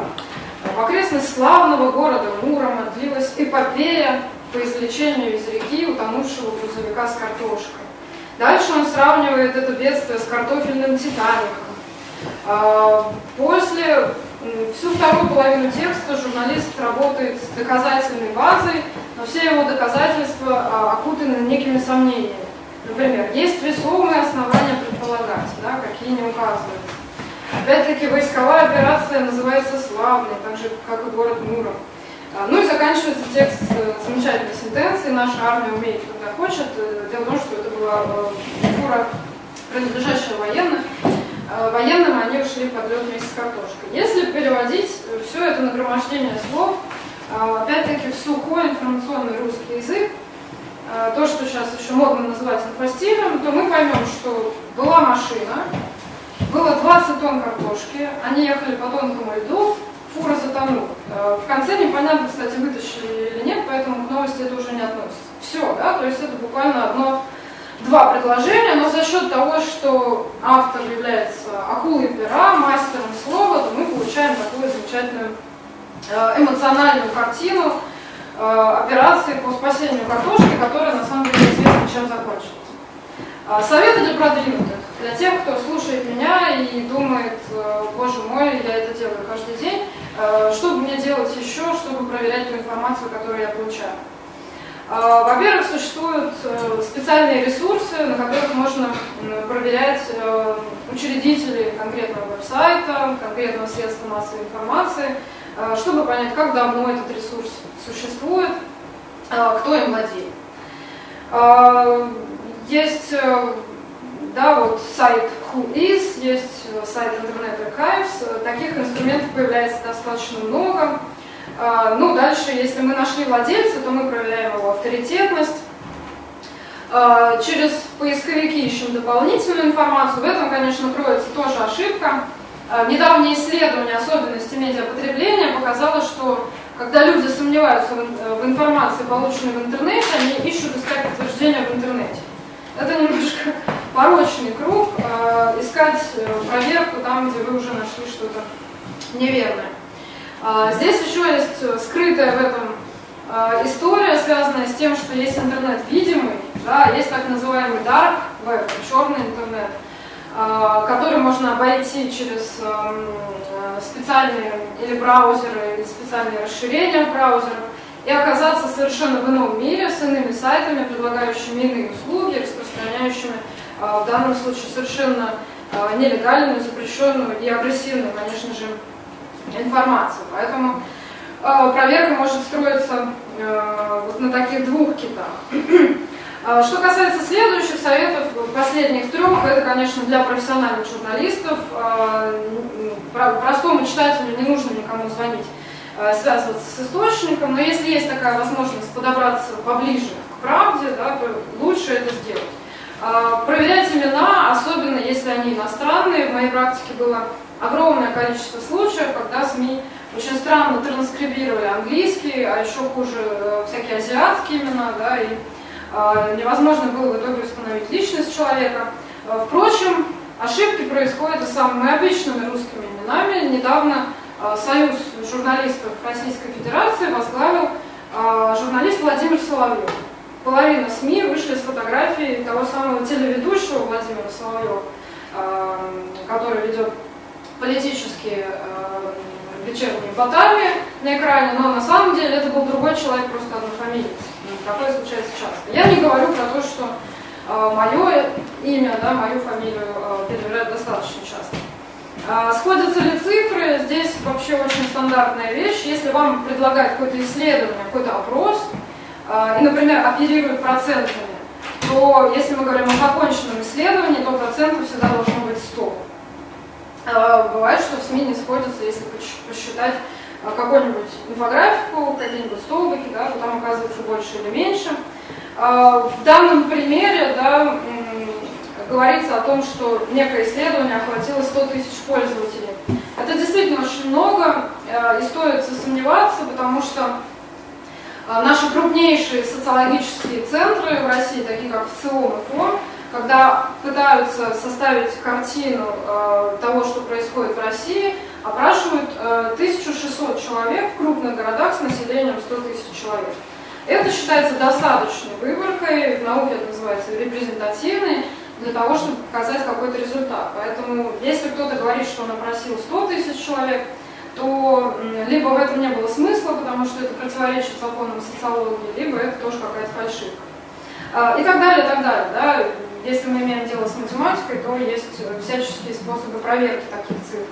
В 0.76 0.84
окрестность 0.84 1.36
славного 1.36 1.92
города 1.92 2.26
Мурома 2.42 2.88
длилась 2.98 3.32
эпопея 3.38 4.24
по 4.54 4.60
извлечению 4.60 5.36
из 5.36 5.48
реки 5.48 5.88
утонувшего 5.88 6.52
грузовика 6.52 7.08
с 7.08 7.16
картошкой. 7.16 7.82
Дальше 8.38 8.72
он 8.74 8.86
сравнивает 8.86 9.56
это 9.56 9.72
бедствие 9.74 10.20
с 10.20 10.26
картофельным 10.26 10.98
титаником. 10.98 11.74
А, 12.46 13.12
после 13.36 14.10
всю 14.78 14.92
вторую 14.92 15.30
половину 15.30 15.72
текста 15.72 16.16
журналист 16.18 16.80
работает 16.80 17.38
с 17.42 17.58
доказательной 17.58 18.32
базой, 18.34 18.84
но 19.18 19.26
все 19.26 19.46
его 19.46 19.64
доказательства 19.64 20.70
а, 20.72 20.94
окутаны 20.94 21.48
некими 21.48 21.80
сомнениями. 21.80 22.36
Например, 22.88 23.32
есть 23.34 23.64
весомые 23.64 24.22
основания 24.22 24.78
предполагать, 24.88 25.50
да, 25.62 25.80
какие 25.82 26.16
не 26.16 26.22
указываются. 26.22 26.94
Опять-таки, 27.64 28.08
войсковая 28.08 28.66
операция 28.66 29.22
называется 29.22 29.80
славной, 29.80 30.36
так 30.44 30.58
же, 30.58 30.70
как 30.88 31.08
и 31.08 31.16
город 31.16 31.40
Муром. 31.42 31.76
А, 32.36 32.48
ну 32.50 32.64
и 32.64 32.66
заканчивается 32.66 33.26
текст 33.32 33.62
э, 33.70 33.94
замечательной 34.08 34.56
сентенцией 34.56 35.14
«Наша 35.14 35.36
армия 35.44 35.72
умеет, 35.72 36.02
когда 36.02 36.34
хочет». 36.34 36.66
Э, 36.78 37.08
дело 37.12 37.22
в 37.22 37.26
том, 37.26 37.40
что 37.40 37.62
это 37.62 37.70
была 37.70 38.02
э, 38.08 38.82
фура, 38.82 39.08
принадлежащая 39.72 40.38
военным. 40.38 40.82
Военным 41.72 42.20
они 42.20 42.42
ушли 42.42 42.70
под 42.70 42.90
лед 42.90 43.04
вместе 43.04 43.28
с 43.28 43.36
картошкой. 43.36 43.90
Если 43.92 44.32
переводить 44.32 44.90
все 45.30 45.46
это 45.46 45.62
нагромождение 45.62 46.36
слов, 46.50 46.78
опять-таки 47.32 48.12
в 48.12 48.16
сухой 48.16 48.70
информационный 48.70 49.38
русский 49.38 49.78
язык, 49.78 50.12
то, 51.16 51.28
что 51.28 51.46
сейчас 51.46 51.68
еще 51.80 51.94
модно 51.94 52.30
называть 52.30 52.62
инфостилем, 52.66 53.40
то 53.44 53.52
мы 53.52 53.70
поймем, 53.70 54.04
что 54.08 54.56
была 54.76 55.02
машина, 55.02 55.66
было 56.52 56.76
20 56.78 57.20
тонн 57.20 57.42
картошки, 57.44 58.10
они 58.28 58.48
ехали 58.48 58.76
по 58.76 58.88
тонкому 58.88 59.34
льду, 59.36 59.78
фура 60.14 60.36
затонула. 60.36 60.88
Э, 61.10 61.38
в 61.44 61.48
конце 61.48 61.78
непонятно, 61.78 62.28
кстати, 62.28 62.58
вытащили 62.58 63.32
или 63.36 63.44
нет, 63.46 63.64
поэтому 63.68 64.08
к 64.08 64.12
новости 64.12 64.42
это 64.42 64.56
уже 64.56 64.72
не 64.74 64.82
относится. 64.82 65.24
Все, 65.42 65.76
да, 65.76 65.98
то 65.98 66.06
есть 66.06 66.22
это 66.22 66.34
буквально 66.38 66.90
одно, 66.90 67.24
два 67.82 68.14
предложения, 68.14 68.76
но 68.76 68.90
за 68.90 69.04
счет 69.04 69.30
того, 69.30 69.60
что 69.60 70.32
автор 70.42 70.82
является 70.84 71.50
акулой 71.70 72.08
пера, 72.08 72.56
мастером 72.56 73.12
слова, 73.24 73.60
то 73.60 73.72
мы 73.76 73.86
получаем 73.86 74.36
такую 74.36 74.72
замечательную 74.72 75.32
э, 76.10 76.34
эмоциональную 76.38 77.12
картину 77.12 77.74
э, 78.38 78.78
операции 78.86 79.34
по 79.44 79.52
спасению 79.52 80.06
картошки, 80.06 80.58
которая 80.60 80.96
на 80.96 81.06
самом 81.06 81.26
деле 81.26 81.46
известна, 81.52 81.90
чем 81.94 82.08
закончилась. 82.08 82.54
Советы 83.68 84.06
для 84.06 84.14
продвинутых, 84.14 84.78
для 85.02 85.16
тех, 85.16 85.42
кто 85.42 85.60
слушает 85.60 86.06
меня 86.06 86.62
и 86.62 86.80
думает, 86.88 87.38
боже 87.98 88.24
мой, 88.24 88.62
я 88.66 88.78
это 88.78 88.98
делаю 88.98 89.18
каждый 89.30 89.58
день, 89.58 89.84
что 90.54 90.70
бы 90.72 90.78
мне 90.78 90.98
делать 90.98 91.36
еще, 91.36 91.74
чтобы 91.74 92.06
проверять 92.08 92.50
ту 92.50 92.58
информацию, 92.58 93.10
которую 93.10 93.42
я 93.42 93.50
получаю. 93.50 93.96
Во-первых, 94.90 95.66
существуют 95.66 96.34
специальные 96.84 97.46
ресурсы, 97.46 97.98
на 97.98 98.16
которых 98.16 98.54
можно 98.54 98.90
проверять 99.48 100.02
учредителей 100.92 101.72
конкретного 101.72 102.36
веб-сайта, 102.36 103.18
конкретного 103.22 103.68
средства 103.68 104.08
массовой 104.08 104.44
информации, 104.44 105.16
чтобы 105.78 106.04
понять, 106.06 106.36
как 106.36 106.54
давно 106.54 106.92
этот 106.92 107.10
ресурс 107.10 107.50
существует, 107.86 108.52
кто 109.30 109.76
им 109.76 109.92
владеет. 109.94 110.34
Есть 112.68 113.12
э, 113.14 113.54
да, 114.34 114.56
вот 114.56 114.82
сайт 114.98 115.30
Whois, 115.54 116.20
есть 116.22 116.66
э, 116.74 116.86
сайт 116.86 117.14
Internet 117.20 117.60
Archives, 117.78 118.44
таких 118.44 118.76
инструментов 118.78 119.30
появляется 119.36 119.78
достаточно 119.86 120.40
много. 120.40 121.00
А, 121.60 121.96
ну, 121.96 122.16
дальше, 122.16 122.52
если 122.52 122.82
мы 122.82 122.96
нашли 122.96 123.26
владельца, 123.26 123.80
то 123.82 123.92
мы 123.92 124.10
проверяем 124.10 124.58
его 124.58 124.72
авторитетность. 124.72 125.58
А, 126.92 127.38
через 127.44 127.72
поисковики 128.00 128.66
ищем 128.66 128.94
дополнительную 128.94 129.68
информацию. 129.68 130.24
В 130.24 130.26
этом, 130.26 130.50
конечно, 130.50 130.92
кроется 130.94 131.30
тоже 131.36 131.56
ошибка. 131.64 132.24
А, 132.72 132.86
недавнее 132.86 133.36
исследование 133.36 133.98
особенностей 133.98 134.58
медиапотребления 134.58 135.54
показало, 135.54 136.02
что 136.02 136.50
когда 136.78 137.06
люди 137.06 137.28
сомневаются 137.28 137.94
в 137.94 138.46
информации, 138.46 139.04
полученной 139.08 139.54
в 139.54 139.66
интернете, 139.68 140.08
они 140.20 140.50
ищут 140.50 140.76
искать 140.76 141.04
подтверждение 141.04 141.68
в 141.68 141.76
интернете. 141.76 142.20
Это 142.80 143.00
немножко 143.00 143.52
порочный 143.94 144.52
круг, 144.52 144.90
э, 144.98 145.62
искать 145.62 146.02
э, 146.18 146.28
проверку 146.50 147.02
там, 147.04 147.30
где 147.30 147.44
вы 147.44 147.60
уже 147.60 147.68
нашли 147.68 148.06
что-то 148.10 148.42
неверное. 149.14 149.70
Э, 150.44 150.72
здесь 150.74 151.06
еще 151.06 151.22
есть 151.32 151.86
скрытая 151.86 152.32
в 152.32 152.42
этом 152.42 152.64
э, 153.30 153.62
история, 153.66 154.18
связанная 154.18 154.68
с 154.68 154.74
тем, 154.74 154.96
что 154.96 155.14
есть 155.14 155.38
интернет 155.38 155.82
видимый, 155.92 156.34
да, 156.66 156.90
есть 156.96 157.12
так 157.12 157.30
называемый 157.30 157.80
dark 157.86 158.16
web, 158.44 158.68
черный 158.90 159.20
интернет, 159.20 159.70
э, 160.36 160.86
который 160.88 161.20
можно 161.20 161.54
обойти 161.54 162.12
через 162.12 162.60
эм, 162.60 163.06
э, 163.52 163.80
специальные 163.82 164.54
или 164.82 164.98
браузеры, 164.98 165.76
или 165.78 165.86
специальные 165.86 166.46
расширения 166.46 167.06
в 167.06 167.14
браузерах, 167.14 167.70
и 168.06 168.12
оказаться 168.12 168.68
совершенно 168.68 169.22
в 169.22 169.30
ином 169.30 169.60
мире 169.60 169.90
с 169.90 170.02
иными 170.02 170.32
сайтами, 170.32 170.84
предлагающими 170.84 171.62
иные 171.62 171.92
услуги, 171.92 172.40
распространяющими 172.40 173.34
а, 173.80 174.00
в 174.00 174.08
данном 174.08 174.36
случае 174.36 174.66
совершенно 174.74 175.36
а, 175.72 175.96
нелегальную, 175.96 176.60
запрещенную 176.60 177.40
и 177.40 177.48
агрессивную, 177.48 178.12
конечно 178.14 178.54
же, 178.54 178.66
информацию. 179.58 180.26
Поэтому 180.32 180.82
а, 181.42 181.70
проверка 181.72 182.16
может 182.16 182.42
строиться 182.42 183.10
вот 184.06 184.20
на 184.20 184.32
таких 184.32 184.66
двух 184.66 184.96
китах. 184.96 185.26
Что 186.68 186.78
касается 186.78 187.26
следующих 187.26 187.80
советов, 187.82 188.28
последних 188.54 189.10
трех, 189.10 189.44
это, 189.44 189.62
конечно, 189.62 190.04
для 190.04 190.20
профессиональных 190.24 190.86
журналистов. 190.86 191.58
Простому 193.12 193.84
читателю 193.88 194.38
не 194.38 194.50
нужно 194.50 194.70
никому 194.72 195.10
звонить 195.10 195.46
связываться 196.20 196.66
с 196.76 196.86
источником, 196.86 197.56
но 197.56 197.62
если 197.62 197.92
есть 197.92 198.10
такая 198.10 198.40
возможность 198.40 198.92
подобраться 198.94 199.54
поближе 199.64 200.08
к 200.08 200.42
правде, 200.42 200.88
да, 200.98 201.18
то 201.18 201.30
лучше 201.60 201.94
это 201.94 202.14
сделать. 202.16 202.44
А, 203.02 203.44
проверять 203.46 203.92
имена, 203.94 204.52
особенно 204.52 204.98
если 204.98 205.30
они 205.30 205.54
иностранные. 205.54 206.28
В 206.28 206.34
моей 206.34 206.50
практике 206.50 206.94
было 206.98 207.28
огромное 207.60 208.12
количество 208.12 208.60
случаев, 208.60 209.10
когда 209.14 209.46
СМИ 209.46 209.82
очень 210.16 210.38
странно 210.38 210.82
транскрибировали 210.82 211.66
английский, 211.66 212.44
а 212.44 212.64
еще 212.64 212.80
хуже 212.96 213.18
э, 213.18 213.66
всякие 213.68 213.98
азиатские 213.98 214.62
имена, 214.62 214.94
да, 214.98 215.18
и 215.20 215.28
невозможно 216.38 216.86
было 216.86 217.14
в 217.14 217.18
итоге 217.18 217.44
установить 217.44 217.90
личность 217.92 218.36
человека. 218.36 218.88
Впрочем, 219.46 220.08
ошибки 220.40 220.86
происходят 220.86 221.44
и 221.44 221.46
самыми 221.46 221.94
обычными 221.94 222.50
русскими 222.50 222.86
именами. 222.86 223.56
Недавно 223.56 224.08
Э, 224.08 224.23
Союз 224.58 224.98
журналистов 225.32 225.94
Российской 226.06 226.52
Федерации 226.52 227.10
возглавил 227.14 227.70
э, 228.14 228.56
журналист 228.60 229.00
Владимир 229.00 229.40
Соловьев. 229.40 229.90
Половина 230.44 230.90
СМИ 230.90 231.22
вышли 231.24 231.56
с 231.56 231.62
фотографией 231.62 232.44
того 232.44 232.66
самого 232.66 233.06
телеведущего 233.06 233.86
Владимира 233.86 234.30
Соловьева, 234.30 234.84
э, 235.34 235.78
который 236.28 236.68
ведет 236.68 236.92
политические 237.62 238.48
вечерние 239.66 240.12
баталии 240.18 240.72
на 241.04 241.18
экране, 241.18 241.58
но 241.58 241.76
на 241.76 241.82
самом 241.82 242.14
деле 242.14 242.36
это 242.36 242.50
был 242.50 242.66
другой 242.66 242.98
человек, 242.98 243.28
просто 243.28 243.56
однофамилец. 243.56 244.12
Такое 244.66 244.92
случается 244.92 245.32
часто. 245.40 245.72
Я 245.72 245.86
не 245.86 246.02
говорю 246.02 246.28
про 246.34 246.48
то, 246.48 246.68
что 246.68 246.90
мое 247.74 248.26
имя, 248.62 249.00
да, 249.02 249.14
мою 249.14 249.40
фамилию 249.40 249.88
перебирают 250.28 250.74
достаточно 250.74 251.22
часто. 251.22 251.56
А, 252.26 252.54
сходятся 252.54 253.02
ли 253.02 253.20
цифры? 253.20 253.80
Здесь 253.80 254.14
вообще 254.24 254.56
очень 254.56 254.86
стандартная 254.90 255.52
вещь. 255.52 255.84
Если 255.84 256.10
вам 256.10 256.46
предлагают 256.46 256.94
какое-то 256.94 257.22
исследование, 257.22 257.84
какой-то 257.84 258.16
опрос, 258.16 258.64
а, 259.28 259.58
и, 259.60 259.64
например, 259.64 260.08
оперируют 260.08 260.62
процентами, 260.62 261.18
то 261.82 262.34
если 262.34 262.56
мы 262.56 262.64
говорим 262.64 262.88
о 262.88 263.08
законченном 263.08 263.62
исследовании, 263.62 264.24
то 264.24 264.32
процентов 264.32 264.88
всегда 264.88 265.10
должно 265.10 265.46
быть 265.46 265.58
100. 265.58 265.98
А, 267.08 267.48
бывает, 267.50 267.82
что 267.82 267.98
в 267.98 268.04
СМИ 268.04 268.22
не 268.22 268.36
сходятся, 268.36 268.86
если 268.86 269.04
посчитать 269.50 269.96
какую-нибудь 270.56 271.12
инфографику, 271.28 272.14
какие-нибудь 272.18 272.60
столбики, 272.60 273.10
да, 273.14 273.32
то 273.32 273.40
там 273.40 273.58
оказывается 273.58 274.02
больше 274.02 274.38
или 274.42 274.50
меньше. 274.50 274.90
В 275.56 276.24
данном 276.26 276.70
примере 276.70 277.34
да, 277.36 277.78
говорится 278.94 279.38
о 279.38 279.42
том, 279.42 279.64
что 279.64 280.08
некое 280.12 280.46
исследование 280.46 280.98
охватило 280.98 281.42
100 281.42 281.66
тысяч 281.68 281.98
пользователей. 282.08 282.70
Это 283.18 283.34
действительно 283.34 283.84
очень 283.84 284.10
много, 284.10 284.70
э, 284.88 285.20
и 285.20 285.24
стоит 285.24 285.66
сомневаться, 285.66 286.44
потому 286.46 286.80
что 286.82 287.22
э, 288.28 288.42
наши 288.44 288.70
крупнейшие 288.72 289.44
социологические 289.44 290.46
центры 290.46 291.02
в 291.02 291.08
России, 291.08 291.42
такие 291.42 291.72
как 291.72 291.88
ВЦИОМ 291.88 292.34
и 292.34 292.56
ФОМ, 292.56 292.80
когда 293.12 293.70
пытаются 293.82 294.54
составить 294.54 295.20
картину 295.24 295.88
э, 295.88 296.58
того, 296.62 296.84
что 296.84 297.02
происходит 297.02 297.56
в 297.56 297.66
России, 297.66 298.16
опрашивают 298.44 299.10
1600 299.54 300.40
человек 300.40 300.92
в 300.94 300.98
крупных 300.98 301.36
городах 301.36 301.74
с 301.74 301.82
населением 301.82 302.36
100 302.42 302.56
тысяч 302.58 303.02
человек. 303.02 303.34
Это 303.88 304.12
считается 304.12 304.54
достаточной 304.60 305.36
выборкой, 305.42 306.18
в 306.18 306.24
науке 306.24 306.56
это 306.56 306.68
называется 306.68 307.12
репрезентативной, 307.18 308.26
для 308.64 308.74
того, 308.74 308.96
чтобы 308.96 309.18
показать 309.32 309.66
какой-то 309.66 309.98
результат. 309.98 310.52
Поэтому, 310.56 311.12
если 311.22 311.50
кто-то 311.50 311.76
говорит, 311.76 312.08
что 312.08 312.24
он 312.24 312.32
опросил 312.32 312.78
100 312.78 313.08
тысяч 313.08 313.46
человек, 313.46 313.82
то 314.36 315.00
либо 315.28 315.50
в 315.50 315.58
этом 315.58 315.80
не 315.82 315.90
было 315.90 316.08
смысла, 316.08 316.54
потому 316.54 316.86
что 316.86 317.04
это 317.04 317.14
противоречит 317.14 317.74
законам 317.80 318.20
социологии, 318.22 318.94
либо 318.98 319.18
это 319.18 319.38
тоже 319.40 319.60
какая-то 319.60 319.92
фальшивка. 319.92 320.42
А, 321.14 321.38
и 321.40 321.44
так 321.44 321.60
далее, 321.60 321.86
и 321.86 321.90
так 321.90 322.02
далее. 322.02 322.28
Да? 322.34 322.64
Если 323.06 323.30
мы 323.30 323.42
имеем 323.42 323.68
дело 323.68 323.86
с 323.86 323.96
математикой, 323.96 324.60
то 324.60 324.76
есть 324.78 325.22
всяческие 325.44 325.94
способы 325.94 326.40
проверки 326.40 326.86
таких 326.90 327.18
цифр. 327.30 327.46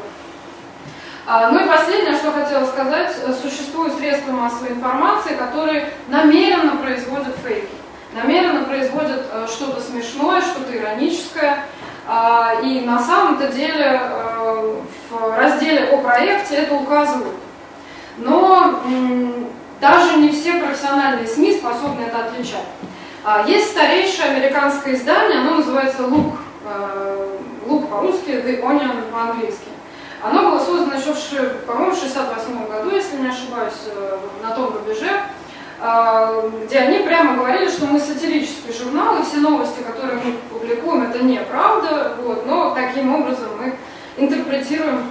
А, 1.27 1.51
ну 1.51 1.63
и 1.63 1.67
последнее, 1.67 2.15
что 2.15 2.31
хотела 2.31 2.65
сказать, 2.65 3.15
существуют 3.41 3.95
средства 3.95 4.31
массовой 4.31 4.71
информации, 4.71 5.35
которые 5.35 5.93
намеренно 6.07 6.77
производят 6.77 7.35
фейки 7.45 7.80
намеренно 8.13 8.63
производят 8.63 9.25
э, 9.31 9.47
что-то 9.47 9.81
смешное, 9.81 10.41
что-то 10.41 10.75
ироническое. 10.75 11.65
А, 12.07 12.55
и 12.63 12.81
на 12.81 12.99
самом-то 12.99 13.47
деле 13.47 14.01
э, 14.01 14.75
в 15.09 15.37
разделе 15.37 15.85
о 15.85 15.97
проекте 15.97 16.55
это 16.55 16.75
указывают. 16.75 17.35
Но 18.17 18.81
даже 19.79 20.17
не 20.17 20.29
все 20.29 20.59
профессиональные 20.59 21.27
СМИ 21.27 21.55
способны 21.57 22.01
это 22.01 22.25
отличать. 22.25 22.65
А, 23.23 23.45
есть 23.47 23.71
старейшее 23.71 24.31
американское 24.31 24.95
издание, 24.95 25.39
оно 25.39 25.55
называется 25.57 26.05
«Лук». 26.05 26.35
Э, 26.65 27.37
«Лук» 27.65 27.89
по-русски, 27.89 28.31
«The 28.31 28.61
Onion» 28.61 29.11
по-английски. 29.11 29.69
Оно 30.23 30.51
было 30.51 30.59
создано 30.59 30.93
еще, 30.93 31.13
по-моему, 31.65 31.95
в 31.95 31.97
1968 31.97 32.67
году, 32.67 32.95
если 32.95 33.17
не 33.17 33.29
ошибаюсь, 33.29 33.73
на 34.43 34.53
том 34.53 34.73
рубеже. 34.73 35.09
А, 35.83 36.47
где 36.63 36.77
они 36.77 36.99
прямо 36.99 37.35
говорили, 37.35 37.67
что 37.67 37.87
мы 37.87 37.99
сатирический 37.99 38.71
журнал, 38.71 39.17
и 39.17 39.23
все 39.23 39.37
новости, 39.37 39.81
которые 39.81 40.19
мы 40.23 40.33
публикуем, 40.51 41.09
это 41.09 41.23
неправда, 41.23 42.13
вот, 42.21 42.45
но 42.45 42.75
таким 42.75 43.15
образом 43.15 43.49
мы 43.59 43.75
интерпретируем 44.15 45.09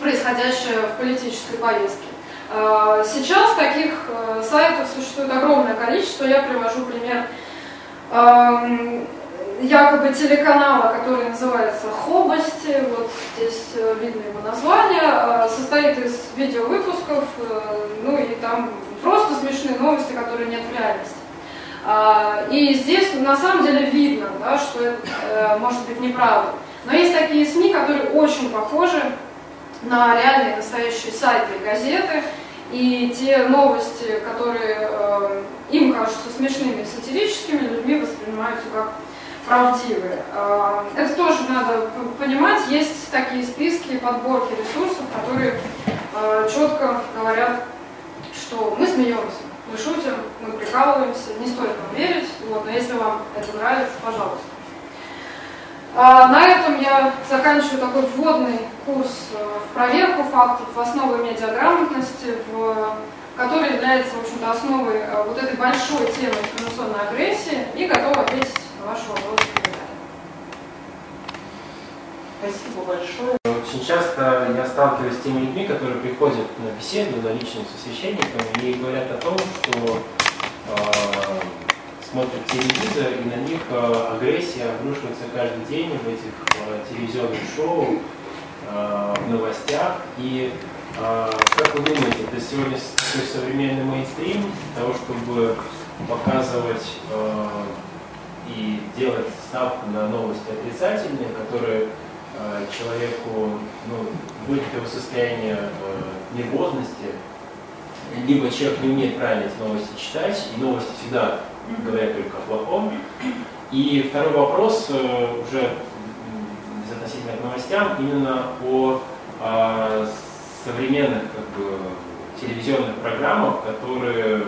происходящее 0.00 0.80
в 0.80 1.00
политической 1.00 1.56
повестке. 1.56 2.08
А, 2.54 3.02
сейчас 3.02 3.54
таких 3.54 3.92
э, 4.08 4.42
сайтов 4.42 4.88
существует 4.94 5.32
огромное 5.32 5.74
количество. 5.74 6.26
Я 6.26 6.42
привожу 6.42 6.84
пример 6.84 7.26
якобы 9.62 10.12
телеканала, 10.12 10.92
который 10.92 11.28
называется 11.28 11.88
«Хобости», 11.88 12.84
вот 12.96 13.10
здесь 13.36 13.68
э, 13.76 13.94
видно 14.00 14.22
его 14.28 14.40
название, 14.40 15.02
э, 15.02 15.48
состоит 15.48 15.98
из 15.98 16.20
видеовыпусков, 16.36 17.24
ну 18.02 18.18
и 18.18 18.34
там 18.36 18.70
просто 19.02 19.34
смешные 19.34 19.78
новости, 19.78 20.12
которые 20.12 20.48
нет 20.48 20.62
в 20.70 20.76
реальности. 20.76 21.16
А, 21.84 22.44
и 22.50 22.74
здесь 22.74 23.14
на 23.14 23.36
самом 23.36 23.64
деле 23.64 23.90
видно, 23.90 24.28
да, 24.40 24.56
что 24.56 24.84
это 24.84 25.58
может 25.58 25.84
быть 25.86 26.00
неправда. 26.00 26.52
Но 26.84 26.92
есть 26.92 27.12
такие 27.12 27.44
СМИ, 27.44 27.72
которые 27.72 28.10
очень 28.10 28.50
похожи 28.50 29.02
на 29.82 30.14
реальные 30.20 30.56
настоящие 30.56 31.12
сайты 31.12 31.54
и 31.60 31.64
газеты, 31.64 32.22
и 32.72 33.14
те 33.18 33.48
новости, 33.48 34.20
которые 34.24 34.88
э, 34.90 35.42
им 35.70 35.92
кажутся 35.92 36.30
смешными 36.36 36.82
и 36.82 36.86
сатирическими, 36.86 37.68
людьми 37.68 38.00
воспринимаются 38.00 38.64
как 38.72 38.92
правдивые. 39.52 40.22
Э, 40.32 40.84
это 40.96 41.14
тоже 41.14 41.40
надо 41.48 41.90
понимать. 42.18 42.66
Есть 42.68 43.10
такие 43.10 43.44
списки, 43.44 43.98
подборки 43.98 44.52
ресурсов, 44.52 45.04
которые 45.14 45.60
э, 46.14 46.48
четко 46.52 47.02
говорят, 47.14 47.64
что 48.34 48.74
мы 48.78 48.86
смеемся, 48.86 49.42
мы 49.70 49.76
шутим, 49.76 50.14
мы 50.40 50.52
прикалываемся, 50.52 51.34
не 51.38 51.46
стоит 51.46 51.76
нам 51.76 51.94
верить, 51.94 52.28
вот, 52.48 52.64
но 52.64 52.70
если 52.70 52.94
вам 52.94 53.22
это 53.36 53.56
нравится, 53.56 53.94
пожалуйста. 54.02 54.46
А 55.94 56.28
на 56.28 56.48
этом 56.48 56.80
я 56.80 57.12
заканчиваю 57.28 57.80
такой 57.80 58.02
вводный 58.16 58.60
курс 58.86 59.28
в 59.34 59.74
проверку 59.74 60.22
фактов, 60.24 60.66
в 60.74 60.80
основы 60.80 61.18
медиаграмотности, 61.18 62.38
в, 62.50 62.96
который 63.36 63.74
является, 63.74 64.16
в 64.16 64.22
общем-то, 64.22 64.52
основой 64.52 65.02
вот 65.26 65.36
этой 65.36 65.54
большой 65.54 66.10
темы 66.12 66.36
информационной 66.42 67.08
агрессии 67.08 67.66
и 67.74 67.86
готов 67.86 68.16
ответить 68.16 68.62
Спасибо 72.40 72.84
большое. 72.84 73.36
Очень 73.44 73.86
часто 73.86 74.52
я 74.56 74.66
сталкиваюсь 74.66 75.18
с 75.18 75.20
теми 75.22 75.40
людьми, 75.40 75.66
которые 75.66 76.00
приходят 76.00 76.46
на 76.58 76.76
беседу, 76.76 77.22
на 77.22 77.32
личную 77.32 77.64
с 77.64 77.80
освященником 77.80 78.40
и 78.60 78.74
говорят 78.74 79.08
о 79.12 79.18
том, 79.18 79.36
что 79.38 80.02
э, 80.66 80.92
смотрят 82.10 82.44
телевизор, 82.46 83.12
и 83.12 83.28
на 83.28 83.40
них 83.48 83.60
э, 83.70 84.16
агрессия 84.16 84.70
обрушивается 84.70 85.24
каждый 85.32 85.64
день 85.66 85.96
в 85.96 86.08
этих 86.08 86.34
э, 86.66 86.80
телевизионных 86.90 87.38
шоу, 87.54 88.00
э, 88.68 89.14
в 89.16 89.30
новостях. 89.30 89.98
И 90.18 90.52
как 90.94 91.74
вы 91.74 91.84
думаете, 91.84 92.24
это 92.30 92.38
сегодня 92.38 92.76
такой 92.76 93.26
современный 93.26 93.82
мейнстрим 93.82 94.52
того, 94.76 94.92
чтобы 94.92 95.56
показывать 96.06 96.98
и 98.56 98.80
делать 98.96 99.26
ставку 99.48 99.90
на 99.90 100.08
новости 100.08 100.44
отрицательные, 100.50 101.28
которые 101.28 101.88
человеку 102.70 103.58
ну, 103.86 104.06
вводят 104.46 104.72
его 104.74 104.86
состояние 104.86 105.58
нервозности, 106.34 107.12
либо 108.26 108.50
человек 108.50 108.80
не 108.82 108.90
умеет 108.90 109.16
правильно 109.16 109.44
эти 109.44 109.58
новости 109.58 109.98
читать, 109.98 110.48
и 110.56 110.60
новости 110.60 110.90
всегда 111.00 111.40
говорят 111.84 112.14
только 112.14 112.36
о 112.36 112.40
плохом. 112.40 112.92
И 113.70 114.10
второй 114.10 114.34
вопрос, 114.34 114.88
э, 114.90 115.42
уже 115.42 115.70
относительно 116.92 117.36
к 117.38 117.44
новостям, 117.44 117.96
именно 117.98 118.42
о, 118.64 119.00
о 119.40 120.06
современных 120.64 121.22
как 121.22 121.48
бы, 121.56 121.78
телевизионных 122.38 122.96
программах, 122.96 123.64
которые 123.64 124.44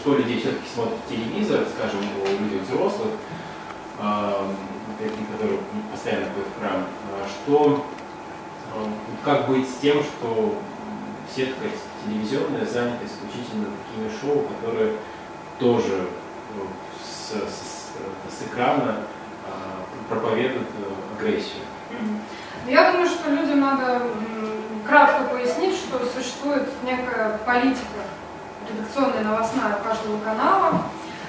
большинство 0.00 0.14
людей 0.14 0.40
все-таки 0.40 0.68
смотрят 0.72 0.98
телевизор, 1.08 1.60
скажем, 1.76 2.00
у 2.22 2.44
людей 2.44 2.60
взрослых, 2.60 3.12
э, 3.98 4.32
такие, 4.98 5.26
которые 5.32 5.60
постоянно 5.92 6.26
ходят 6.32 6.48
в 6.48 6.60
храм, 6.60 6.84
а 7.12 7.28
что 7.28 7.84
э, 8.74 8.86
как 9.24 9.48
быть 9.48 9.68
с 9.68 9.74
тем, 9.80 10.02
что 10.02 10.58
сетка 11.34 11.66
телевизионная 12.04 12.64
занята 12.64 13.04
исключительно 13.04 13.66
такими 13.88 14.10
шоу, 14.20 14.46
которые 14.46 14.94
тоже 15.58 16.06
ну, 16.56 16.64
с, 17.02 17.32
с, 17.32 18.38
с 18.38 18.46
экрана 18.46 18.96
проповедуют 20.08 20.68
э, 20.78 21.18
агрессию. 21.18 21.62
Я 22.66 22.92
думаю, 22.92 23.08
что 23.08 23.30
людям 23.30 23.60
надо 23.60 24.02
кратко 24.86 25.24
пояснить, 25.24 25.76
что 25.76 25.98
существует 26.06 26.68
некая 26.84 27.38
политика 27.46 28.00
редакционная 28.72 29.22
новостная 29.22 29.78
каждого 29.84 30.18
канала. 30.20 30.82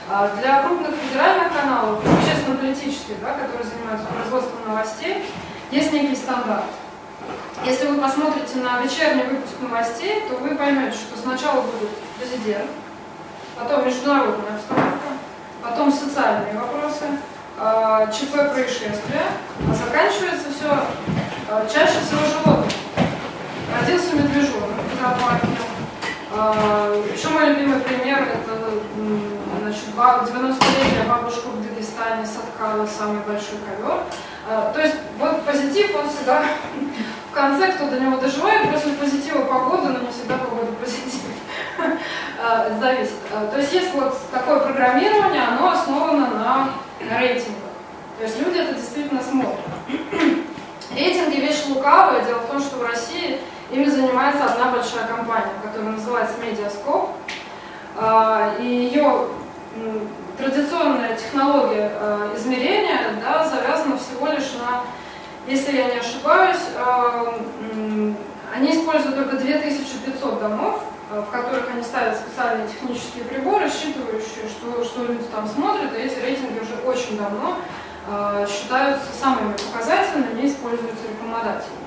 А 0.09 0.29
для 0.41 0.63
крупных 0.63 0.91
федеральных 0.95 1.53
каналов, 1.53 1.99
общественно-политических, 2.03 3.21
да, 3.21 3.33
которые 3.33 3.63
занимаются 3.63 4.07
производством 4.07 4.59
новостей, 4.67 5.25
есть 5.71 5.93
некий 5.93 6.15
стандарт. 6.15 6.65
Если 7.63 7.87
вы 7.87 8.01
посмотрите 8.01 8.57
на 8.57 8.81
вечерний 8.81 9.23
выпуск 9.23 9.53
новостей, 9.61 10.23
то 10.27 10.35
вы 10.35 10.55
поймете, 10.55 10.97
что 10.97 11.17
сначала 11.17 11.61
будет 11.61 11.89
президент, 12.19 12.69
потом 13.57 13.85
международная 13.85 14.55
обстановка, 14.55 15.07
потом 15.63 15.91
социальные 15.91 16.55
вопросы, 16.55 17.05
а, 17.57 18.07
ЧП 18.07 18.51
происшествия, 18.51 19.27
а 19.69 19.73
заканчивается 19.73 20.47
все 20.49 20.71
а, 21.49 21.67
чаще 21.71 21.99
всего 22.01 22.25
животным. 22.25 22.69
Родился 23.71 24.15
медвежонок 24.15 24.81
зоопарке. 25.01 25.70
Еще 26.31 27.29
мой 27.29 27.47
любимый 27.47 27.79
пример 27.81 28.19
это 28.21 28.57
значит, 29.61 29.83
90-летняя 29.95 31.05
бабушка 31.07 31.47
в 31.47 31.61
Дагестане 31.61 32.25
соткала 32.25 32.87
самый 32.87 33.19
большой 33.27 33.57
ковер. 33.65 34.03
То 34.73 34.81
есть 34.81 34.95
вот 35.19 35.43
позитив, 35.43 35.93
он 35.95 36.09
всегда 36.09 36.43
в 37.31 37.33
конце, 37.33 37.73
кто 37.73 37.87
до 37.87 37.99
него 37.99 38.17
доживает, 38.17 38.71
после 38.71 38.93
позитива 38.93 39.41
погода, 39.43 39.89
но 39.89 39.99
не 39.99 40.11
всегда 40.11 40.37
погода 40.37 40.71
позитив. 40.73 41.21
Э, 42.43 42.75
зависит. 42.79 43.13
Э, 43.31 43.47
то 43.51 43.59
есть 43.59 43.71
есть 43.71 43.93
вот 43.93 44.17
такое 44.31 44.61
программирование, 44.61 45.43
оно 45.43 45.69
основано 45.69 46.27
на 46.31 46.69
рейтингах. 47.19 47.69
То 48.17 48.23
есть 48.23 48.39
люди 48.39 48.57
это 48.57 48.73
действительно 48.73 49.21
смотрят. 49.21 49.59
Рейтинги 50.95 51.39
вещь 51.39 51.65
лукавая. 51.67 52.23
Дело 52.25 52.39
в 52.39 52.47
том, 52.47 52.59
что 52.59 52.77
в 52.77 52.83
России 52.83 53.39
ими 53.71 53.85
занимается 53.85 54.45
одна 54.45 54.71
большая 54.71 55.07
компания, 55.07 55.53
которая 55.63 55.91
называется 55.91 56.35
Mediascope. 56.41 57.09
Э, 57.97 58.55
и 58.59 58.65
ее 58.65 59.27
традиционная 60.37 61.15
технология 61.15 61.91
измерения 62.35 62.99
да, 63.21 63.47
завязана 63.47 63.97
всего 63.97 64.27
лишь 64.27 64.53
на, 64.59 64.81
если 65.47 65.77
я 65.77 65.85
не 65.85 65.99
ошибаюсь, 65.99 66.59
они 68.53 68.71
используют 68.71 69.15
только 69.15 69.37
2500 69.37 70.39
домов, 70.39 70.83
в 71.09 71.31
которых 71.31 71.69
они 71.69 71.83
ставят 71.83 72.17
специальные 72.17 72.67
технические 72.67 73.23
приборы, 73.25 73.65
считывающие, 73.67 74.49
что, 74.49 74.83
что 74.83 75.05
люди 75.05 75.23
там 75.31 75.47
смотрят, 75.47 75.93
и 75.97 76.01
эти 76.01 76.19
рейтинги 76.19 76.59
уже 76.59 76.75
очень 76.85 77.17
давно 77.17 77.57
считаются 78.47 79.07
самыми 79.19 79.53
показательными 79.53 80.41
и 80.41 80.47
используются 80.47 81.07
рекламодателями. 81.07 81.81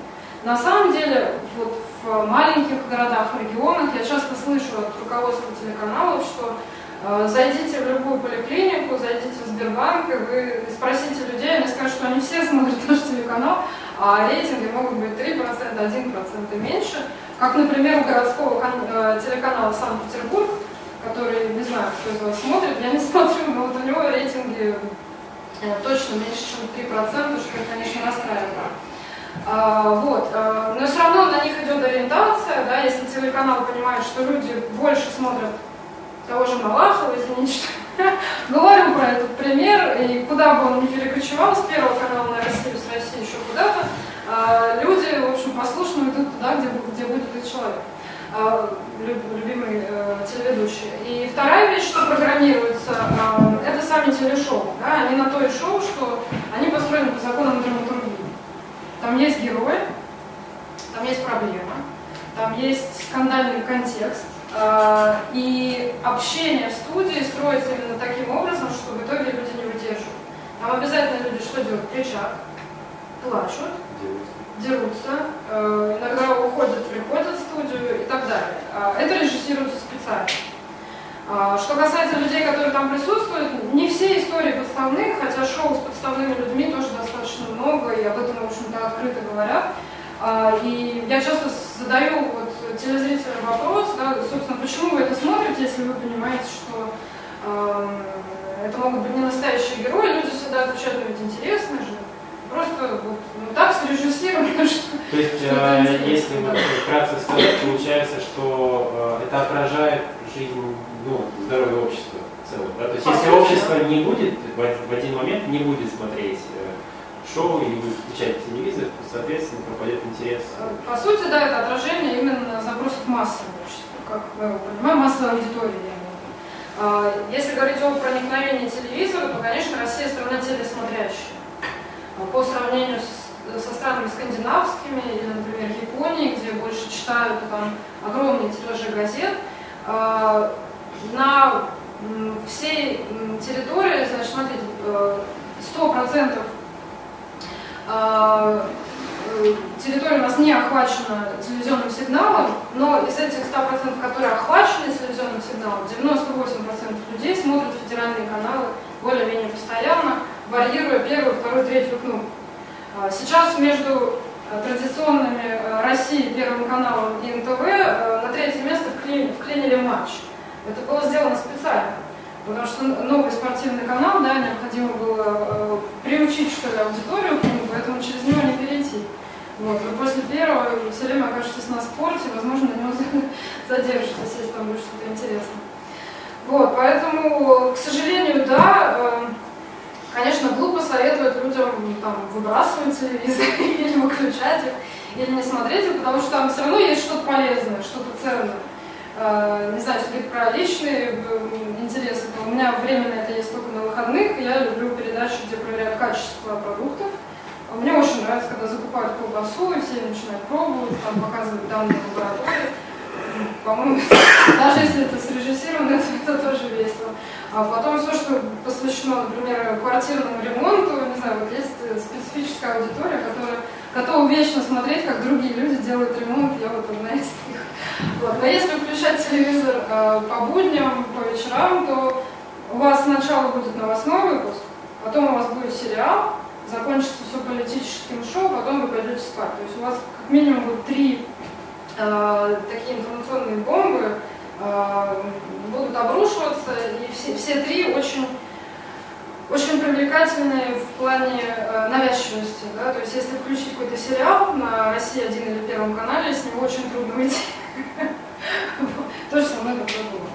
На 0.45 0.55
самом 0.55 0.93
деле, 0.93 1.33
вот 1.57 1.73
в 2.03 2.25
маленьких 2.27 2.87
городах, 2.87 3.29
регионах 3.39 3.95
я 3.95 4.05
часто 4.05 4.35
слышу 4.35 4.77
от 4.77 4.93
руководства 5.03 5.47
телеканалов, 5.59 6.23
что 6.23 6.55
э, 7.03 7.27
зайдите 7.27 7.81
в 7.81 7.89
любую 7.89 8.19
поликлинику, 8.19 8.95
зайдите 8.97 9.43
в 9.43 9.47
Сбербанк, 9.47 10.05
и 10.09 10.13
вы 10.13 10.63
спросите 10.71 11.25
людей, 11.31 11.57
они 11.57 11.67
скажут, 11.67 11.93
что 11.93 12.07
они 12.07 12.19
все 12.19 12.45
смотрят 12.45 12.75
наш 12.87 13.01
телеканал, 13.01 13.63
а 13.99 14.29
рейтинги 14.29 14.71
могут 14.71 14.99
быть 14.99 15.17
3%, 15.19 15.39
1% 15.39 16.13
и 16.53 16.57
меньше. 16.57 17.07
Как, 17.39 17.55
например, 17.55 18.01
у 18.01 18.03
городского 18.03 18.63
э, 18.63 19.19
телеканала 19.25 19.73
Санкт-Петербург, 19.73 20.51
который, 21.03 21.49
не 21.55 21.63
знаю, 21.63 21.89
кто 21.99 22.15
из 22.15 22.21
вас 22.21 22.39
смотрит, 22.39 22.79
я 22.81 22.91
не 22.91 22.99
смотрю, 23.11 23.51
но 23.53 23.65
вот 23.65 23.75
у 23.75 23.87
него 23.87 24.07
рейтинги 24.09 24.57
э, 24.59 24.73
точно 25.83 26.15
меньше, 26.15 26.43
чем 26.51 26.85
3%, 26.85 27.39
что, 27.39 27.73
конечно, 27.73 28.05
расстраивает. 28.05 28.73
А, 29.45 29.89
вот. 29.89 30.31
А, 30.33 30.75
но 30.79 30.87
все 30.87 30.99
равно 30.99 31.25
на 31.31 31.43
них 31.43 31.61
идет 31.63 31.83
ориентация, 31.83 32.65
да, 32.65 32.81
если 32.81 33.05
телеканал 33.05 33.65
понимает, 33.65 34.03
что 34.03 34.23
люди 34.23 34.63
больше 34.79 35.09
смотрят 35.15 35.51
того 36.27 36.45
же 36.45 36.55
Малахова, 36.57 37.15
извините, 37.15 37.53
что 37.53 38.03
говорю 38.49 38.95
про 38.95 39.07
этот 39.07 39.35
пример, 39.37 40.01
и 40.01 40.25
куда 40.25 40.55
бы 40.55 40.71
он 40.71 40.83
ни 40.83 40.87
перекочевал, 40.87 41.55
с 41.55 41.61
Первого 41.65 41.99
канала 41.99 42.27
на 42.29 42.37
Россию, 42.37 42.77
с 42.77 42.93
России 42.93 43.21
еще 43.21 43.37
куда-то, 43.49 43.87
а, 44.27 44.81
люди, 44.81 45.19
в 45.19 45.33
общем, 45.33 45.51
послушно 45.51 46.09
идут 46.09 46.33
туда, 46.33 46.55
где, 46.55 46.69
где 46.93 47.05
будет 47.05 47.35
их 47.35 47.51
человек, 47.51 47.75
любимый 48.99 49.83
э, 49.87 50.17
телеведущий. 50.27 50.91
И 51.05 51.29
вторая 51.31 51.75
вещь, 51.75 51.89
что 51.89 52.05
программируется, 52.05 52.91
а, 52.91 53.59
это 53.65 53.85
сами 53.85 54.11
телешоу. 54.11 54.73
Да? 54.79 55.07
Они 55.07 55.15
на 55.15 55.29
то 55.29 55.43
и 55.43 55.49
шоу, 55.49 55.79
что 55.81 56.25
они 56.55 56.69
построены 56.69 57.11
по 57.11 57.19
законам 57.19 57.61
драматургии. 57.61 58.11
Там 59.01 59.17
есть 59.17 59.39
герой, 59.41 59.75
там 60.93 61.05
есть 61.05 61.23
проблема, 61.23 61.73
там 62.35 62.57
есть 62.59 63.07
скандальный 63.09 63.61
контекст, 63.61 64.25
и 65.33 65.93
общение 66.03 66.69
в 66.69 66.73
студии 66.73 67.21
строится 67.21 67.71
именно 67.71 67.99
таким 67.99 68.35
образом, 68.35 68.69
что 68.69 68.93
в 68.93 69.03
итоге 69.05 69.31
люди 69.31 69.51
не 69.57 69.65
выдерживают. 69.65 70.15
Там 70.61 70.77
обязательно 70.77 71.25
слезах, 71.55 71.79
кричат, 71.93 72.35
плачут, 73.23 73.71
дерутся, 74.59 75.27
э, 75.49 75.97
иногда 75.99 76.39
уходят, 76.39 76.85
приходят 76.87 77.35
в 77.35 77.39
студию 77.39 78.01
и 78.01 78.05
так 78.05 78.27
далее. 78.27 78.55
А 78.73 78.95
это 78.99 79.15
режиссируется 79.15 79.77
специально. 79.77 80.29
А, 81.27 81.57
что 81.57 81.75
касается 81.75 82.19
людей, 82.19 82.45
которые 82.45 82.71
там 82.71 82.89
присутствуют, 82.91 83.73
не 83.73 83.89
все 83.89 84.19
истории 84.19 84.51
подставных, 84.51 85.19
хотя 85.19 85.45
шоу 85.45 85.73
с 85.73 85.79
подставными 85.79 86.35
людьми 86.35 86.71
тоже 86.71 86.89
достаточно 86.89 87.47
много, 87.49 87.93
и 87.93 88.05
об 88.05 88.19
этом, 88.19 88.35
в 88.35 88.45
общем-то, 88.45 88.87
открыто 88.87 89.21
говорят. 89.21 89.73
А, 90.21 90.53
и 90.63 91.05
я 91.09 91.19
часто 91.19 91.49
задаю 91.79 92.19
вот 92.25 92.53
телезрителям 92.77 93.45
вопрос, 93.45 93.95
да, 93.97 94.17
собственно, 94.29 94.59
почему 94.61 94.91
вы 94.91 95.01
это 95.01 95.15
смотрите, 95.15 95.63
если 95.63 95.83
вы 95.83 95.93
понимаете, 95.95 96.43
что 96.45 96.93
э, 97.45 97.87
это 98.65 98.77
могут 98.77 99.01
быть 99.01 99.15
не 99.15 99.23
настоящие 99.23 99.83
герои, 99.83 100.13
люди 100.13 100.29
всегда 100.29 100.63
отвечают, 100.63 101.03
ну 101.03 101.13
ведь 101.13 101.33
интересно 101.33 101.77
же, 101.79 101.97
просто 102.49 102.99
вот, 103.03 103.19
ну, 103.39 103.53
так 103.53 103.75
срежиссировано, 103.75 104.67
что... 104.67 104.97
То 105.11 105.17
есть, 105.17 105.41
э, 105.41 105.99
если 106.05 106.37
вот, 106.37 106.57
вкратце 106.83 107.19
сказать, 107.19 107.61
получается, 107.61 108.19
что 108.19 109.19
э, 109.21 109.27
это 109.27 109.41
отражает 109.41 110.01
жизнь, 110.35 110.53
ну, 111.05 111.25
здоровье 111.45 111.83
общества 111.83 112.19
в 112.43 112.49
целом. 112.49 112.71
Да? 112.79 112.87
То 112.87 112.95
есть, 112.95 113.05
если 113.05 113.29
общество 113.29 113.75
не 113.83 114.03
будет, 114.03 114.33
в, 114.55 114.93
один 114.93 115.15
момент 115.15 115.47
не 115.47 115.59
будет 115.59 115.93
смотреть 115.93 116.39
э, 116.55 116.71
шоу 117.33 117.61
или 117.61 117.75
будет 117.75 117.95
включать 117.97 118.45
телевизор, 118.45 118.85
то, 118.85 119.03
соответственно, 119.11 119.61
пропадет 119.61 120.01
интерес. 120.05 120.43
По 120.85 120.97
сути, 120.97 121.29
да, 121.29 121.47
это 121.47 121.65
отражение 121.65 122.21
именно 122.21 122.61
запросов 122.61 123.07
массового 123.07 123.51
общества, 123.63 123.97
как 124.07 124.21
мы 124.39 124.59
понимаем, 124.59 124.99
массовой 124.99 125.31
аудитории. 125.31 125.95
А, 126.77 127.13
если 127.31 127.55
говорить 127.55 127.81
о 127.81 127.95
проникновении 127.95 128.69
телевизора, 128.69 129.29
то, 129.29 129.39
конечно, 129.41 129.77
Россия 129.79 130.09
страна 130.09 130.41
телесмотрящая. 130.41 131.35
А, 132.17 132.25
по 132.31 132.43
сравнению 132.43 132.99
с, 132.99 133.63
со 133.63 133.73
странами 133.73 134.07
скандинавскими 134.07 135.01
или, 135.13 135.33
например, 135.33 135.71
Японией, 135.81 136.35
где 136.35 136.51
больше 136.53 136.89
читают 136.89 137.39
там 137.49 137.75
огромные 138.05 138.51
тиражи 138.51 138.91
газет, 138.95 139.35
а, 139.87 140.53
на 141.13 141.69
всей 142.47 143.05
территории, 143.39 144.05
значит, 144.05 144.33
смотрите, 144.33 144.63
100% 145.75 146.39
э, 147.87 148.61
территория 149.83 150.17
у 150.17 150.21
нас 150.21 150.37
не 150.37 150.51
охвачена 150.53 151.29
телевизионным 151.45 151.89
сигналом, 151.89 152.51
но 152.75 153.05
из 153.07 153.17
этих 153.17 153.39
100%, 153.39 154.01
которые 154.01 154.33
охвачены 154.33 154.93
телевизионным 154.93 155.41
сигналом, 155.41 155.79
98% 155.85 156.95
людей 157.11 157.35
смотрят 157.35 157.73
федеральные 157.83 158.27
каналы 158.27 158.67
более-менее 159.01 159.49
постоянно, 159.49 160.19
варьируя 160.49 160.99
первую, 160.99 161.35
вторую, 161.35 161.65
третью 161.65 161.99
кнопку. 161.99 162.29
А, 162.97 163.09
сейчас 163.09 163.57
между 163.59 164.19
э, 164.51 164.61
традиционными 164.65 165.41
э, 165.43 165.81
Россией, 165.83 166.33
Первым 166.33 166.65
каналом 166.65 167.13
и 167.23 167.33
НТВ 167.33 167.61
э, 167.61 168.21
на 168.21 168.31
третье 168.31 168.61
место 168.61 168.85
вклинили, 168.91 169.75
матч. 169.75 170.09
Это 170.67 170.81
было 170.89 171.07
сделано 171.07 171.35
специально. 171.35 171.93
Потому 172.45 172.67
что 172.67 172.83
новый 172.83 173.31
спортивный 173.31 173.85
канал, 173.85 174.21
да, 174.21 174.35
необходимо 174.35 174.89
было 174.93 175.81
приучить, 176.03 176.53
что 176.53 176.69
ли, 176.69 176.77
аудиторию 176.77 177.39
к 177.39 177.43
нему, 177.43 177.67
поэтому 177.71 178.01
через 178.01 178.23
него 178.23 178.41
не 178.43 178.65
перейти. 178.65 179.03
Вот. 179.59 179.81
Вы 179.81 179.97
после 179.97 180.21
первого 180.23 180.67
все 180.91 181.05
время 181.05 181.25
окажетесь 181.25 181.67
на 181.69 181.81
спорте, 181.81 182.29
возможно, 182.35 182.69
на 182.69 182.81
него 182.81 182.93
задержитесь, 183.67 184.35
если 184.37 184.51
там 184.51 184.67
будет 184.67 184.79
что-то 184.79 185.11
интересное. 185.11 185.65
Вот, 186.47 186.75
поэтому, 186.75 187.73
к 187.73 187.77
сожалению, 187.77 188.45
да, 188.45 188.95
э, 188.95 189.25
конечно, 190.15 190.49
глупо 190.57 190.81
советовать 190.81 191.43
людям 191.43 191.71
там, 192.01 192.15
выбрасывать 192.33 192.97
телевизор 192.97 193.45
или 193.59 193.99
выключать 193.99 194.63
их, 194.65 194.73
или 195.15 195.35
не 195.35 195.43
смотреть 195.43 195.85
их, 195.85 195.97
потому 195.99 196.21
что 196.21 196.31
там 196.31 196.49
все 196.51 196.61
равно 196.61 196.79
есть 196.79 197.03
что-то 197.03 197.25
полезное, 197.25 197.83
что-то 197.83 198.09
ценное. 198.21 198.55
Э, 199.17 199.71
не 199.75 199.81
знаю, 199.81 200.01
если 200.01 200.27
про 200.29 200.51
личные 200.51 201.23
интересы, 201.79 202.27
то 202.35 202.47
у 202.47 202.51
меня 202.51 202.73
время 202.81 203.09
на 203.09 203.21
это 203.21 203.33
есть 203.33 203.51
только 203.51 203.69
на 203.71 203.81
выходных. 203.81 204.39
Я 204.39 204.59
люблю 204.59 204.89
передачи, 204.91 205.35
где 205.45 205.57
проверяют 205.57 205.99
качество 205.99 206.55
продуктов. 206.55 207.07
Мне 207.75 207.91
очень 207.91 208.23
нравится, 208.23 208.49
когда 208.49 208.67
закупают 208.67 209.13
колбасу, 209.17 209.73
и 209.73 209.81
все 209.81 210.01
начинают 210.01 210.43
пробовать, 210.47 210.95
там 211.03 211.21
показывают 211.21 211.67
данные 211.67 211.99
лаборатории. 212.13 212.69
По-моему, 213.65 213.99
даже 214.59 214.79
если 214.81 215.05
это 215.05 215.17
срежиссировано, 215.17 215.95
это, 215.95 216.05
это 216.23 216.37
тоже 216.37 216.69
весело. 216.69 217.09
А 217.51 217.63
потом 217.63 217.99
все, 217.99 218.13
что 218.13 218.41
посвящено, 218.63 219.23
например, 219.23 219.79
квартирному 219.79 220.41
ремонту, 220.43 220.91
не 221.07 221.19
знаю, 221.19 221.39
вот 221.39 221.51
есть 221.51 221.71
специфическая 222.05 222.75
аудитория, 222.75 223.19
которая 223.19 223.59
готова 223.95 224.29
вечно 224.29 224.61
смотреть, 224.61 225.05
как 225.05 225.23
другие 225.23 225.53
люди 225.53 225.77
делают 225.77 226.19
ремонт, 226.19 226.61
я 226.61 226.67
вот 226.67 226.89
одна 226.89 227.09
из 227.09 227.25
них. 227.47 227.61
Вот. 228.21 228.35
Но 228.41 228.45
если 228.45 228.77
включать 228.77 229.27
телевизор 229.27 229.83
э, 229.89 230.21
по 230.29 230.45
будням, 230.45 231.05
по 231.15 231.27
вечерам, 231.33 231.87
то 231.87 232.23
у 232.73 232.77
вас 232.77 233.03
сначала 233.03 233.51
будет 233.51 233.75
новостной 233.77 234.33
выпуск, 234.33 234.61
потом 235.03 235.33
у 235.33 235.37
вас 235.37 235.47
будет 235.47 235.73
сериал, 235.73 236.33
закончится 236.69 237.23
все 237.29 237.39
политическим 237.39 238.23
шоу, 238.23 238.49
потом 238.49 238.81
вы 238.81 238.87
пойдете 238.89 239.19
спать. 239.19 239.55
То 239.55 239.63
есть 239.63 239.77
у 239.79 239.85
вас 239.85 239.93
как 239.93 240.29
минимум 240.29 240.65
будет 240.65 240.85
три 240.85 241.25
э, 241.34 241.34
такие 241.95 242.99
информационные 242.99 243.57
бомбы 243.57 244.19
э, 244.59 245.23
будут 245.71 245.95
обрушиваться, 245.95 246.71
и 247.01 247.11
все, 247.13 247.35
все 247.35 247.61
три 247.61 247.93
очень 247.93 248.27
очень 249.49 249.79
привлекательные 249.79 250.75
в 250.75 250.97
плане 250.97 251.41
э, 251.45 251.87
навязчивости. 251.89 252.65
Да? 252.75 252.93
То 252.93 252.99
есть 252.99 253.13
если 253.15 253.37
включить 253.37 253.71
какой-то 253.71 253.95
сериал 253.95 254.53
на 254.53 254.93
России 254.93 255.23
один 255.23 255.43
или 255.43 255.67
Первом 255.67 255.95
канале, 255.95 256.33
с 256.33 256.45
него 256.45 256.65
очень 256.65 256.89
трудно 256.89 257.15
уйти. 257.15 257.37
То 259.29 259.39
же 259.39 259.47
самое, 259.47 259.77
как 259.77 259.87
было. 260.11 260.27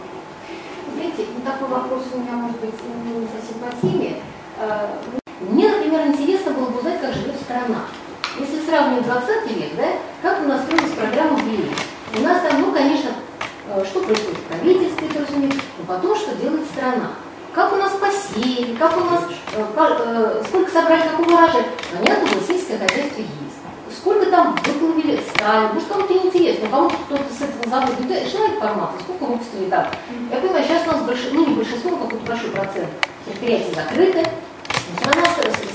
Знаете, 0.94 1.26
такой 1.44 1.68
вопрос 1.68 2.04
у 2.14 2.18
меня, 2.18 2.32
может 2.32 2.60
быть, 2.60 2.74
не 3.04 3.26
совсем 3.26 3.58
по 3.58 3.74
теме. 3.80 4.22
Э, 4.58 4.86
мне, 5.40 5.68
например, 5.68 6.06
интересно 6.06 6.52
было 6.52 6.66
бы 6.66 6.78
узнать, 6.78 7.00
как 7.00 7.12
живет 7.14 7.40
страна. 7.40 7.86
Если 8.40 8.64
сравнивать 8.64 9.04
20 9.04 9.56
век, 9.56 9.76
да, 9.76 9.88
как 10.22 10.40
у 10.42 10.48
нас 10.48 10.62
строилась 10.62 10.92
программа 10.92 11.38
«Вели». 11.40 11.70
У 12.16 12.20
нас 12.22 12.42
там, 12.42 12.60
ну, 12.60 12.72
конечно, 12.72 13.10
э, 13.68 13.84
что 13.84 14.00
происходит 14.00 14.38
в 14.38 14.44
правительстве, 14.44 15.08
разумеется, 15.20 15.60
но 15.78 15.94
потом, 15.94 16.16
что 16.16 16.34
делает 16.34 16.66
страна 16.66 17.10
как 17.54 17.72
у 17.72 17.76
нас 17.76 17.92
посеяли, 17.94 18.76
как 18.76 18.96
у 18.96 19.00
нас, 19.00 19.24
э, 19.54 19.64
э, 19.76 20.42
сколько 20.46 20.70
собрали 20.70 21.02
какого 21.02 21.26
урожая. 21.26 21.64
Понятно, 21.92 22.28
было 22.30 22.40
сельское 22.46 22.78
хозяйство 22.78 23.20
есть. 23.20 23.98
Сколько 23.98 24.26
там 24.30 24.56
выплавили 24.64 25.20
стали, 25.34 25.72
может 25.72 25.88
кому-то 25.88 26.14
интересно, 26.14 26.68
кому-то 26.68 26.94
кто-то 27.06 27.24
с 27.24 27.42
этого 27.42 27.68
завода 27.68 28.30
шла 28.30 28.46
информация, 28.46 29.00
сколько 29.00 29.24
выпустили 29.24 29.68
там. 29.68 29.86
Я 30.30 30.38
понимаю, 30.38 30.64
сейчас 30.64 30.86
у 30.86 30.92
нас 30.92 31.02
большинство, 31.02 31.40
ну 31.40 31.46
не 31.48 31.54
большинство, 31.56 31.90
но 31.90 31.96
какой-то 31.96 32.26
большой 32.26 32.50
процент 32.50 32.88
предприятий 33.26 33.74
закрыты, 33.74 34.24
страна, 34.98 35.24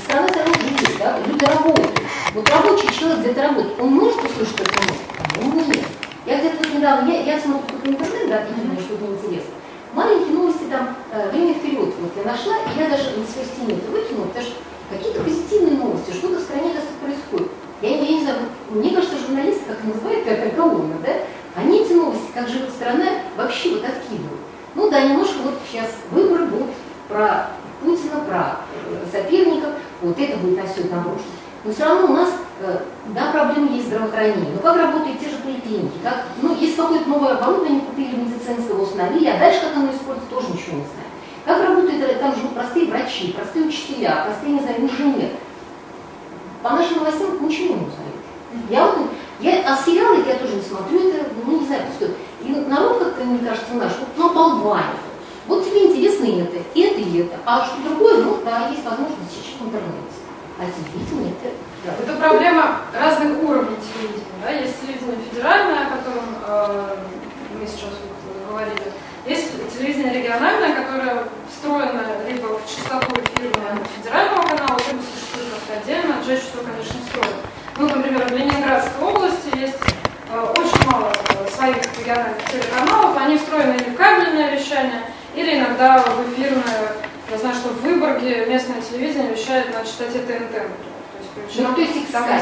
страна 0.03 0.27
живет, 0.59 0.97
да? 0.99 1.19
люди 1.25 1.45
работают. 1.45 1.99
Вот 2.33 2.49
рабочий 2.49 2.93
человек 2.93 3.19
где-то 3.19 3.41
работает, 3.43 3.79
он 3.79 3.89
может 3.89 4.23
услышать 4.23 4.59
эту 4.59 4.81
новость? 4.81 5.01
По-моему, 5.35 5.73
нет. 5.73 5.85
Я 6.25 6.39
где-то 6.39 6.57
вот 6.57 6.73
недавно, 6.73 7.09
я, 7.09 7.21
я 7.21 7.39
смотрю 7.39 7.61
только 7.67 7.87
интернет, 7.89 8.29
да, 8.29 8.43
и 8.43 8.81
что-то 8.81 9.05
интересно 9.05 9.55
маленькие 9.95 10.35
новости 10.35 10.65
там 10.69 10.95
э, 11.11 11.29
время 11.29 11.53
вперед 11.53 11.93
вот 11.99 12.11
я 12.17 12.31
нашла, 12.31 12.57
и 12.57 12.79
я 12.79 12.89
даже 12.89 13.17
на 13.17 13.25
свой 13.25 13.45
стене 13.45 13.79
это 13.79 13.91
выкинула, 13.91 14.27
потому 14.27 14.45
что 14.45 14.55
какие-то 14.89 15.23
позитивные 15.23 15.79
новости, 15.79 16.11
что-то 16.11 16.39
в 16.39 16.43
стране 16.43 16.69
кажется 16.69 16.93
происходит. 17.01 17.51
Я, 17.81 17.89
я 17.89 18.07
не 18.07 18.21
знаю, 18.21 18.37
мне 18.69 18.91
кажется, 18.91 19.17
журналисты, 19.17 19.63
как 19.67 19.83
называют, 19.83 20.25
как 20.25 20.55
колонна, 20.55 20.95
да, 21.03 21.13
они 21.55 21.79
эти 21.79 21.93
новости, 21.93 22.27
как 22.33 22.47
живет 22.49 22.69
страна, 22.69 23.05
вообще 23.37 23.69
вот 23.71 23.85
откидывают. 23.85 24.41
Ну 24.75 24.89
да, 24.91 25.01
немножко 25.01 25.37
вот 25.43 25.53
сейчас 25.69 25.89
выборы 26.11 26.45
будут 26.45 26.69
про 27.07 27.47
Путина, 27.85 28.21
про 28.27 28.57
э, 28.89 29.05
соперников, 29.11 29.69
вот 30.01 30.19
это 30.19 30.37
будет 30.37 30.57
на 30.57 30.67
все 30.67 30.81
это 30.81 30.95
нарушено. 30.95 31.35
Но 31.63 31.71
все 31.71 31.85
равно 31.85 32.07
у 32.07 32.13
нас, 32.13 32.29
э, 32.61 32.79
да, 33.13 33.31
проблемы 33.31 33.75
есть 33.75 33.87
здравоохранение. 33.87 34.53
Но 34.53 34.59
как 34.59 34.77
работают 34.77 35.19
те 35.19 35.29
же 35.29 35.37
поликлиники? 35.37 35.97
Как, 36.03 36.23
ну, 36.41 36.55
есть 36.55 36.75
какое-то 36.75 37.07
новое 37.07 37.33
оборудование, 37.33 37.81
купили 37.81 38.15
медицинского, 38.15 38.83
установили, 38.83 39.27
а 39.27 39.39
дальше 39.39 39.61
как 39.61 39.75
оно 39.75 39.91
используется, 39.91 40.29
тоже 40.29 40.47
ничего 40.47 40.77
не 40.77 40.85
знаем. 40.85 41.13
Как 41.45 41.61
работают, 41.61 42.03
э, 42.03 42.15
там 42.15 42.35
живут 42.35 42.53
простые 42.53 42.87
врачи, 42.87 43.33
простые 43.33 43.65
учителя, 43.65 44.25
простые, 44.25 44.53
не 44.53 44.59
знаю, 44.59 44.81
инженеры. 44.81 45.31
По 46.61 46.71
нашим 46.71 46.97
новостям 46.97 47.47
ничего 47.47 47.75
не 47.75 47.81
узнаешь. 47.81 48.15
Я 48.69 48.85
вот, 48.85 49.09
я, 49.39 49.61
а 49.67 49.77
сериалы 49.77 50.23
я 50.25 50.35
тоже 50.35 50.55
не 50.55 50.61
смотрю, 50.61 51.09
это, 51.09 51.25
ну, 51.45 51.59
не 51.59 51.67
знаю, 51.67 51.83
пустой. 51.87 52.15
И 52.41 52.51
народ 52.67 52.99
как-то, 52.99 53.23
мне 53.23 53.39
кажется, 53.47 53.73
наш, 53.73 53.91
вот 53.99 54.17
наполванит. 54.17 55.04
Вот 55.47 55.63
тебе 55.63 55.85
интересно 55.85 56.25
это, 56.25 56.57
это 56.57 56.99
и 56.99 57.19
это. 57.19 57.37
А 57.45 57.65
что 57.65 57.77
другое, 57.83 58.23
ну 58.23 58.39
да, 58.43 58.69
есть 58.69 58.83
возможность 58.83 59.31
сейчас 59.31 59.59
в 59.59 59.65
интернете. 59.65 60.15
А 60.57 60.63
телевидение 60.65 61.33
это... 61.41 61.53
Да. 61.85 61.91
Это 62.01 62.19
проблема 62.19 62.81
разных 62.93 63.43
уровней 63.43 63.77
телевидения. 63.77 64.25
Да? 64.41 64.49
Есть 64.51 64.81
телевидение 64.81 65.17
федеральное, 65.29 65.85
о 65.85 65.97
котором 65.97 66.25
э, 66.47 66.95
мы 67.59 67.67
сейчас 67.67 67.93
вот 68.01 68.49
говорили. 68.49 68.93
Есть 69.27 69.51
телевидение 69.71 70.13
региональное, 70.13 70.73
которое 70.73 71.23
встроено 71.49 72.03
либо 72.27 72.57
в 72.57 72.61
частоту 72.67 73.13
эфирного 73.21 73.77
федерального 73.97 74.43
канала, 74.43 74.79
либо 74.87 75.01
существует 75.01 75.49
как-то 75.53 75.81
отдельно, 75.81 76.15
чаще 76.25 76.41
что, 76.41 76.63
конечно, 76.63 76.95
встроено. 77.05 77.41
Ну, 77.77 77.89
например, 77.89 78.25
в 78.27 78.31
Ленинградской 78.31 79.05
области 79.05 79.57
есть 79.57 79.77
э, 80.31 80.53
очень 80.57 80.89
мало 80.89 81.11
своих 81.53 81.77
региональных 81.99 82.43
телеканалов, 82.49 83.17
они 83.17 83.37
встроены 83.37 83.73
или 83.73 83.89
в 83.89 83.95
кабельное 83.95 84.55
вещание, 84.55 85.01
местное, 85.35 86.63
я 87.29 87.37
знаю, 87.37 87.55
что 87.55 87.69
в 87.69 87.81
Выборге 87.81 88.45
местное 88.45 88.81
телевидение 88.81 89.31
вещает 89.31 89.73
на 89.73 89.83
частоте 89.83 90.19
ТНТ. 90.19 90.51
То 90.51 91.41
есть, 91.41 91.59
ну, 91.59 91.73
то 91.73 91.81
есть 91.81 91.95
их 91.95 92.11
там, 92.11 92.25
да? 92.25 92.41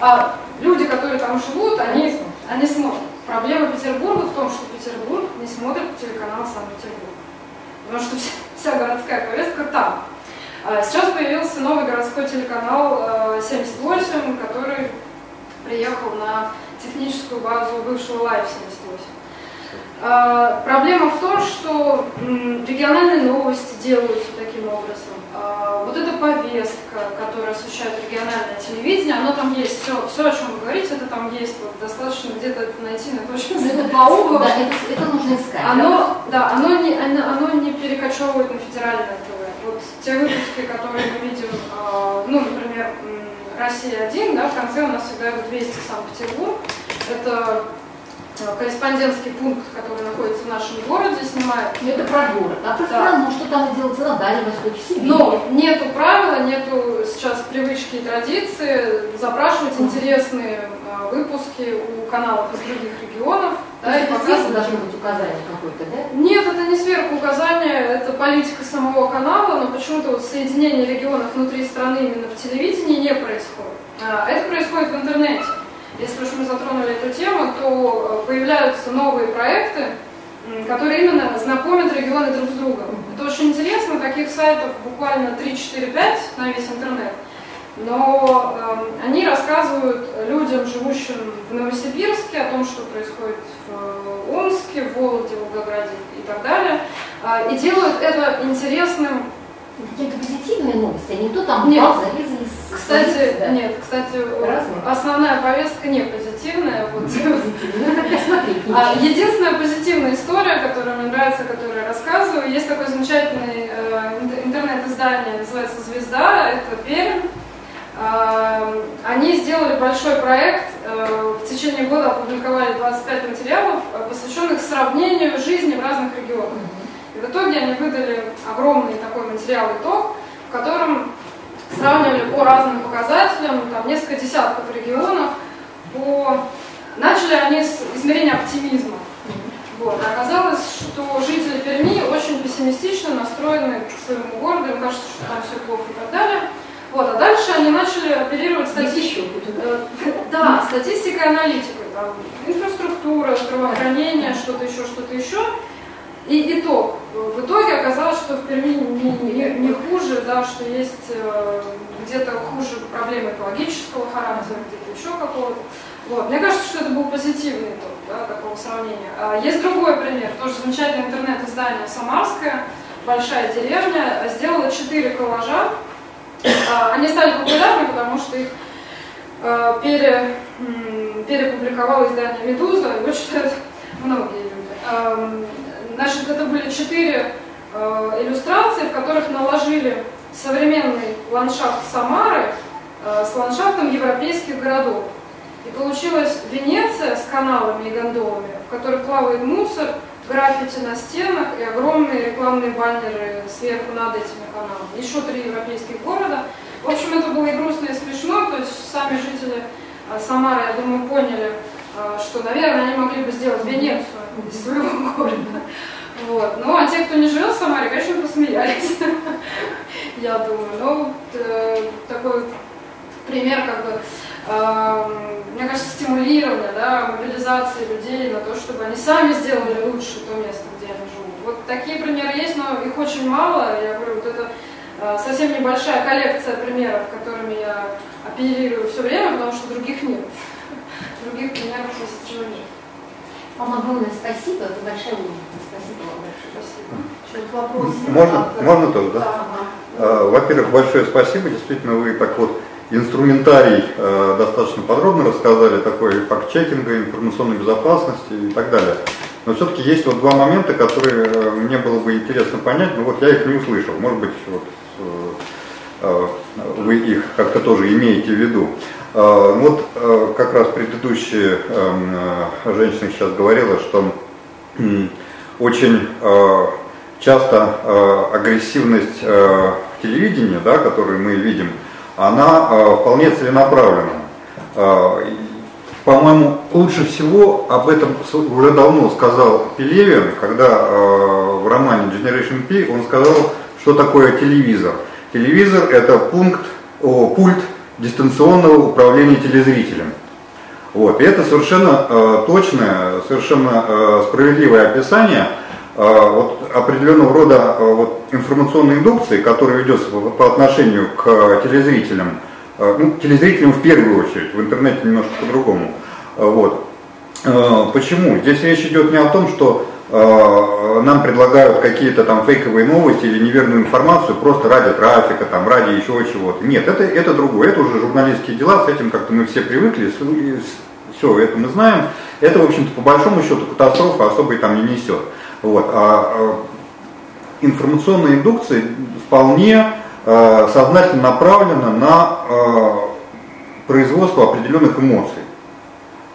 А 0.00 0.36
люди, 0.60 0.84
которые 0.86 1.20
там 1.20 1.40
живут, 1.40 1.78
они, 1.78 2.18
они 2.48 2.66
смотрят. 2.66 3.02
Проблема 3.26 3.68
Петербурга 3.68 4.22
в 4.22 4.34
том, 4.34 4.50
что 4.50 4.66
Петербург 4.76 5.26
не 5.40 5.46
смотрит 5.46 5.96
телеканал 6.00 6.44
Санкт-Петербург. 6.44 7.14
Потому 7.86 8.04
что 8.04 8.16
вся, 8.16 8.30
вся 8.56 8.76
городская 8.76 9.30
повестка 9.30 9.64
там. 9.64 10.04
А 10.64 10.82
сейчас 10.82 11.10
появился 11.12 11.60
новый 11.60 11.84
городской 11.84 12.26
телеканал 12.26 13.40
78, 13.40 14.04
э, 14.12 14.46
который 14.46 14.88
приехал 15.64 16.10
на 16.16 16.50
техническую 16.82 17.40
базу 17.40 17.82
бывшего 17.82 18.26
Live 18.26 18.46
78. 18.48 19.19
А, 20.02 20.62
проблема 20.64 21.10
в 21.10 21.20
том, 21.20 21.40
что 21.42 22.06
региональные 22.66 23.22
новости 23.22 23.74
делаются 23.82 24.28
таким 24.38 24.66
образом. 24.68 25.20
А, 25.34 25.84
вот 25.84 25.94
эта 25.96 26.12
повестка, 26.16 27.00
которая 27.18 27.52
освещает 27.52 27.92
региональное 28.08 28.56
телевидение, 28.58 29.14
оно 29.16 29.32
там 29.32 29.52
есть, 29.52 29.82
все, 29.82 30.08
все 30.08 30.28
о 30.28 30.30
чем 30.30 30.52
вы 30.52 30.60
говорите, 30.60 30.94
это 30.94 31.06
там 31.06 31.34
есть, 31.38 31.56
вот, 31.60 31.78
достаточно 31.80 32.32
где-то 32.32 32.62
это 32.62 32.82
найти 32.82 33.12
на 33.12 33.20
это 33.66 33.88
по 33.88 34.38
да, 34.38 34.48
это, 34.48 34.74
это 34.90 35.04
нужно 35.04 35.34
искать. 35.34 35.64
Оно, 35.64 36.16
да, 36.30 36.50
оно 36.52 36.80
не, 36.80 36.94
оно, 36.94 37.28
оно 37.28 37.60
не 37.60 37.72
перекочевывает 37.72 38.50
на 38.50 38.58
федеральное 38.58 39.06
ТВ. 39.06 39.66
Вот 39.66 39.82
те 40.02 40.16
выпуски, 40.16 40.62
которые 40.62 41.04
мы 41.12 41.28
видим, 41.28 41.48
а, 41.76 42.24
ну, 42.26 42.40
например, 42.40 42.90
Россия-1, 43.58 44.34
да, 44.34 44.48
в 44.48 44.54
конце 44.54 44.82
у 44.82 44.86
нас 44.86 45.04
всегда 45.04 45.30
идут 45.30 45.50
вести 45.50 45.76
Санкт-Петербург. 45.86 46.56
Это 47.10 47.64
корреспондентский 48.58 49.32
пункт, 49.32 49.62
который 49.74 50.04
находится 50.04 50.44
в 50.44 50.48
нашем 50.48 50.76
городе, 50.88 51.24
снимает. 51.24 51.68
Ну, 51.80 51.88
это 51.90 52.04
про 52.04 52.28
город. 52.28 52.58
А 52.64 52.76
про 52.76 52.86
да. 52.86 53.00
страну, 53.00 53.30
что 53.30 53.48
там 53.48 53.74
делается 53.74 54.04
на 54.04 54.16
Дальнем 54.16 54.44
Востоке, 54.44 54.80
Сибири? 54.88 55.06
Но 55.06 55.42
нету 55.50 55.86
правила, 55.94 56.42
нету 56.42 57.04
сейчас 57.06 57.44
привычки 57.50 57.96
и 57.96 58.00
традиции 58.00 59.16
запрашивать 59.18 59.74
mm. 59.74 59.82
интересные 59.82 60.68
а, 60.90 61.08
выпуски 61.08 61.76
у 61.98 62.10
каналов 62.10 62.52
из 62.54 62.60
других 62.60 62.92
регионов. 63.02 63.54
Да, 63.82 63.98
и 63.98 64.02
это 64.02 64.18
сверху 64.22 64.52
должно 64.52 64.76
быть 64.76 64.94
указание 64.94 65.36
какое-то, 65.50 65.84
да? 65.90 66.18
Нет, 66.18 66.46
это 66.46 66.66
не 66.66 66.76
сверху 66.76 67.16
указание, 67.16 67.74
это 67.74 68.12
политика 68.12 68.62
самого 68.62 69.10
канала, 69.10 69.60
но 69.60 69.66
почему-то 69.68 70.10
вот 70.10 70.22
соединение 70.22 70.84
регионов 70.84 71.34
внутри 71.34 71.64
страны 71.64 71.98
именно 72.00 72.28
в 72.28 72.36
телевидении 72.36 73.00
не 73.00 73.14
происходит. 73.14 73.80
А, 74.02 74.28
это 74.28 74.48
происходит 74.48 74.90
в 74.90 74.96
интернете. 74.96 75.44
Если 76.00 76.24
уж 76.24 76.30
мы 76.38 76.46
затронули 76.46 76.92
эту 76.94 77.12
тему, 77.12 77.52
то 77.60 78.22
э, 78.24 78.26
появляются 78.26 78.90
новые 78.90 79.28
проекты, 79.28 79.84
которые 80.66 81.04
именно 81.04 81.38
знакомят 81.38 81.94
регионы 81.94 82.32
друг 82.32 82.48
с 82.48 82.54
другом. 82.54 83.04
Это 83.14 83.26
очень 83.26 83.50
интересно, 83.50 84.00
таких 84.00 84.30
сайтов 84.30 84.70
буквально 84.82 85.36
3, 85.36 85.56
4, 85.56 85.86
5 85.88 86.18
на 86.38 86.52
весь 86.52 86.68
интернет. 86.70 87.12
Но 87.76 88.56
э, 88.58 89.06
они 89.06 89.26
рассказывают 89.26 90.08
людям, 90.26 90.66
живущим 90.66 91.16
в 91.50 91.54
Новосибирске, 91.54 92.40
о 92.40 92.50
том, 92.50 92.64
что 92.64 92.82
происходит 92.84 93.36
в 93.68 94.34
Омске, 94.34 94.84
в 94.84 94.96
Вологде, 94.96 95.36
Волгограде 95.36 95.90
и 96.18 96.26
так 96.26 96.42
далее. 96.42 96.80
Э, 97.22 97.52
и 97.52 97.58
делают 97.58 98.00
это 98.00 98.38
интересным 98.42 99.24
какие-то 99.88 100.18
позитивные 100.18 100.74
новости, 100.76 101.12
а 101.12 101.22
не 101.22 101.28
то 101.30 101.44
там 101.44 101.70
нет. 101.70 101.84
зарезали 101.84 102.40
Кстати, 102.72 103.36
да. 103.38 103.48
нет, 103.48 103.74
кстати, 103.80 104.16
Разные. 104.16 104.82
основная 104.86 105.42
повестка 105.42 105.88
не 105.88 106.00
позитивная. 106.00 106.86
Вот. 106.86 107.04
Ну, 108.66 108.74
а, 108.74 108.94
единственная 109.00 109.54
позитивная 109.54 110.14
история, 110.14 110.58
которая 110.58 110.96
мне 110.96 111.10
нравится, 111.10 111.44
которую 111.44 111.76
я 111.76 111.88
рассказываю, 111.88 112.50
есть 112.50 112.68
такое 112.68 112.86
замечательное 112.86 113.68
э, 113.70 114.18
интернет-издание, 114.44 115.38
называется 115.38 115.76
«Звезда», 115.82 116.50
это 116.50 116.76
Пермь. 116.86 117.22
Э, 117.98 118.82
они 119.04 119.36
сделали 119.36 119.78
большой 119.78 120.16
проект, 120.16 120.64
э, 120.84 121.34
в 121.42 121.48
течение 121.48 121.84
года 121.84 122.12
опубликовали 122.12 122.72
25 122.74 123.28
материалов, 123.30 123.82
э, 123.94 124.08
посвященных 124.08 124.60
сравнению 124.60 125.38
жизни 125.38 125.74
в 125.74 125.80
разных 125.80 126.16
регионах. 126.16 126.58
В 127.20 127.24
итоге 127.30 127.58
они 127.58 127.74
выдали 127.74 128.24
огромный 128.50 128.94
такой 128.94 129.30
материал 129.30 129.68
итог, 129.80 130.16
в 130.48 130.52
котором 130.52 131.12
сравнивали 131.76 132.30
по 132.30 132.44
разным 132.44 132.80
показателям, 132.80 133.70
там 133.70 133.86
несколько 133.86 134.16
десятков 134.16 134.64
регионов, 134.74 135.30
по... 135.92 136.46
начали 136.96 137.34
они 137.34 137.62
с 137.62 137.82
измерения 137.94 138.34
оптимизма. 138.34 138.96
Вот. 139.78 139.98
оказалось, 140.02 140.60
что 140.80 141.20
жители 141.20 141.58
Перми 141.60 142.02
очень 142.10 142.42
пессимистично 142.42 143.14
настроены 143.14 143.80
к 143.80 144.06
своему 144.06 144.40
городу, 144.40 144.74
им 144.74 144.80
кажется, 144.80 145.06
что 145.08 145.26
там 145.26 145.42
все 145.42 145.58
плохо 145.60 145.84
и 145.88 145.94
так 145.94 146.10
далее. 146.10 146.50
Вот. 146.92 147.08
А 147.14 147.18
дальше 147.18 147.52
они 147.56 147.70
начали 147.70 148.12
оперировать 148.12 148.68
статистикой. 148.68 149.30
Да, 150.30 150.64
статистикой 150.68 151.22
и 151.22 151.28
аналитикой. 151.28 151.86
Там, 151.94 152.14
инфраструктура, 152.46 153.36
здравоохранение, 153.36 154.34
что-то 154.34 154.64
еще, 154.64 154.84
что-то 154.84 155.14
еще. 155.14 155.44
И 156.26 156.60
итог. 156.60 156.96
В 157.14 157.40
итоге 157.44 157.74
оказалось, 157.74 158.18
что 158.18 158.36
в 158.36 158.46
Перми 158.46 158.74
не, 158.74 159.10
не, 159.32 159.50
не 159.68 159.74
хуже, 159.74 160.20
да, 160.20 160.44
что 160.44 160.64
есть 160.64 161.10
э, 161.10 161.62
где-то 162.04 162.32
хуже 162.32 162.76
проблемы 162.92 163.30
экологического 163.30 164.06
характера, 164.10 164.58
где-то 164.68 164.98
еще 164.98 165.18
какого-то. 165.18 165.56
Вот. 166.08 166.28
Мне 166.28 166.38
кажется, 166.38 166.66
что 166.66 166.84
это 166.84 166.90
был 166.90 167.04
позитивный 167.04 167.70
итог 167.70 167.90
да, 168.08 168.26
такого 168.26 168.56
сравнения. 168.56 169.10
А 169.18 169.40
есть 169.42 169.62
другой 169.62 169.96
пример, 169.96 170.30
тоже 170.40 170.54
замечательное 170.54 171.06
интернет-издание 171.06 171.88
«Самарское», 171.88 172.64
большая 173.06 173.52
деревня, 173.52 174.30
сделала 174.36 174.70
четыре 174.70 175.10
коллажа. 175.10 175.70
А, 176.72 176.92
они 176.92 177.08
стали 177.08 177.38
популярны, 177.38 177.88
потому 177.88 178.18
что 178.18 178.36
их 178.36 178.48
э, 179.42 179.74
пере, 179.82 180.36
перепубликовало 181.26 182.08
издание 182.08 182.52
«Медуза», 182.52 182.94
его 183.00 183.10
читают 183.12 183.52
многие 184.02 184.42
люди. 184.42 185.69
Значит, 186.00 186.30
это 186.30 186.46
были 186.46 186.70
четыре 186.70 187.34
э, 187.74 188.22
иллюстрации, 188.22 188.84
в 188.84 188.92
которых 188.92 189.28
наложили 189.28 190.02
современный 190.32 191.14
ландшафт 191.30 191.92
Самары 191.92 192.54
э, 193.04 193.24
с 193.30 193.36
ландшафтом 193.36 193.92
европейских 193.92 194.60
городов. 194.60 195.04
И 195.66 195.70
получилась 195.72 196.40
Венеция 196.50 197.16
с 197.16 197.26
каналами 197.30 197.86
и 197.86 197.90
гондолами, 197.90 198.48
в 198.66 198.70
которых 198.70 199.04
плавает 199.04 199.44
мусор, 199.44 199.88
граффити 200.26 200.78
на 200.78 200.96
стенах 200.96 201.48
и 201.58 201.64
огромные 201.64 202.30
рекламные 202.30 202.70
баннеры 202.70 203.42
сверху 203.46 203.92
над 203.92 204.16
этими 204.16 204.46
каналами. 204.54 204.96
Еще 204.96 205.20
три 205.20 205.50
европейских 205.50 206.02
города. 206.02 206.44
В 206.82 206.88
общем, 206.88 207.18
это 207.18 207.28
было 207.28 207.44
и 207.44 207.56
грустно, 207.58 207.84
и 207.84 207.92
смешно. 207.92 208.50
То 208.50 208.56
есть 208.56 208.90
сами 208.90 209.18
жители 209.18 209.64
э, 210.10 210.18
Самары, 210.18 210.62
я 210.62 210.72
думаю, 210.80 211.06
поняли, 211.06 211.52
что, 212.18 212.42
наверное, 212.42 212.88
они 212.88 212.96
могли 212.96 213.24
бы 213.24 213.32
сделать 213.32 213.64
Венецию 213.64 214.06
из 214.50 214.62
своего 214.62 215.10
города. 215.16 215.60
Вот. 216.28 216.64
Ну, 216.64 216.76
а 216.76 216.86
те, 216.86 217.04
кто 217.04 217.16
не 217.16 217.28
живет 217.28 217.54
в 217.54 217.58
Самаре, 217.58 217.88
конечно, 217.88 218.22
посмеялись, 218.22 218.98
я 220.18 220.38
думаю. 220.38 220.68
Ну, 220.78 221.14
э, 221.34 221.90
такой 222.08 222.44
пример, 223.26 223.62
как 223.66 223.84
бы, 223.84 224.00
мне 225.54 225.68
кажется, 225.68 225.90
стимулирования, 225.90 226.72
да, 226.74 227.12
мобилизации 227.12 227.86
людей 227.86 228.32
на 228.32 228.40
то, 228.40 228.54
чтобы 228.54 228.84
они 228.84 228.96
сами 228.96 229.32
сделали 229.32 229.82
лучше 229.84 230.20
то 230.20 230.34
место, 230.36 230.64
где 230.78 230.86
они 230.86 231.10
живут. 231.10 231.34
Вот 231.44 231.66
такие 231.66 231.98
примеры 231.98 232.36
есть, 232.36 232.56
но 232.56 232.82
их 232.84 232.96
очень 232.98 233.28
мало. 233.28 233.82
Я 233.82 233.94
говорю, 233.94 234.16
вот 234.16 234.26
это 234.26 234.50
э, 235.00 235.18
совсем 235.24 235.52
небольшая 235.52 236.04
коллекция 236.04 236.56
примеров, 236.56 237.02
которыми 237.10 237.60
я 237.60 237.86
оперирую 238.26 238.90
все 238.90 239.02
время, 239.02 239.32
потому 239.32 239.52
что 239.52 239.74
других 239.74 240.02
нет. 240.02 240.20
Других 241.24 241.52
примеров 241.52 241.90
позитива 241.92 242.44
нет. 242.44 242.66
Вам 243.58 243.74
огромное 243.74 244.10
спасибо, 244.10 244.64
это 244.64 244.80
большая 244.82 245.14
умница. 245.14 245.60
Спасибо 245.68 246.08
вам 246.08 246.24
большое. 246.24 246.64
Спасибо. 247.28 247.56
Вопрос? 247.56 247.94
Можно, 248.08 248.52
можно 248.62 248.92
тоже, 248.92 249.10
да? 249.10 249.20
да. 249.20 249.46
А, 249.98 250.30
во-первых, 250.30 250.70
большое 250.70 251.04
спасибо. 251.04 251.50
Действительно, 251.50 251.96
вы 251.96 252.14
так 252.14 252.38
вот 252.38 252.60
инструментарий 252.90 253.84
э, 253.96 254.36
достаточно 254.38 254.82
подробно 254.82 255.24
рассказали, 255.24 255.80
такой 255.80 256.24
факт-чекинга, 256.26 256.98
информационной 256.98 257.58
безопасности 257.58 258.32
и 258.32 258.52
так 258.52 258.70
далее. 258.70 258.96
Но 259.46 259.54
все-таки 259.54 259.82
есть 259.82 260.06
вот 260.06 260.20
два 260.20 260.32
момента, 260.32 260.74
которые 260.74 261.26
э, 261.26 261.50
мне 261.50 261.78
было 261.78 262.00
бы 262.00 262.14
интересно 262.14 262.58
понять, 262.58 262.96
но 262.96 263.04
вот 263.04 263.22
я 263.22 263.28
их 263.28 263.46
не 263.46 263.54
услышал. 263.54 263.94
Может 263.98 264.18
быть, 264.20 264.30
вот, 264.48 264.64
э, 266.02 266.26
вы 266.78 266.96
их 266.96 267.24
как-то 267.36 267.60
тоже 267.60 267.92
имеете 267.94 268.32
в 268.32 268.36
виду. 268.36 268.70
А, 269.12 269.52
вот 269.54 269.86
а, 269.96 270.34
как 270.36 270.54
раз 270.54 270.68
предыдущая 270.68 271.58
эм, 271.68 272.14
э, 272.64 272.74
женщина 272.74 273.10
сейчас 273.10 273.32
говорила, 273.32 273.78
что 273.80 274.04
очень 275.58 276.08
часто 277.18 278.30
агрессивность 278.32 279.22
в 279.22 279.76
телевидении, 280.00 280.58
да, 280.64 280.78
которую 280.78 281.18
мы 281.18 281.34
видим, 281.34 281.68
она 282.16 282.96
вполне 282.96 283.30
целенаправлена. 283.30 284.08
По-моему, 286.04 286.60
лучше 286.72 287.04
всего 287.04 287.66
об 287.68 287.90
этом 287.90 288.16
уже 288.32 288.70
давно 288.70 289.10
сказал 289.10 289.66
Пелевин, 289.76 290.30
когда 290.40 290.86
в 290.86 291.68
романе 291.68 292.10
Generation 292.12 292.62
P, 292.62 292.90
он 292.90 293.04
сказал, 293.04 293.52
что 293.82 293.92
такое 293.92 294.38
телевизор. 294.38 294.94
Телевизор 295.34 295.90
это 295.90 296.16
пункт, 296.16 296.62
о, 297.02 297.34
пульт 297.34 297.58
дистанционного 298.00 298.88
управления 298.88 299.36
телезрителем. 299.36 300.12
Вот. 300.92 301.20
И 301.20 301.24
это 301.24 301.44
совершенно 301.44 302.06
э, 302.08 302.44
точное, 302.46 303.20
совершенно 303.28 303.84
э, 303.86 304.24
справедливое 304.28 304.90
описание 304.90 305.46
э, 305.96 306.02
вот, 306.02 306.70
определенного 306.74 307.32
рода 307.32 307.76
э, 307.78 307.94
вот, 307.94 308.22
информационной 308.32 308.96
индукции, 308.96 309.40
которая 309.42 309.78
ведется 309.78 310.08
по, 310.10 310.30
по 310.30 310.46
отношению 310.46 311.08
к 311.16 311.62
телезрителям. 311.62 312.40
Э, 312.78 312.96
ну, 312.98 313.14
телезрителям 313.22 313.72
в 313.72 313.82
первую 313.82 314.24
очередь, 314.24 314.54
в 314.54 314.60
интернете 314.60 315.00
немножко 315.04 315.30
по-другому. 315.40 315.92
Э, 316.36 316.44
вот. 316.44 316.86
Э, 317.44 317.86
почему? 317.92 318.38
Здесь 318.38 318.62
речь 318.62 318.86
идет 318.86 319.12
не 319.12 319.18
о 319.18 319.28
том, 319.28 319.48
что 319.48 319.86
нам 320.12 321.22
предлагают 321.22 321.78
какие-то 321.78 322.24
там 322.24 322.44
фейковые 322.44 322.86
новости 322.86 323.26
или 323.26 323.44
неверную 323.44 323.82
информацию 323.82 324.36
просто 324.36 324.68
ради 324.68 324.92
трафика, 324.94 325.44
там, 325.44 325.68
ради 325.68 325.94
еще 325.94 326.24
чего-то. 326.32 326.64
Нет, 326.64 326.88
это, 326.88 327.04
это 327.04 327.32
другое, 327.32 327.68
это 327.68 327.80
уже 327.80 328.00
журналистские 328.00 328.56
дела, 328.56 328.84
с 328.84 328.88
этим 328.88 329.10
как-то 329.10 329.32
мы 329.32 329.46
все 329.46 329.60
привыкли, 329.60 330.12
все, 331.16 331.38
это 331.38 331.56
мы 331.56 331.68
знаем. 331.68 332.06
Это, 332.40 332.58
в 332.58 332.64
общем-то, 332.64 332.90
по 332.92 333.02
большому 333.02 333.42
счету 333.42 333.66
катастрофа 333.66 334.28
особой 334.28 334.58
там 334.58 334.76
не 334.76 334.94
несет. 334.94 335.20
Вот. 335.62 335.90
А, 335.92 336.32
а 336.34 336.66
информационная 337.60 338.34
индукция 338.34 338.82
вполне 339.26 339.92
э, 340.24 340.68
сознательно 340.72 341.22
направлена 341.22 341.90
на 341.90 342.38
э, 342.48 342.90
производство 343.86 344.44
определенных 344.44 344.98
эмоций 344.98 345.42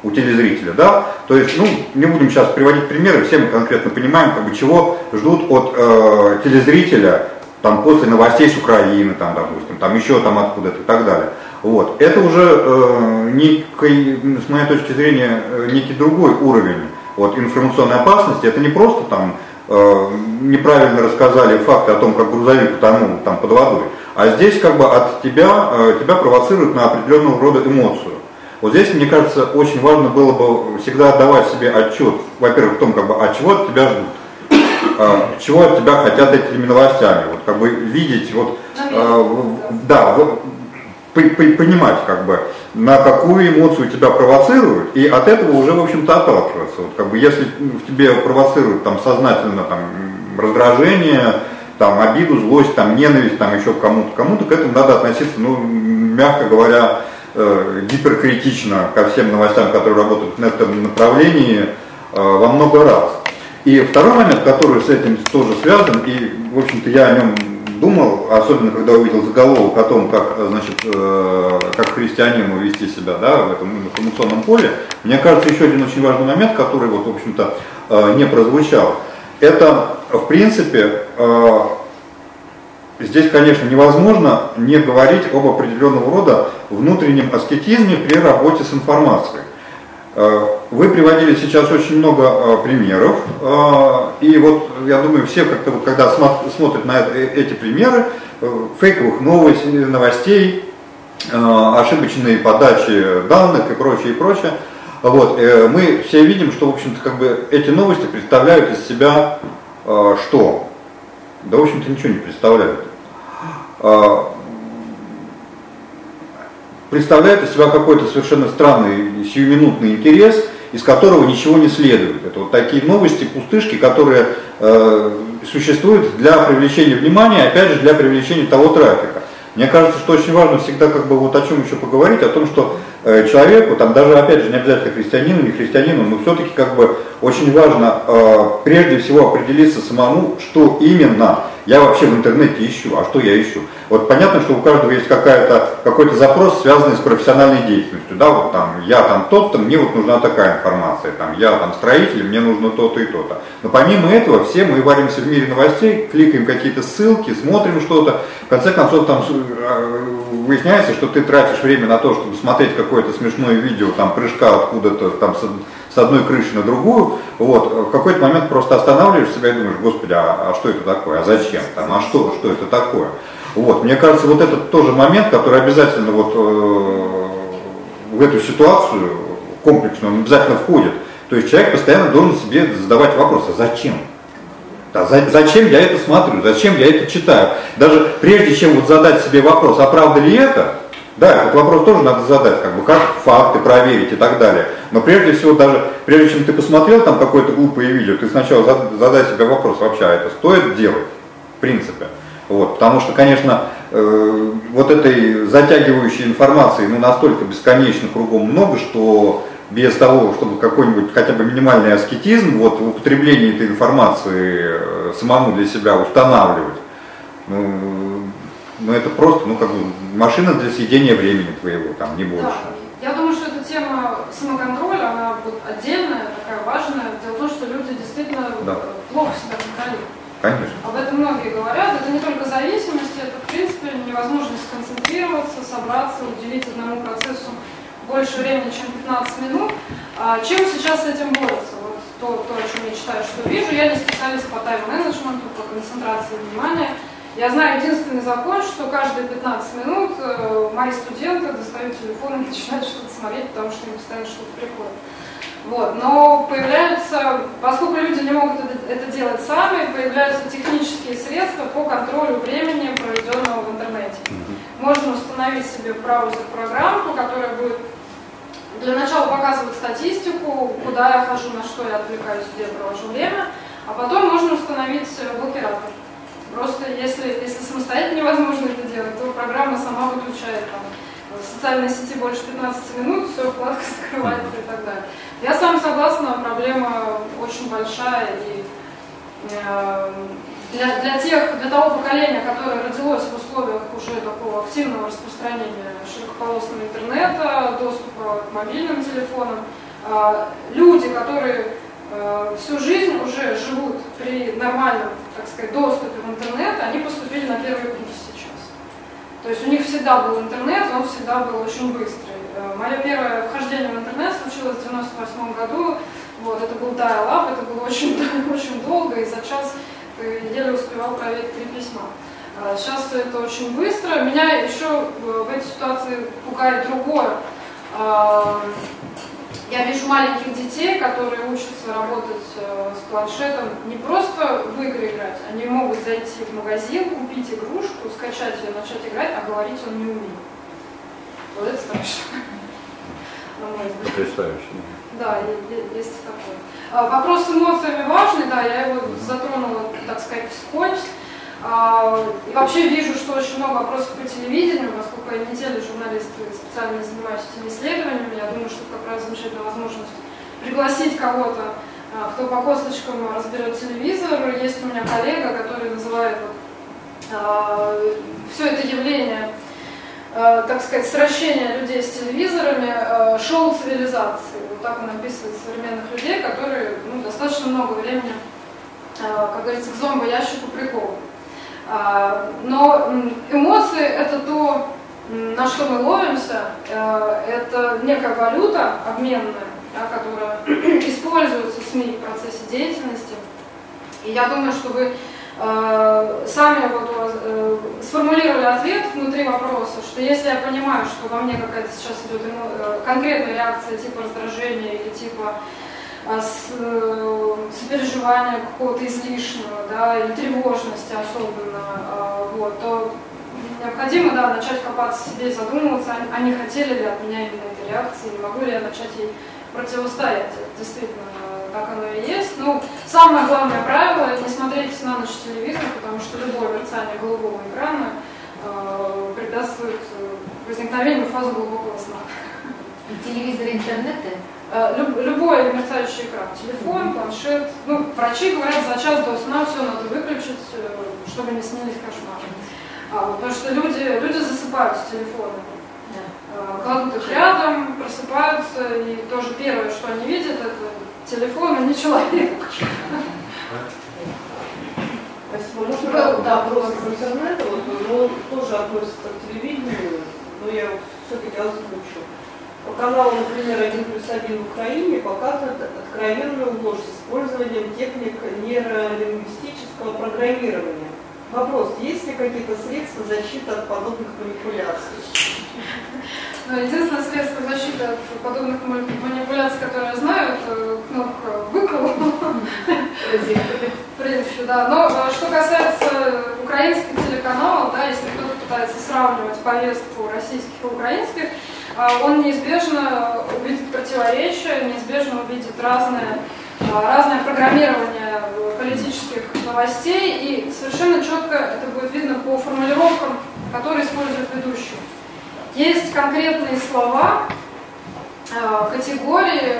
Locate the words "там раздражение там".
49.64-52.00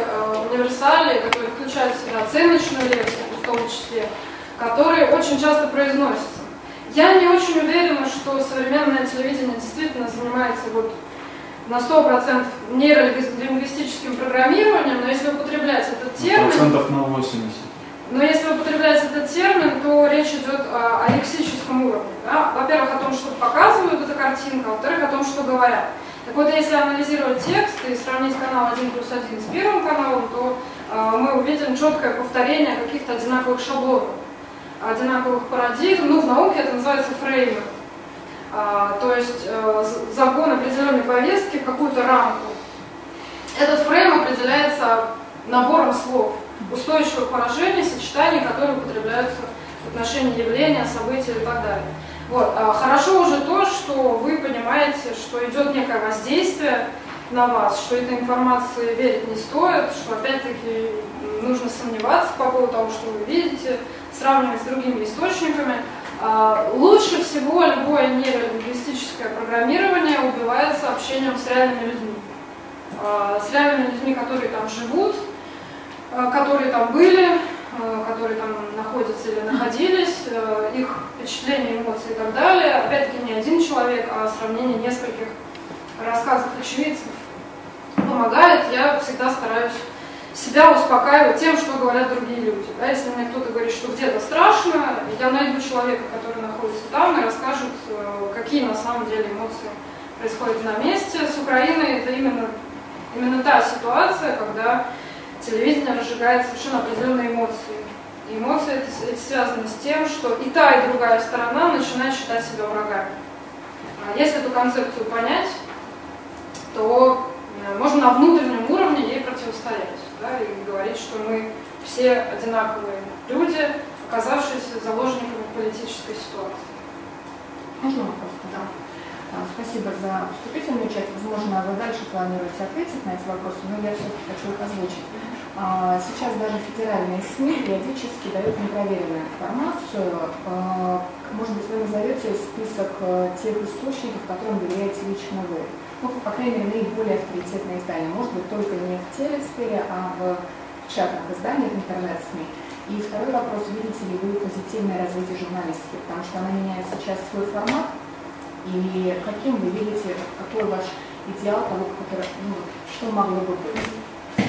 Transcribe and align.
универсалии, 0.52 1.20
которые 1.20 1.52
включают 1.52 1.96
в 1.96 2.00
себя 2.00 2.22
оценочную 2.24 2.90
лексику 2.90 3.36
в 3.42 3.46
том 3.46 3.58
числе, 3.70 4.08
которые 4.58 5.08
очень 5.10 5.40
часто 5.40 5.68
произносятся. 5.68 6.46
Я 6.94 7.20
не 7.20 7.28
очень 7.28 7.60
уверена, 7.60 8.06
что 8.06 8.40
современное 8.42 9.06
телевидение 9.06 9.58
действительно 9.58 10.08
занимается 10.08 10.64
вот 10.74 10.94
на 11.68 11.78
100% 11.78 12.46
нейролингвистическим 12.74 14.18
программированием, 14.18 15.02
но 15.02 15.08
если 15.08 15.30
употреблять 15.30 15.88
этот 15.88 16.16
термин... 16.16 16.48
Процентов 16.48 16.90
на 16.92 17.04
80. 17.04 17.42
Но 18.12 18.24
если 18.24 18.54
употреблять 18.54 19.04
этот 19.04 19.32
термин, 19.32 19.82
то 19.82 20.08
речь 20.08 20.34
идет 20.34 20.62
о, 20.72 21.06
о 21.06 21.12
лексическом 21.12 21.88
уровне. 21.88 22.10
Да? 22.24 22.52
Во-первых, 22.56 22.94
о 22.94 22.98
том, 23.00 23.14
что 23.14 23.32
показывают 23.32 24.02
эта 24.02 24.14
картинка, 24.14 24.70
во-вторых, 24.70 25.04
о 25.04 25.08
том, 25.08 25.26
что 25.26 25.42
говорят. 25.44 25.86
Так 26.26 26.36
вот, 26.36 26.54
если 26.54 26.76
анализировать 26.76 27.44
текст 27.44 27.76
и 27.88 27.96
сравнить 27.96 28.36
канал 28.38 28.70
1 28.74 28.92
плюс 28.92 29.08
1 29.12 29.42
с 29.42 29.52
первым 29.52 29.88
каналом, 29.88 30.28
то 30.30 30.58
мы 31.18 31.34
увидим 31.34 31.76
четкое 31.76 32.14
повторение 32.14 32.76
каких-то 32.76 33.14
одинаковых 33.14 33.60
шаблонов, 33.60 34.10
одинаковых 34.84 35.48
парадигм. 35.48 36.08
Ну, 36.08 36.22
в 36.22 36.28
науке 36.28 36.60
это 36.60 36.76
называется 36.76 37.12
фреймы. 37.22 37.62
То 38.52 39.16
есть 39.16 39.48
загон 40.16 40.52
определенной 40.54 41.04
повестки 41.04 41.58
в 41.58 41.66
какую-то 41.66 42.04
рамку. 42.04 42.48
Этот 43.60 43.80
фрейм 43.82 44.22
определяется 44.22 45.08
набором 45.48 45.94
слов, 45.94 46.36
устойчивых 46.72 47.30
поражений, 47.30 47.84
сочетаний, 47.84 48.42
которые 48.42 48.78
употребляются 48.78 49.38
в 49.86 49.96
отношении 49.96 50.40
явления, 50.40 50.86
события 50.86 51.34
и 51.34 51.46
так 51.46 51.62
далее. 51.64 51.84
Вот. 52.30 52.54
А 52.58 52.74
хорошо 52.74 53.22
уже 53.22 53.42
то, 53.42 53.66
что 53.66 53.94
вы 53.94 54.38
понимаете, 54.38 55.14
что 55.14 55.44
идет 55.48 55.76
некое 55.76 56.00
воздействие 56.00 56.88
на 57.32 57.48
вас, 57.48 57.80
что 57.80 57.96
этой 57.98 58.20
информации 58.20 58.96
верить 58.96 59.28
не 59.28 59.36
стоит, 59.36 59.92
что 59.92 60.16
опять-таки 60.16 60.90
нужно 61.42 61.70
сомневаться 61.70 62.34
по 62.38 62.46
поводу 62.46 62.74
того, 62.74 62.90
что 62.90 63.12
вы 63.12 63.26
видите, 63.26 63.78
сравнивать 64.18 64.62
с 64.62 64.66
другими 64.66 65.04
источниками. 65.04 65.84
А, 66.22 66.70
лучше 66.74 67.24
всего 67.24 67.64
любое 67.66 68.08
нейролингвистическое 68.08 69.30
программирование 69.30 70.20
убивается 70.22 70.90
общением 70.94 71.38
с 71.38 71.48
реальными 71.50 71.88
людьми. 71.88 72.14
А, 73.02 73.40
с 73.40 73.52
реальными 73.52 73.92
людьми, 73.92 74.14
которые 74.16 74.50
там 74.50 74.70
живут, 74.70 75.16
которые 76.32 76.72
там 76.72 76.94
были, 76.94 77.40
которые 78.08 78.40
там 78.40 78.56
находятся 78.78 79.30
или 79.30 79.42
находились, 79.42 80.16
их 80.74 80.88
впечатления, 81.20 81.82
эмоции 81.82 82.12
и 82.12 82.14
так 82.14 82.34
далее. 82.34 82.76
Опять-таки 82.76 83.26
не 83.26 83.34
один 83.34 83.62
человек, 83.62 84.08
а 84.10 84.32
сравнение 84.40 84.78
нескольких 84.78 85.28
рассказов 86.06 86.48
очевидцев 86.58 87.12
помогает. 87.96 88.72
Я 88.72 88.98
всегда 89.00 89.30
стараюсь 89.30 89.74
себя 90.36 90.72
успокаивать 90.72 91.40
тем, 91.40 91.58
что 91.58 91.78
говорят 91.78 92.10
другие 92.10 92.42
люди. 92.42 92.68
Да, 92.80 92.88
если 92.88 93.10
мне 93.12 93.30
кто-то 93.30 93.52
говорит, 93.52 93.72
что 93.72 93.92
где-то 93.92 94.20
страшно, 94.20 95.00
я 95.20 95.32
найду 95.32 95.62
человека, 95.62 96.04
который 96.14 96.42
находится 96.42 96.84
там 96.92 97.20
и 97.20 97.24
расскажет, 97.24 97.72
э, 97.90 98.34
какие 98.36 98.66
на 98.66 98.76
самом 98.76 99.10
деле 99.10 99.30
эмоции 99.32 99.70
происходят 100.20 100.64
на 100.64 100.84
месте. 100.84 101.20
С 101.26 101.42
Украиной 101.42 102.00
это 102.00 102.12
именно, 102.12 102.48
именно 103.16 103.44
та 103.44 103.62
ситуация, 103.62 104.36
когда 104.36 104.88
телевидение 105.42 105.98
разжигает 105.98 106.46
совершенно 106.48 106.80
определенные 106.80 107.32
эмоции. 107.32 107.86
И 108.30 108.38
эмоции 108.38 108.74
эти, 108.74 109.14
эти 109.14 109.20
связаны 109.20 109.68
с 109.68 109.84
тем, 109.84 110.06
что 110.08 110.36
и 110.36 110.50
та, 110.50 110.72
и 110.72 110.88
другая 110.90 111.22
сторона 111.22 111.70
начинает 111.74 112.14
считать 112.14 112.44
себя 112.44 112.66
врагами. 112.66 113.12
А 114.06 114.18
если 114.18 114.42
эту 114.42 114.50
концепцию 114.50 115.06
понять, 115.06 115.50
то 116.74 117.32
э, 117.66 117.78
можно 117.78 118.02
на 118.02 118.10
внутреннем 118.16 118.70
уровне 118.70 119.08
ей 119.08 119.22
противостоять 119.22 120.05
да, 120.22 120.40
и 120.40 120.64
говорить, 120.66 120.98
что 120.98 121.20
мы 121.20 121.52
все 121.84 122.22
одинаковые 122.22 123.00
люди, 123.30 123.62
оказавшиеся 124.10 124.84
заложниками 124.84 125.44
политической 125.56 126.16
ситуации. 126.16 126.76
Можно 127.82 128.04
вопрос? 128.04 128.32
Да. 128.52 128.62
Спасибо 129.54 129.92
за 130.02 130.30
вступительную 130.32 130.88
часть. 130.88 131.12
Возможно, 131.16 131.66
вы 131.68 131.76
дальше 131.76 132.06
планируете 132.12 132.64
ответить 132.64 133.06
на 133.06 133.14
эти 133.14 133.28
вопросы, 133.28 133.60
но 133.68 133.84
я 133.84 133.94
все-таки 133.96 134.24
хочу 134.32 134.54
их 134.54 134.60
озвучить. 134.64 135.06
А, 135.58 136.00
сейчас 136.00 136.36
даже 136.36 136.60
федеральные 136.60 137.22
СМИ 137.24 137.64
периодически 137.64 138.32
дают 138.32 138.60
непроверенную 138.60 139.24
информацию. 139.24 140.32
А, 140.48 141.06
может 141.32 141.56
быть, 141.56 141.68
вы 141.68 141.84
назовете 141.84 142.36
список 142.36 142.92
э, 143.02 143.32
тех 143.42 143.56
источников, 143.64 144.22
которым 144.28 144.60
доверяете 144.60 145.02
лично 145.08 145.44
вы? 145.50 145.64
Ну, 146.02 146.10
по 146.24 146.32
крайней 146.32 146.58
мере, 146.58 146.84
наиболее 146.84 147.20
авторитетные 147.20 147.80
издания. 147.80 148.10
Может 148.10 148.34
быть, 148.34 148.50
только 148.50 148.76
не 148.76 149.00
в 149.00 149.18
телесфере, 149.18 149.84
а 149.90 150.12
в 150.20 150.38
печатных 150.88 151.22
изданиях, 151.32 151.72
интернет-СМИ. 151.74 152.46
И 152.90 153.02
второй 153.02 153.32
вопрос, 153.32 153.64
видите 153.70 154.06
ли 154.06 154.20
вы 154.22 154.40
позитивное 154.40 155.00
развитие 155.00 155.40
журналистики, 155.40 155.98
потому 156.06 156.24
что 156.24 156.40
она 156.40 156.52
меняет 156.52 156.86
сейчас 156.86 157.18
свой 157.32 157.46
формат, 157.48 157.88
и 158.68 159.22
каким 159.26 159.56
вы 159.58 159.70
видите, 159.72 160.16
какой 160.38 160.70
ваш 160.70 160.86
идеал 161.28 161.66
того, 161.66 161.90
который, 161.98 162.30
ну, 162.46 162.56
что 162.92 163.12
могло 163.12 163.38
бы 163.42 163.56
быть? 163.56 164.48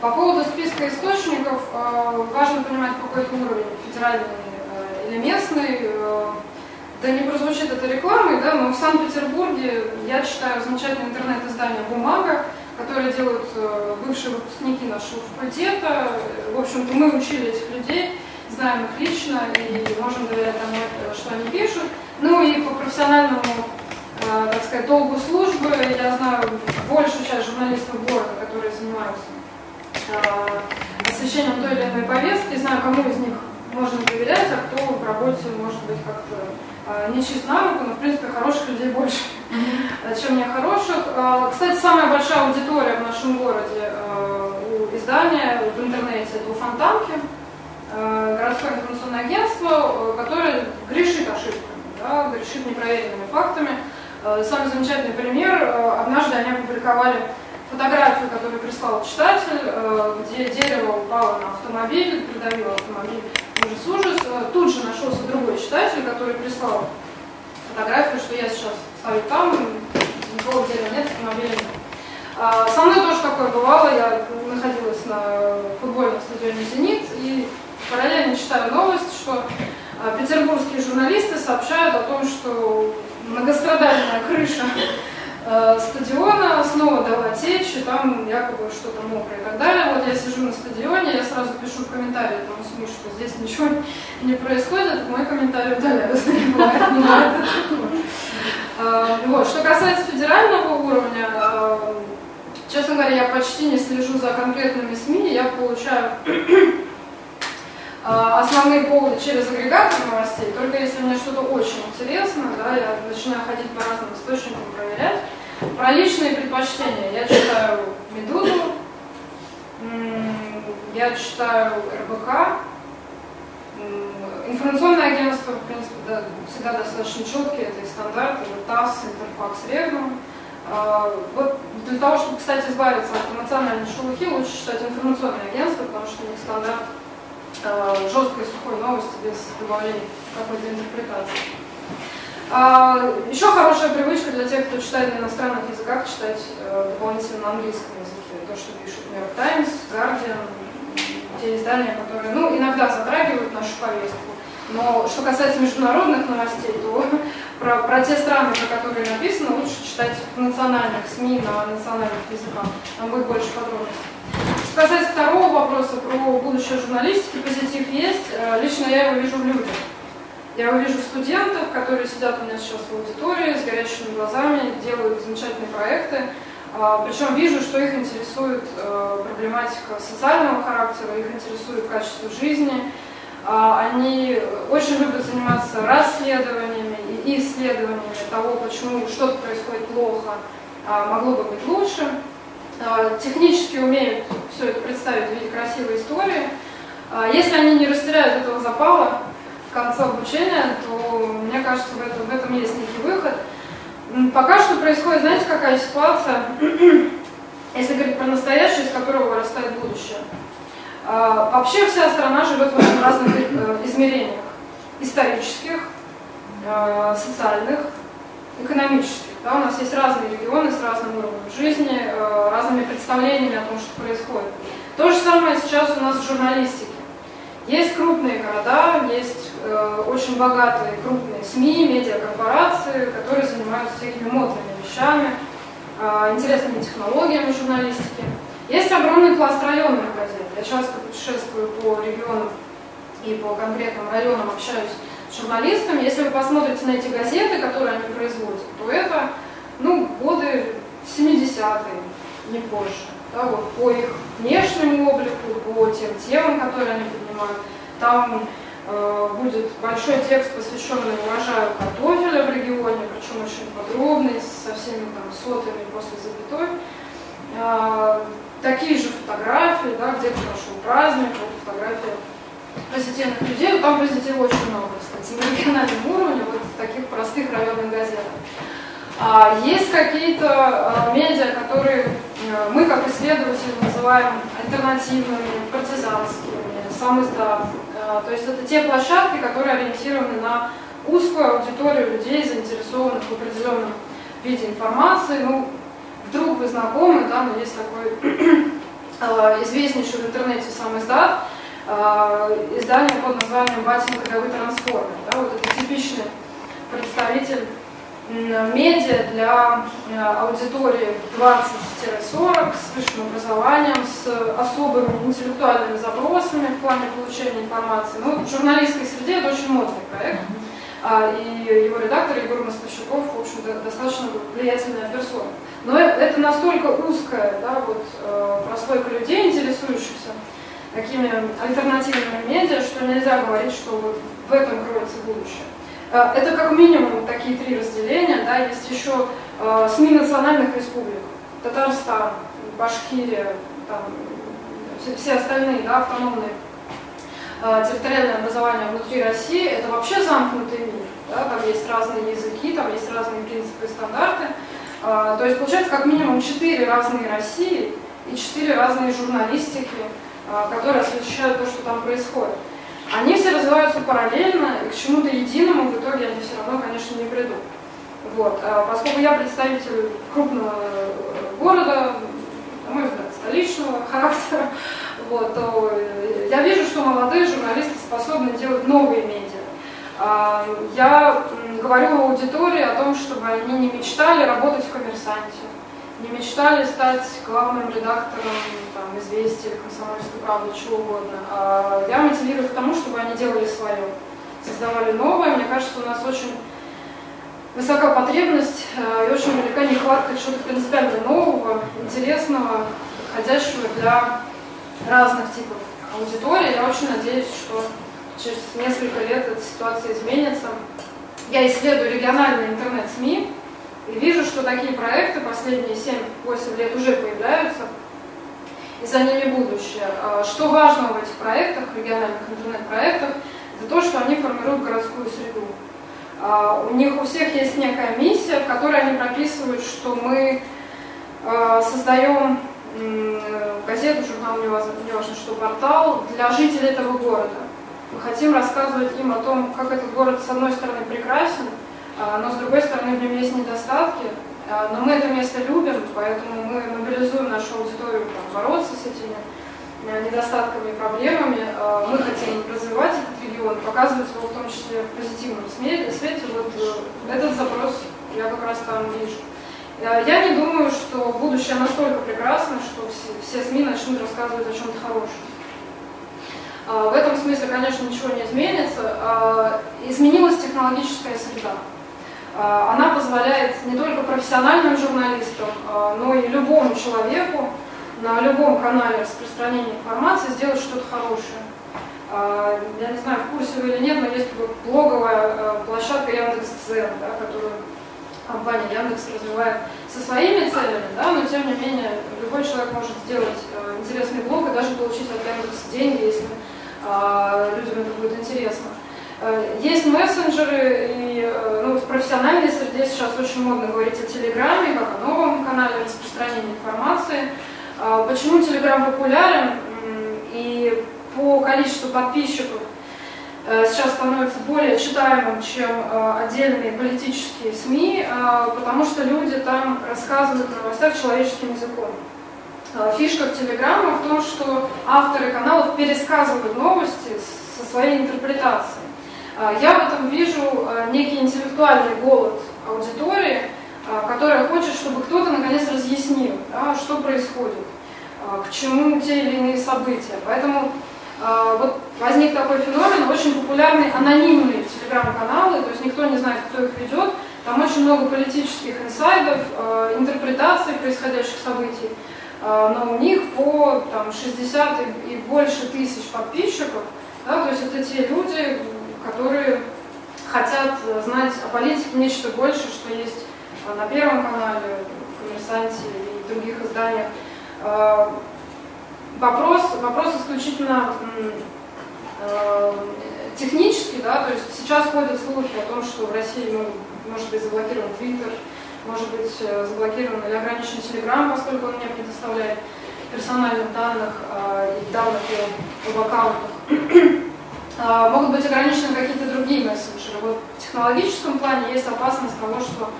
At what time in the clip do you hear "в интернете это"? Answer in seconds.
45.76-46.50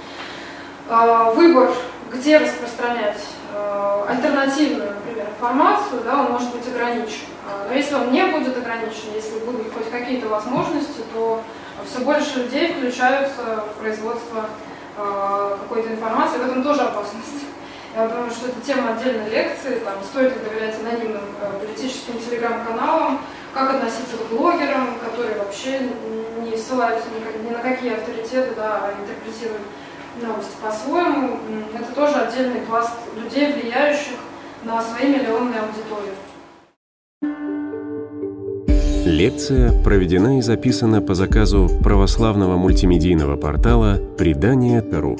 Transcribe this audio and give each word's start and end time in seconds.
э, 0.88 1.34
выбор, 1.34 1.70
где 2.10 2.38
распространять 2.38 3.22
Э, 3.54 4.04
альтернативную, 4.08 4.94
например, 4.94 5.26
информацию, 5.28 6.00
да, 6.04 6.20
он 6.20 6.32
может 6.32 6.52
быть 6.52 6.66
ограничен. 6.66 7.26
А, 7.46 7.66
но 7.68 7.74
если 7.74 7.94
он 7.96 8.10
не 8.10 8.24
будет 8.24 8.56
ограничен, 8.56 9.12
если 9.14 9.40
будут 9.40 9.72
хоть 9.74 9.90
какие-то 9.90 10.28
возможности, 10.28 11.02
то 11.12 11.42
все 11.84 11.98
больше 12.00 12.38
людей 12.38 12.72
включаются 12.72 13.64
в 13.66 13.80
производство 13.80 14.46
какой-то 14.94 15.90
информации, 15.90 16.36
в 16.36 16.46
этом 16.46 16.62
тоже 16.62 16.82
опасность. 16.82 17.44
Я 17.96 18.08
думаю, 18.08 18.30
что 18.30 18.48
это 18.48 18.60
тема 18.60 18.92
отдельной 18.92 19.30
лекции, 19.30 19.80
там, 19.84 19.94
стоит 20.04 20.34
ли 20.34 20.38
доверять 20.48 20.76
анонимным 20.80 21.22
э, 21.40 21.66
политическим 21.66 22.18
телеграм-каналам, 22.18 23.20
как 23.52 23.74
относиться 23.74 24.16
к 24.16 24.30
блогерам, 24.30 24.98
которые 24.98 25.36
вообще 25.36 25.80
не 26.42 26.56
ссылаются 26.56 27.08
ни 27.44 27.50
на 27.50 27.58
какие 27.58 27.94
авторитеты, 27.94 28.54
да, 28.56 28.80
а 28.84 28.92
интерпретируют 29.00 29.62
новости 30.20 30.52
по-своему. 30.62 31.38
Это 31.74 31.94
тоже 31.94 32.14
отдельный 32.14 32.60
пласт 32.60 32.92
людей, 33.16 33.52
влияющих 33.52 34.18
на 34.64 34.82
свои 34.82 35.08
миллионные 35.08 35.60
аудитории. 35.60 36.12
Лекция 39.04 39.82
проведена 39.82 40.38
и 40.38 40.42
записана 40.42 41.02
по 41.02 41.14
заказу 41.14 41.68
православного 41.82 42.56
мультимедийного 42.56 43.36
портала 43.36 44.00
«Предание.ру». 44.16 45.18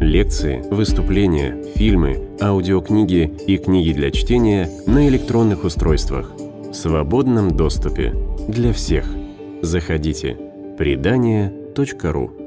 Лекции, 0.00 0.64
выступления, 0.70 1.62
фильмы, 1.76 2.36
аудиокниги 2.40 3.32
и 3.46 3.56
книги 3.58 3.92
для 3.92 4.10
чтения 4.10 4.68
на 4.86 5.06
электронных 5.08 5.62
устройствах 5.64 6.32
в 6.72 6.74
свободном 6.74 7.50
доступе 7.50 8.14
для 8.48 8.72
всех. 8.72 9.04
Заходите. 9.60 10.38
Предание.ру 10.78 12.41